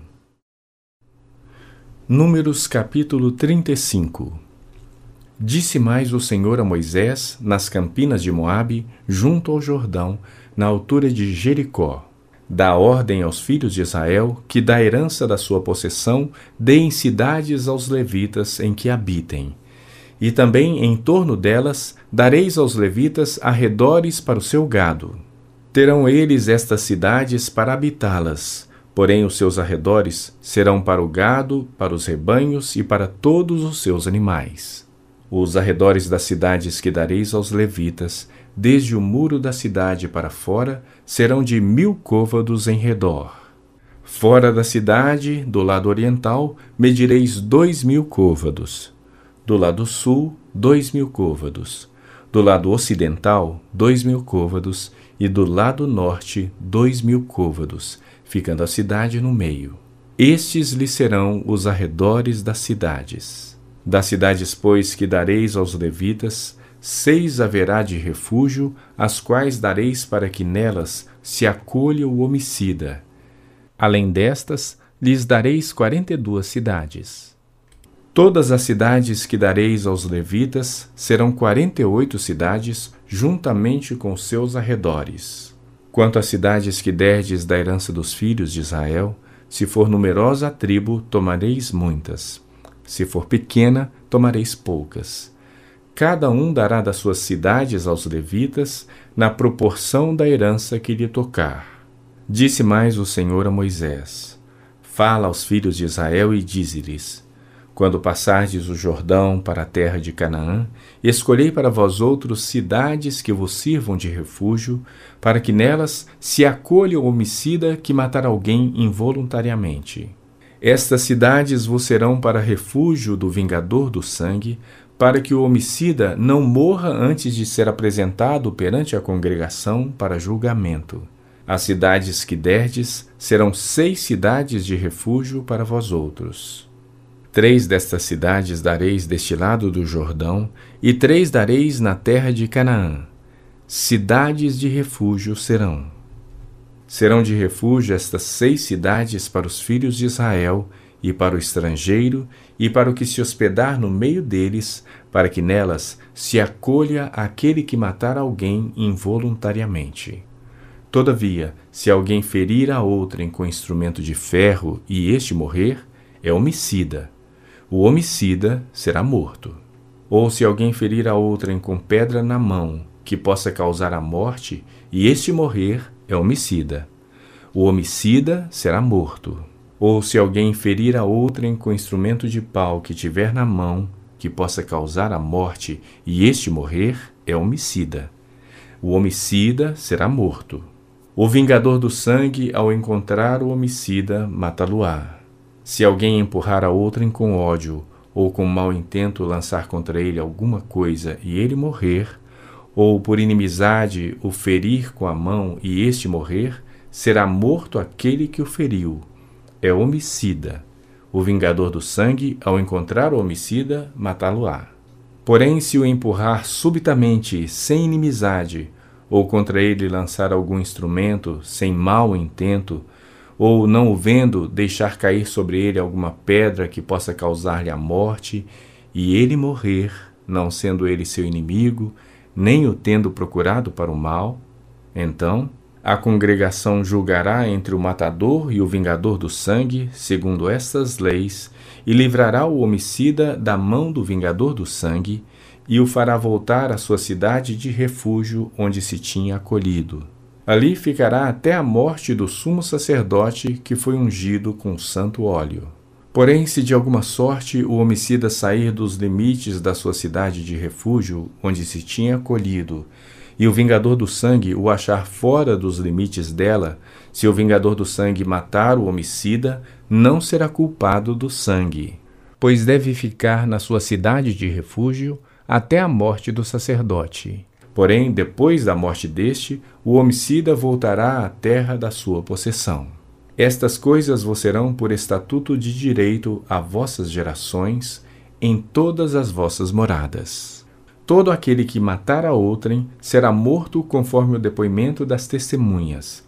Números 2.08 2.68
capítulo 2.68 3.32
35 3.32 4.39
Disse 5.39 5.80
mais 5.80 6.14
o 6.14 6.20
Senhor 6.20 6.60
a 6.60 6.64
Moisés, 6.64 7.36
nas 7.41 7.68
campinas 7.68 8.22
de 8.22 8.32
Moabe, 8.32 8.86
junto 9.08 9.51
ao 9.51 9.60
Jordão, 9.60 10.20
na 10.56 10.68
altura 10.68 11.10
de 11.10 11.34
Jericó: 11.34 12.08
Dá 12.47 12.76
ordem 12.76 13.24
aos 13.24 13.39
filhos 13.39 13.74
de 13.74 13.82
Israel 13.82 14.43
que 14.47 14.62
da 14.62 14.80
herança 14.84 15.28
da 15.28 15.36
sua 15.36 15.62
possessão 15.62 16.30
deem 16.60 16.91
cidades 16.91 17.68
aos 17.68 17.89
levitas 17.89 18.60
em 18.60 18.72
que 18.72 18.88
habitem. 18.88 19.56
E 20.22 20.32
também 20.32 20.86
em 20.86 20.95
torno 20.95 21.36
delas 21.36 21.95
dareis 22.12 22.56
aos 22.56 22.76
levitas 22.76 23.39
arredores 23.41 24.22
para 24.22 24.38
o 24.38 24.43
seu 24.43 24.68
gado. 24.68 25.18
Terão 25.74 26.08
eles 26.08 26.49
estas 26.49 26.82
cidades 26.82 27.49
para 27.49 27.74
habitá-las, 27.74 28.64
porém 28.95 29.25
os 29.25 29.37
seus 29.37 29.59
arredores 29.59 30.35
serão 30.41 30.81
para 30.81 31.03
o 31.03 31.07
gado, 31.07 31.67
para 31.77 31.93
os 31.93 32.05
rebanhos 32.05 32.75
e 32.75 32.83
para 32.83 33.07
todos 33.07 33.63
os 33.63 33.83
seus 33.83 34.07
animais. 34.07 34.87
Os 35.29 35.55
arredores 35.55 36.09
das 36.09 36.23
cidades 36.23 36.81
que 36.81 36.89
dareis 36.89 37.33
aos 37.33 37.51
levitas, 37.51 38.27
desde 38.55 38.95
o 38.95 39.01
muro 39.01 39.37
da 39.37 39.51
cidade 39.51 40.07
para 40.07 40.29
fora, 40.29 40.83
serão 41.05 41.43
de 41.43 41.59
mil 41.59 41.93
côvados 41.93 42.67
em 42.67 42.77
redor. 42.77 43.35
Fora 44.03 44.53
da 44.53 44.63
cidade, 44.63 45.43
do 45.45 45.61
lado 45.61 45.89
oriental, 45.89 46.55
medireis 46.79 47.41
dois 47.41 47.83
mil 47.83 48.05
côvados 48.05 48.95
do 49.45 49.55
lado 49.55 49.85
sul, 49.85 50.35
dois 50.53 50.91
mil 50.91 51.07
côvados. 51.09 51.87
Do 52.31 52.41
lado 52.41 52.71
ocidental, 52.71 53.61
dois 53.71 54.03
mil 54.03 54.23
côvados. 54.23 54.91
E 55.17 55.29
do 55.29 55.45
lado 55.45 55.87
norte, 55.87 56.51
dois 56.59 57.01
mil 57.01 57.21
côvados, 57.21 58.01
ficando 58.36 58.63
a 58.63 58.67
cidade 58.67 59.21
no 59.21 59.33
meio. 59.33 59.77
Estes 60.17 60.73
lhe 60.73 60.89
serão 60.89 61.41
os 61.47 61.65
arredores 61.65 62.43
das 62.43 62.57
cidades. 62.57 63.57
Das 63.86 64.07
cidades, 64.07 64.53
pois, 64.53 64.93
que 64.93 65.07
dareis 65.07 65.55
aos 65.55 65.73
levitas, 65.73 66.59
seis 66.81 67.39
haverá 67.39 67.81
de 67.81 67.97
refúgio, 67.97 68.75
as 68.97 69.21
quais 69.21 69.57
dareis 69.57 70.03
para 70.03 70.27
que 70.27 70.43
nelas 70.43 71.07
se 71.23 71.47
acolha 71.47 72.05
o 72.05 72.19
homicida. 72.19 73.01
Além 73.79 74.11
destas, 74.11 74.77
lhes 75.01 75.23
dareis 75.23 75.71
quarenta 75.71 76.13
e 76.13 76.17
duas 76.17 76.45
cidades. 76.45 77.33
Todas 78.13 78.51
as 78.51 78.63
cidades 78.63 79.25
que 79.25 79.38
dareis 79.38 79.88
aos 79.88 80.03
levitas 80.03 80.89
serão 80.93 81.31
quarenta 81.31 81.81
e 81.81 81.86
oito 81.86 82.19
cidades, 82.19 82.93
juntamente 83.07 83.95
com 83.95 84.17
seus 84.17 84.57
arredores. 84.57 85.55
Quanto 85.95 86.19
às 86.19 86.25
cidades 86.25 86.81
que 86.81 86.91
derdes 86.91 87.45
da 87.45 87.57
herança 87.57 87.93
dos 87.93 88.13
filhos 88.13 88.51
de 88.51 88.59
Israel, 88.59 89.17
se 89.47 89.65
for 89.65 89.87
numerosa 89.87 90.47
a 90.47 90.51
tribo, 90.51 90.99
tomareis 91.09 91.71
muitas. 91.71 92.43
Se 92.83 93.05
for 93.05 93.27
pequena, 93.27 93.89
tomareis 94.09 94.53
poucas. 94.53 95.33
Cada 95.95 96.29
um 96.29 96.51
dará 96.51 96.81
das 96.81 96.97
suas 96.97 97.19
cidades 97.19 97.87
aos 97.87 98.05
levitas, 98.05 98.89
na 99.15 99.29
proporção 99.29 100.13
da 100.13 100.27
herança 100.27 100.77
que 100.81 100.93
lhe 100.93 101.07
tocar. 101.07 101.87
Disse 102.27 102.61
mais 102.61 102.97
o 102.97 103.05
Senhor 103.05 103.47
a 103.47 103.49
Moisés: 103.49 104.37
Fala 104.81 105.27
aos 105.27 105.45
filhos 105.45 105.77
de 105.77 105.85
Israel 105.85 106.33
e 106.33 106.43
dize-lhes: 106.43 107.24
quando 107.76 107.99
passardes 107.99 108.69
o 108.69 108.73
Jordão 108.73 109.41
para 109.41 109.63
a 109.63 109.65
terra 109.65 109.99
de 109.99 110.13
Canaã, 110.13 110.65
escolhei 111.03 111.51
para 111.51 111.69
vós 111.69 111.99
outros 111.99 112.45
cidades 112.45 113.21
que 113.21 113.34
vos 113.34 113.53
sirvam 113.53 113.97
de 113.97 114.07
refúgio, 114.07 114.82
para 115.19 115.41
que 115.41 115.51
nelas 115.51 116.07
se 116.17 116.45
acolha 116.45 116.97
o 116.97 117.05
homicida 117.05 117.76
que 117.76 117.93
matar 117.93 118.26
alguém 118.26 118.71
involuntariamente. 118.78 120.09
Estas 120.61 121.01
cidades 121.01 121.65
vos 121.65 121.84
serão 121.84 122.19
para 122.19 122.39
refúgio 122.39 123.17
do 123.17 123.30
vingador 123.30 123.89
do 123.89 124.01
sangue, 124.01 124.57
para 124.97 125.19
que 125.19 125.34
o 125.34 125.43
homicida 125.43 126.15
não 126.15 126.41
morra 126.41 126.88
antes 126.88 127.36
de 127.36 127.45
ser 127.45 127.67
apresentado 127.67 128.53
perante 128.53 128.95
a 128.95 129.01
congregação 129.01 129.91
para 129.91 130.17
julgamento. 130.17 131.03
As 131.45 131.63
cidades 131.63 132.23
que 132.23 132.38
derdes 132.38 133.09
serão 133.17 133.53
seis 133.53 133.99
cidades 133.99 134.65
de 134.65 134.78
refúgio 134.78 135.43
para 135.43 135.65
vós 135.65 135.91
outros. 135.91 136.64
Três 137.36 137.67
destas 137.67 138.03
cidades 138.03 138.61
dareis 138.61 139.05
deste 139.05 139.36
lado 139.36 139.69
do 139.69 139.86
Jordão, 139.86 140.49
e 140.81 140.93
três 140.93 141.29
dareis 141.29 141.81
na 141.81 141.93
terra 141.93 142.31
de 142.31 142.47
Canaã. 142.47 143.05
Cidades 143.67 144.57
de 144.57 144.69
refúgio 144.69 145.36
serão. 145.36 145.91
Serão 146.88 147.21
de 147.21 147.36
refúgio 147.36 147.93
estas 147.93 148.21
seis 148.21 148.61
cidades 148.61 149.27
para 149.27 149.45
os 149.45 149.59
filhos 149.59 149.97
de 149.97 150.05
Israel, 150.05 150.69
e 151.03 151.11
para 151.11 151.36
o 151.36 151.38
estrangeiro, 151.38 152.25
e 152.57 152.69
para 152.69 152.89
o 152.89 152.93
que 152.93 153.05
se 153.05 153.19
hospedar 153.19 153.77
no 153.77 153.91
meio 153.91 154.21
deles, 154.21 154.86
para 155.11 155.27
que 155.27 155.41
nelas 155.41 155.99
se 156.13 156.39
acolha 156.39 157.07
aquele 157.07 157.63
que 157.63 157.75
matar 157.75 158.17
alguém 158.17 158.71
involuntariamente. 158.77 160.23
Todavia, 160.89 161.53
se 161.69 161.91
alguém 161.91 162.21
ferir 162.21 162.71
a 162.71 162.81
outrem 162.81 163.29
com 163.29 163.45
instrumento 163.45 164.01
de 164.01 164.15
ferro 164.15 164.81
e 164.88 165.11
este 165.11 165.33
morrer, 165.33 165.86
é 166.23 166.31
homicida 166.31 167.13
o 167.70 167.82
homicida 167.82 168.63
será 168.72 169.01
morto. 169.01 169.55
Ou 170.07 170.30
se 170.30 170.45
alguém 170.45 170.72
ferir 170.72 171.07
a 171.07 171.16
outrem 171.16 171.57
com 171.57 171.78
pedra 171.78 172.22
na 172.22 172.38
mão, 172.38 172.82
que 173.03 173.18
possa 173.18 173.51
causar 173.51 173.91
a 173.91 173.99
morte, 173.99 174.63
e 174.91 175.07
este 175.07 175.32
morrer, 175.32 175.91
é 176.07 176.16
homicida. 176.16 176.88
O 177.53 177.63
homicida 177.63 178.47
será 178.51 178.80
morto. 178.82 179.43
Ou 179.80 180.01
se 180.01 180.18
alguém 180.18 180.53
ferir 180.53 180.95
a 180.95 181.03
outrem 181.03 181.55
com 181.55 181.74
instrumento 181.74 182.30
de 182.30 182.39
pau 182.39 182.82
que 182.82 182.93
tiver 182.93 183.34
na 183.34 183.45
mão, 183.45 183.89
que 184.20 184.30
possa 184.30 184.61
causar 184.61 185.11
a 185.11 185.20
morte, 185.20 185.82
e 186.05 186.28
este 186.28 186.51
morrer, 186.51 186.97
é 187.26 187.36
homicida. 187.36 188.11
O 188.80 188.91
homicida 188.91 189.76
será 189.76 190.07
morto. 190.07 190.63
O 191.16 191.28
vingador 191.28 191.80
do 191.80 191.89
sangue, 191.89 192.51
ao 192.53 192.72
encontrar 192.72 193.41
o 193.41 193.49
homicida, 193.49 194.28
mata-lo-á. 194.28 195.14
Se 195.66 195.84
alguém 195.84 196.20
empurrar 196.20 196.63
a 196.63 196.70
outrem 196.70 197.09
com 197.09 197.36
ódio, 197.36 197.84
ou 198.13 198.30
com 198.32 198.45
mau 198.45 198.72
intento 198.72 199.24
lançar 199.24 199.68
contra 199.68 199.99
ele 199.99 200.20
alguma 200.20 200.61
coisa 200.61 201.18
e 201.24 201.39
ele 201.39 201.55
morrer, 201.55 202.20
ou 202.76 202.99
por 202.99 203.20
inimizade 203.20 204.16
o 204.22 204.32
ferir 204.32 204.93
com 204.93 205.07
a 205.07 205.16
mão 205.16 205.57
e 205.63 205.82
este 205.82 206.07
morrer, 206.07 206.63
será 206.91 207.26
morto 207.26 207.80
aquele 207.80 208.28
que 208.28 208.43
o 208.43 208.45
feriu. 208.45 209.01
É 209.59 209.74
homicida. 209.74 210.63
O 211.11 211.24
vingador 211.24 211.72
do 211.72 211.82
sangue, 211.82 212.38
ao 212.45 212.59
encontrar 212.59 213.11
o 213.11 213.20
homicida, 213.20 213.91
matá-lo-á. 213.95 214.68
Porém, 215.26 215.59
se 215.59 215.80
o 215.80 215.86
empurrar 215.86 216.45
subitamente, 216.45 217.47
sem 217.47 217.86
inimizade, 217.86 218.70
ou 219.09 219.28
contra 219.28 219.63
ele 219.63 219.89
lançar 219.89 220.32
algum 220.32 220.59
instrumento, 220.59 221.39
sem 221.43 221.74
mau 221.74 222.16
intento, 222.16 222.86
ou 223.38 223.67
não 223.67 223.91
o 223.91 223.95
vendo, 223.95 224.47
deixar 224.47 224.97
cair 224.97 225.25
sobre 225.25 225.59
ele 225.59 225.79
alguma 225.79 226.11
pedra 226.11 226.67
que 226.67 226.81
possa 226.81 227.13
causar-lhe 227.13 227.69
a 227.69 227.77
morte, 227.77 228.45
e 228.93 229.15
ele 229.15 229.36
morrer, 229.36 229.91
não 230.27 230.49
sendo 230.49 230.88
ele 230.88 231.05
seu 231.05 231.25
inimigo, 231.25 231.93
nem 232.36 232.67
o 232.67 232.73
tendo 232.73 233.11
procurado 233.11 233.71
para 233.71 233.91
o 233.91 233.95
mal, 233.95 234.39
então 234.95 235.49
a 235.83 235.95
congregação 235.95 236.83
julgará 236.83 237.47
entre 237.47 237.75
o 237.75 237.79
matador 237.79 238.51
e 238.51 238.59
o 238.59 238.65
vingador 238.67 239.17
do 239.17 239.29
sangue, 239.29 239.89
segundo 239.91 240.49
estas 240.49 240.97
leis, 240.97 241.51
e 241.86 241.93
livrará 241.93 242.45
o 242.45 242.59
homicida 242.59 243.38
da 243.38 243.57
mão 243.57 243.91
do 243.91 244.03
vingador 244.03 244.53
do 244.53 244.65
sangue, 244.65 245.23
e 245.67 245.79
o 245.79 245.86
fará 245.86 246.17
voltar 246.17 246.71
à 246.71 246.77
sua 246.77 246.97
cidade 246.97 247.55
de 247.55 247.69
refúgio 247.69 248.51
onde 248.57 248.81
se 248.81 248.97
tinha 248.97 249.36
acolhido 249.36 250.14
Ali 250.45 250.75
ficará 250.75 251.27
até 251.27 251.53
a 251.53 251.63
morte 251.63 252.13
do 252.13 252.27
sumo 252.27 252.61
sacerdote 252.61 253.59
que 253.63 253.75
foi 253.75 253.95
ungido 253.95 254.53
com 254.53 254.77
santo 254.77 255.23
óleo. 255.23 255.67
Porém, 256.13 256.45
se 256.45 256.61
de 256.61 256.73
alguma 256.73 257.01
sorte 257.01 257.63
o 257.63 257.73
homicida 257.73 258.29
sair 258.29 258.71
dos 258.71 258.95
limites 258.95 259.59
da 259.59 259.73
sua 259.73 259.93
cidade 259.93 260.45
de 260.45 260.55
refúgio, 260.55 261.31
onde 261.43 261.65
se 261.65 261.81
tinha 261.81 262.15
acolhido, 262.15 262.85
e 263.37 263.47
o 263.47 263.51
vingador 263.51 263.95
do 263.95 264.07
sangue 264.07 264.55
o 264.55 264.69
achar 264.69 265.05
fora 265.05 265.57
dos 265.57 265.79
limites 265.79 266.31
dela, 266.31 266.79
se 267.11 267.27
o 267.27 267.33
vingador 267.33 267.75
do 267.75 267.83
sangue 267.83 268.23
matar 268.23 268.77
o 268.77 268.85
homicida, 268.85 269.61
não 269.89 270.21
será 270.21 270.47
culpado 270.47 271.13
do 271.13 271.29
sangue, 271.29 271.99
pois 272.39 272.65
deve 272.65 272.93
ficar 272.93 273.45
na 273.45 273.59
sua 273.59 273.79
cidade 273.79 274.33
de 274.33 274.47
refúgio 274.47 275.19
até 275.47 275.79
a 275.79 275.87
morte 275.87 276.31
do 276.31 276.43
sacerdote. 276.43 277.45
Porém, 277.76 278.09
depois 278.09 278.63
da 278.63 278.73
morte 278.73 279.05
deste, 279.05 279.61
o 279.84 279.95
homicida 279.95 280.55
voltará 280.55 281.26
à 281.26 281.30
terra 281.30 281.76
da 281.76 281.91
sua 281.91 282.23
possessão. 282.23 282.88
Estas 283.38 283.78
coisas 283.78 284.23
vos 284.23 284.39
serão 284.39 284.73
por 284.73 284.93
estatuto 284.93 285.57
de 285.57 285.78
direito 285.78 286.41
a 286.49 286.61
vossas 286.61 287.11
gerações, 287.11 288.01
em 288.41 288.61
todas 288.61 289.13
as 289.13 289.30
vossas 289.30 289.73
moradas. 289.73 290.65
Todo 291.05 291.30
aquele 291.30 291.65
que 291.65 291.78
matar 291.78 292.26
a 292.26 292.32
outrem 292.32 292.88
será 293.01 293.30
morto 293.30 293.84
conforme 293.84 294.38
o 294.38 294.39
depoimento 294.39 295.05
das 295.05 295.28
testemunhas. 295.28 296.23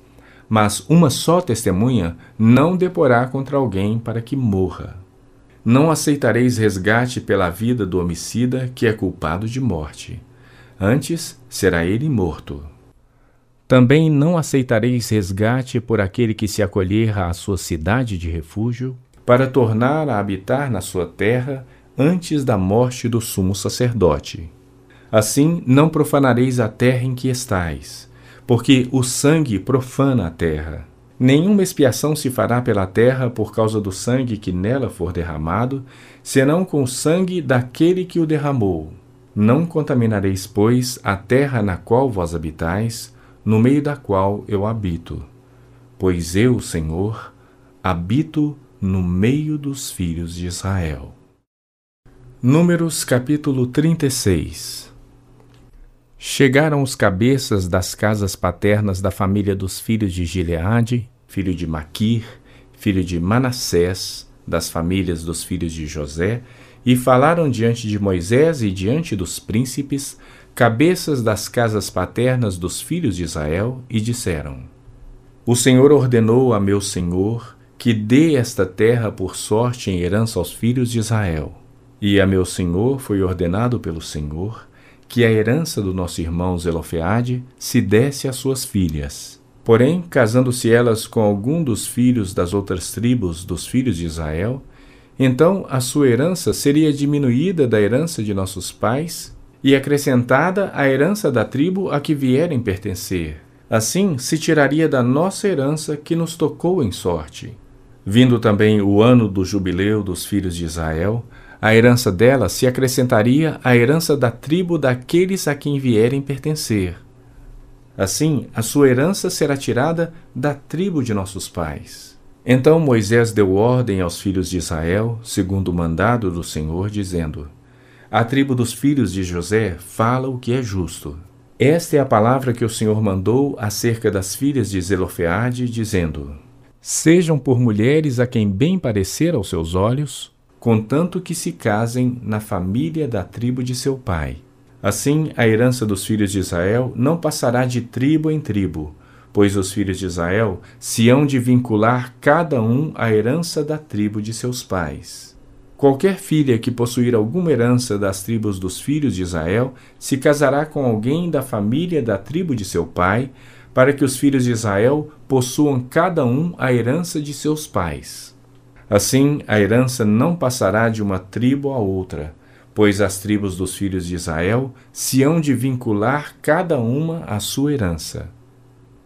Mas 0.49 0.85
uma 0.89 1.09
só 1.09 1.39
testemunha 1.39 2.17
não 2.37 2.75
deporá 2.75 3.25
contra 3.25 3.55
alguém 3.55 3.97
para 3.97 4.21
que 4.21 4.35
morra. 4.35 4.97
Não 5.63 5.89
aceitareis 5.89 6.57
resgate 6.57 7.21
pela 7.21 7.49
vida 7.49 7.85
do 7.85 7.99
homicida 7.99 8.69
que 8.75 8.85
é 8.85 8.91
culpado 8.91 9.47
de 9.47 9.61
morte 9.61 10.21
antes 10.79 11.39
será 11.49 11.85
ele 11.85 12.07
morto. 12.07 12.63
Também 13.67 14.09
não 14.09 14.37
aceitareis 14.37 15.09
resgate 15.09 15.81
por 15.81 15.99
aquele 15.99 16.33
que 16.33 16.47
se 16.47 16.63
acolher 16.63 17.17
à 17.17 17.33
sua 17.33 17.57
cidade 17.57 18.17
de 18.17 18.29
refúgio, 18.29 18.95
para 19.25 19.45
tornar 19.45 20.07
a 20.07 20.19
habitar 20.19 20.71
na 20.71 20.79
sua 20.79 21.05
terra 21.05 21.67
antes 21.97 22.45
da 22.45 22.57
morte 22.57 23.09
do 23.09 23.19
sumo 23.19 23.53
sacerdote. 23.53 24.49
Assim 25.11 25.61
não 25.67 25.89
profanareis 25.89 26.61
a 26.61 26.69
terra 26.69 27.03
em 27.03 27.13
que 27.13 27.27
estais, 27.27 28.09
porque 28.45 28.87
o 28.89 29.03
sangue 29.03 29.59
profana 29.59 30.27
a 30.27 30.31
terra. 30.31 30.85
Nenhuma 31.19 31.63
expiação 31.63 32.15
se 32.15 32.29
fará 32.29 32.61
pela 32.61 32.85
terra 32.85 33.29
por 33.29 33.53
causa 33.53 33.81
do 33.81 33.91
sangue 33.91 34.37
que 34.37 34.51
nela 34.53 34.89
for 34.89 35.11
derramado, 35.11 35.83
senão 36.23 36.63
com 36.63 36.83
o 36.83 36.87
sangue 36.87 37.41
daquele 37.41 38.05
que 38.05 38.19
o 38.19 38.25
derramou 38.25 38.93
não 39.39 39.67
contaminareis, 39.67 40.47
pois, 40.47 40.97
a 41.03 41.15
terra 41.15 41.61
na 41.61 41.77
qual 41.77 42.09
vós 42.09 42.33
habitais, 42.33 43.15
no 43.45 43.59
meio 43.59 43.83
da 43.83 43.95
qual 43.95 44.43
eu 44.47 44.65
habito. 44.65 45.23
Pois 45.99 46.35
eu, 46.35 46.59
Senhor, 46.59 47.31
habito 47.83 48.57
no 48.81 49.03
meio 49.03 49.55
dos 49.55 49.91
filhos 49.91 50.33
de 50.33 50.47
Israel. 50.47 51.13
Números 52.41 53.03
capítulo 53.03 53.67
36 53.67 54.91
Chegaram 56.17 56.81
os 56.81 56.95
cabeças 56.95 57.67
das 57.67 57.93
casas 57.93 58.35
paternas 58.35 59.01
da 59.01 59.11
família 59.11 59.55
dos 59.55 59.79
filhos 59.79 60.13
de 60.13 60.25
Gileade, 60.25 61.07
filho 61.27 61.53
de 61.53 61.67
Maquir, 61.67 62.25
filho 62.73 63.03
de 63.03 63.19
Manassés, 63.19 64.27
das 64.47 64.67
famílias 64.67 65.23
dos 65.23 65.43
filhos 65.43 65.73
de 65.73 65.85
José, 65.85 66.41
e 66.87 66.95
falaram 66.95 67.49
diante 67.49 67.85
de 67.85 67.99
Moisés 67.99 68.61
e 68.61 68.71
diante 68.71 69.13
dos 69.13 69.39
príncipes, 69.39 70.17
cabeças 70.55 71.21
das 71.21 71.49
casas 71.49 71.89
paternas 71.89 72.57
dos 72.57 72.79
filhos 72.79 73.17
de 73.17 73.23
Israel, 73.23 73.83
e 73.89 73.99
disseram: 73.99 74.59
O 75.45 75.53
Senhor 75.53 75.91
ordenou 75.91 76.53
a 76.53 76.61
meu 76.61 76.79
senhor 76.79 77.57
que 77.77 77.93
dê 77.93 78.35
esta 78.35 78.65
terra 78.65 79.11
por 79.11 79.35
sorte 79.35 79.91
em 79.91 79.99
herança 79.99 80.39
aos 80.39 80.53
filhos 80.53 80.89
de 80.89 80.99
Israel. 80.99 81.51
E 82.01 82.21
a 82.21 82.25
meu 82.25 82.45
senhor 82.45 82.99
foi 82.99 83.21
ordenado 83.21 83.79
pelo 83.81 84.01
Senhor 84.01 84.65
que 85.09 85.25
a 85.25 85.31
herança 85.31 85.81
do 85.81 85.93
nosso 85.93 86.21
irmão 86.21 86.57
Zelofeade 86.57 87.43
se 87.59 87.81
desse 87.81 88.29
às 88.29 88.37
suas 88.37 88.63
filhas. 88.63 89.41
Porém, 89.63 90.01
casando-se 90.01 90.71
elas 90.71 91.05
com 91.05 91.19
algum 91.19 91.61
dos 91.61 91.85
filhos 91.85 92.33
das 92.33 92.53
outras 92.53 92.91
tribos 92.91 93.43
dos 93.43 93.67
filhos 93.67 93.97
de 93.97 94.05
Israel, 94.05 94.63
então 95.19 95.65
a 95.69 95.79
sua 95.79 96.07
herança 96.07 96.53
seria 96.53 96.93
diminuída 96.93 97.67
da 97.67 97.81
herança 97.81 98.23
de 98.23 98.33
nossos 98.33 98.71
pais 98.71 99.35
e 99.63 99.75
acrescentada 99.75 100.71
à 100.73 100.87
herança 100.87 101.31
da 101.31 101.43
tribo 101.43 101.89
a 101.89 101.99
que 101.99 102.13
vierem 102.13 102.59
pertencer. 102.59 103.41
Assim 103.69 104.17
se 104.17 104.37
tiraria 104.37 104.87
da 104.87 105.03
nossa 105.03 105.47
herança 105.47 105.97
que 105.97 106.15
nos 106.15 106.35
tocou 106.35 106.83
em 106.83 106.91
sorte. 106.91 107.57
Vindo 108.05 108.39
também 108.39 108.81
o 108.81 109.01
ano 109.01 109.27
do 109.27 109.43
jubileu 109.43 110.01
dos 110.01 110.25
filhos 110.25 110.55
de 110.55 110.63
Israel, 110.63 111.25
a 111.61 111.75
herança 111.75 112.11
dela 112.11 112.47
se 112.47 112.67
acrescentaria 112.67 113.59
à 113.63 113.75
herança 113.75 114.15
da 114.15 114.31
tribo 114.31 114.77
daqueles 114.77 115.47
a 115.47 115.55
quem 115.55 115.79
vierem 115.79 116.21
pertencer. 116.21 116.95
Assim, 117.97 118.47
a 118.53 118.61
sua 118.61 118.87
herança 118.87 119.29
será 119.29 119.57
tirada 119.57 120.13
da 120.33 120.53
tribo 120.53 121.03
de 121.03 121.13
nossos 121.13 121.49
pais. 121.49 122.06
Então 122.49 122.79
Moisés 122.79 123.33
deu 123.33 123.55
ordem 123.55 123.99
aos 123.99 124.21
filhos 124.21 124.49
de 124.49 124.57
Israel, 124.57 125.19
segundo 125.21 125.67
o 125.67 125.73
mandado 125.73 126.31
do 126.31 126.45
Senhor, 126.45 126.89
dizendo: 126.89 127.49
A 128.09 128.23
tribo 128.23 128.55
dos 128.55 128.71
filhos 128.71 129.11
de 129.11 129.21
José 129.21 129.75
fala 129.77 130.29
o 130.29 130.39
que 130.39 130.53
é 130.53 130.63
justo. 130.63 131.19
Esta 131.59 131.97
é 131.97 131.99
a 131.99 132.05
palavra 132.05 132.53
que 132.53 132.63
o 132.63 132.69
Senhor 132.69 133.01
mandou 133.03 133.57
acerca 133.59 134.09
das 134.09 134.33
filhas 134.33 134.69
de 134.69 134.79
Zelofeade, 134.79 135.67
dizendo: 135.67 136.37
Sejam 136.79 137.37
por 137.37 137.59
mulheres 137.59 138.17
a 138.17 138.25
quem 138.25 138.49
bem 138.49 138.79
parecer 138.79 139.35
aos 139.35 139.49
seus 139.49 139.75
olhos, 139.75 140.31
contanto 140.57 141.19
que 141.19 141.35
se 141.35 141.51
casem 141.51 142.17
na 142.23 142.39
família 142.39 143.09
da 143.09 143.25
tribo 143.25 143.61
de 143.61 143.75
seu 143.75 143.97
pai. 143.97 144.37
Assim, 144.81 145.31
a 145.35 145.45
herança 145.45 145.85
dos 145.85 146.05
filhos 146.05 146.31
de 146.31 146.39
Israel 146.39 146.93
não 146.95 147.17
passará 147.17 147.65
de 147.65 147.81
tribo 147.81 148.31
em 148.31 148.39
tribo, 148.39 148.95
pois 149.31 149.55
os 149.55 149.71
filhos 149.71 149.99
de 149.99 150.05
Israel 150.05 150.61
se 150.79 151.09
hão 151.09 151.25
de 151.25 151.39
vincular 151.39 152.15
cada 152.19 152.61
um 152.61 152.91
à 152.95 153.11
herança 153.11 153.63
da 153.63 153.77
tribo 153.77 154.21
de 154.21 154.33
seus 154.33 154.63
pais. 154.63 155.37
Qualquer 155.77 156.17
filha 156.17 156.57
que 156.57 156.71
possuir 156.71 157.13
alguma 157.13 157.51
herança 157.51 157.99
das 157.99 158.23
tribos 158.23 158.57
dos 158.57 158.81
filhos 158.81 159.15
de 159.15 159.21
Israel 159.21 159.75
se 159.99 160.17
casará 160.17 160.65
com 160.65 160.83
alguém 160.83 161.29
da 161.29 161.43
família 161.43 162.01
da 162.01 162.17
tribo 162.17 162.55
de 162.55 162.65
seu 162.65 162.85
pai, 162.87 163.29
para 163.75 163.93
que 163.93 164.03
os 164.03 164.17
filhos 164.17 164.45
de 164.45 164.51
Israel 164.51 165.11
possuam 165.27 165.79
cada 165.79 166.25
um 166.25 166.55
a 166.57 166.73
herança 166.73 167.21
de 167.21 167.31
seus 167.31 167.67
pais. 167.67 168.35
Assim, 168.89 169.41
a 169.47 169.59
herança 169.59 170.03
não 170.03 170.35
passará 170.35 170.89
de 170.89 171.03
uma 171.03 171.19
tribo 171.19 171.71
a 171.71 171.77
outra, 171.77 172.33
pois 172.73 172.99
as 172.99 173.19
tribos 173.19 173.55
dos 173.55 173.75
filhos 173.75 174.07
de 174.07 174.15
Israel 174.15 174.73
se 174.91 175.21
hão 175.21 175.39
de 175.39 175.53
vincular 175.53 176.35
cada 176.41 176.79
uma 176.79 177.23
à 177.25 177.39
sua 177.39 177.73
herança. 177.73 178.29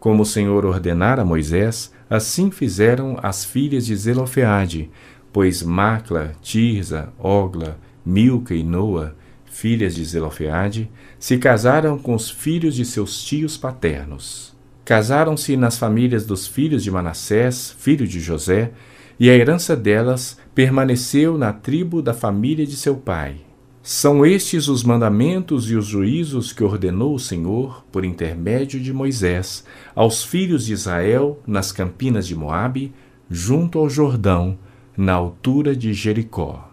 Como 0.02 0.24
o 0.24 0.26
Senhor 0.26 0.66
ordenara 0.66 1.22
a 1.22 1.26
Moisés, 1.26 1.94
assim 2.10 2.50
fizeram 2.50 3.20
as 3.22 3.46
filhas 3.46 3.86
de 3.86 3.96
Zelofeade, 3.96 4.90
pois 5.32 5.62
Macla, 5.62 6.32
Tirza, 6.42 7.14
Ogla, 7.20 7.78
Milca 8.04 8.56
e 8.56 8.64
Noa, 8.64 9.16
filhas 9.46 9.94
de 9.94 10.04
Zelofeade, 10.04 10.90
se 11.20 11.38
casaram 11.38 12.00
com 12.00 12.16
os 12.16 12.32
filhos 12.32 12.74
de 12.74 12.84
seus 12.84 13.24
tios 13.24 13.58
paternos. 13.58 14.56
Casaram-se 14.84 15.56
nas 15.56 15.78
famílias 15.78 16.26
dos 16.26 16.48
filhos 16.48 16.84
de 16.84 16.90
Manassés, 16.90 17.76
filho 17.78 18.08
de 18.08 18.20
José, 18.20 18.72
e 19.20 19.30
a 19.30 19.36
herança 19.36 19.76
delas 19.76 20.36
permaneceu 20.56 21.38
na 21.38 21.54
tribo 21.54 22.02
da 22.02 22.12
família 22.16 22.66
de 22.66 22.76
seu 22.76 22.96
pai. 22.96 23.51
São 23.84 24.24
estes 24.24 24.68
os 24.68 24.84
mandamentos 24.84 25.72
e 25.72 25.76
os 25.76 25.88
juízos 25.88 26.54
que 26.54 26.64
ordenou 26.64 27.16
o 27.16 27.20
Senhor, 27.20 27.84
por 27.92 28.06
intermédio 28.06 28.80
de 28.80 28.94
Moisés, 28.94 29.66
aos 29.96 30.24
filhos 30.24 30.68
de 30.68 30.74
Israel 30.74 31.40
nas 31.48 31.72
campinas 31.72 32.28
de 32.28 32.36
Moabe, 32.36 32.94
junto 33.28 33.80
ao 33.80 33.90
Jordão, 33.90 34.56
na 34.96 35.14
altura 35.14 35.76
de 35.76 35.94
Jericó. 35.94 36.71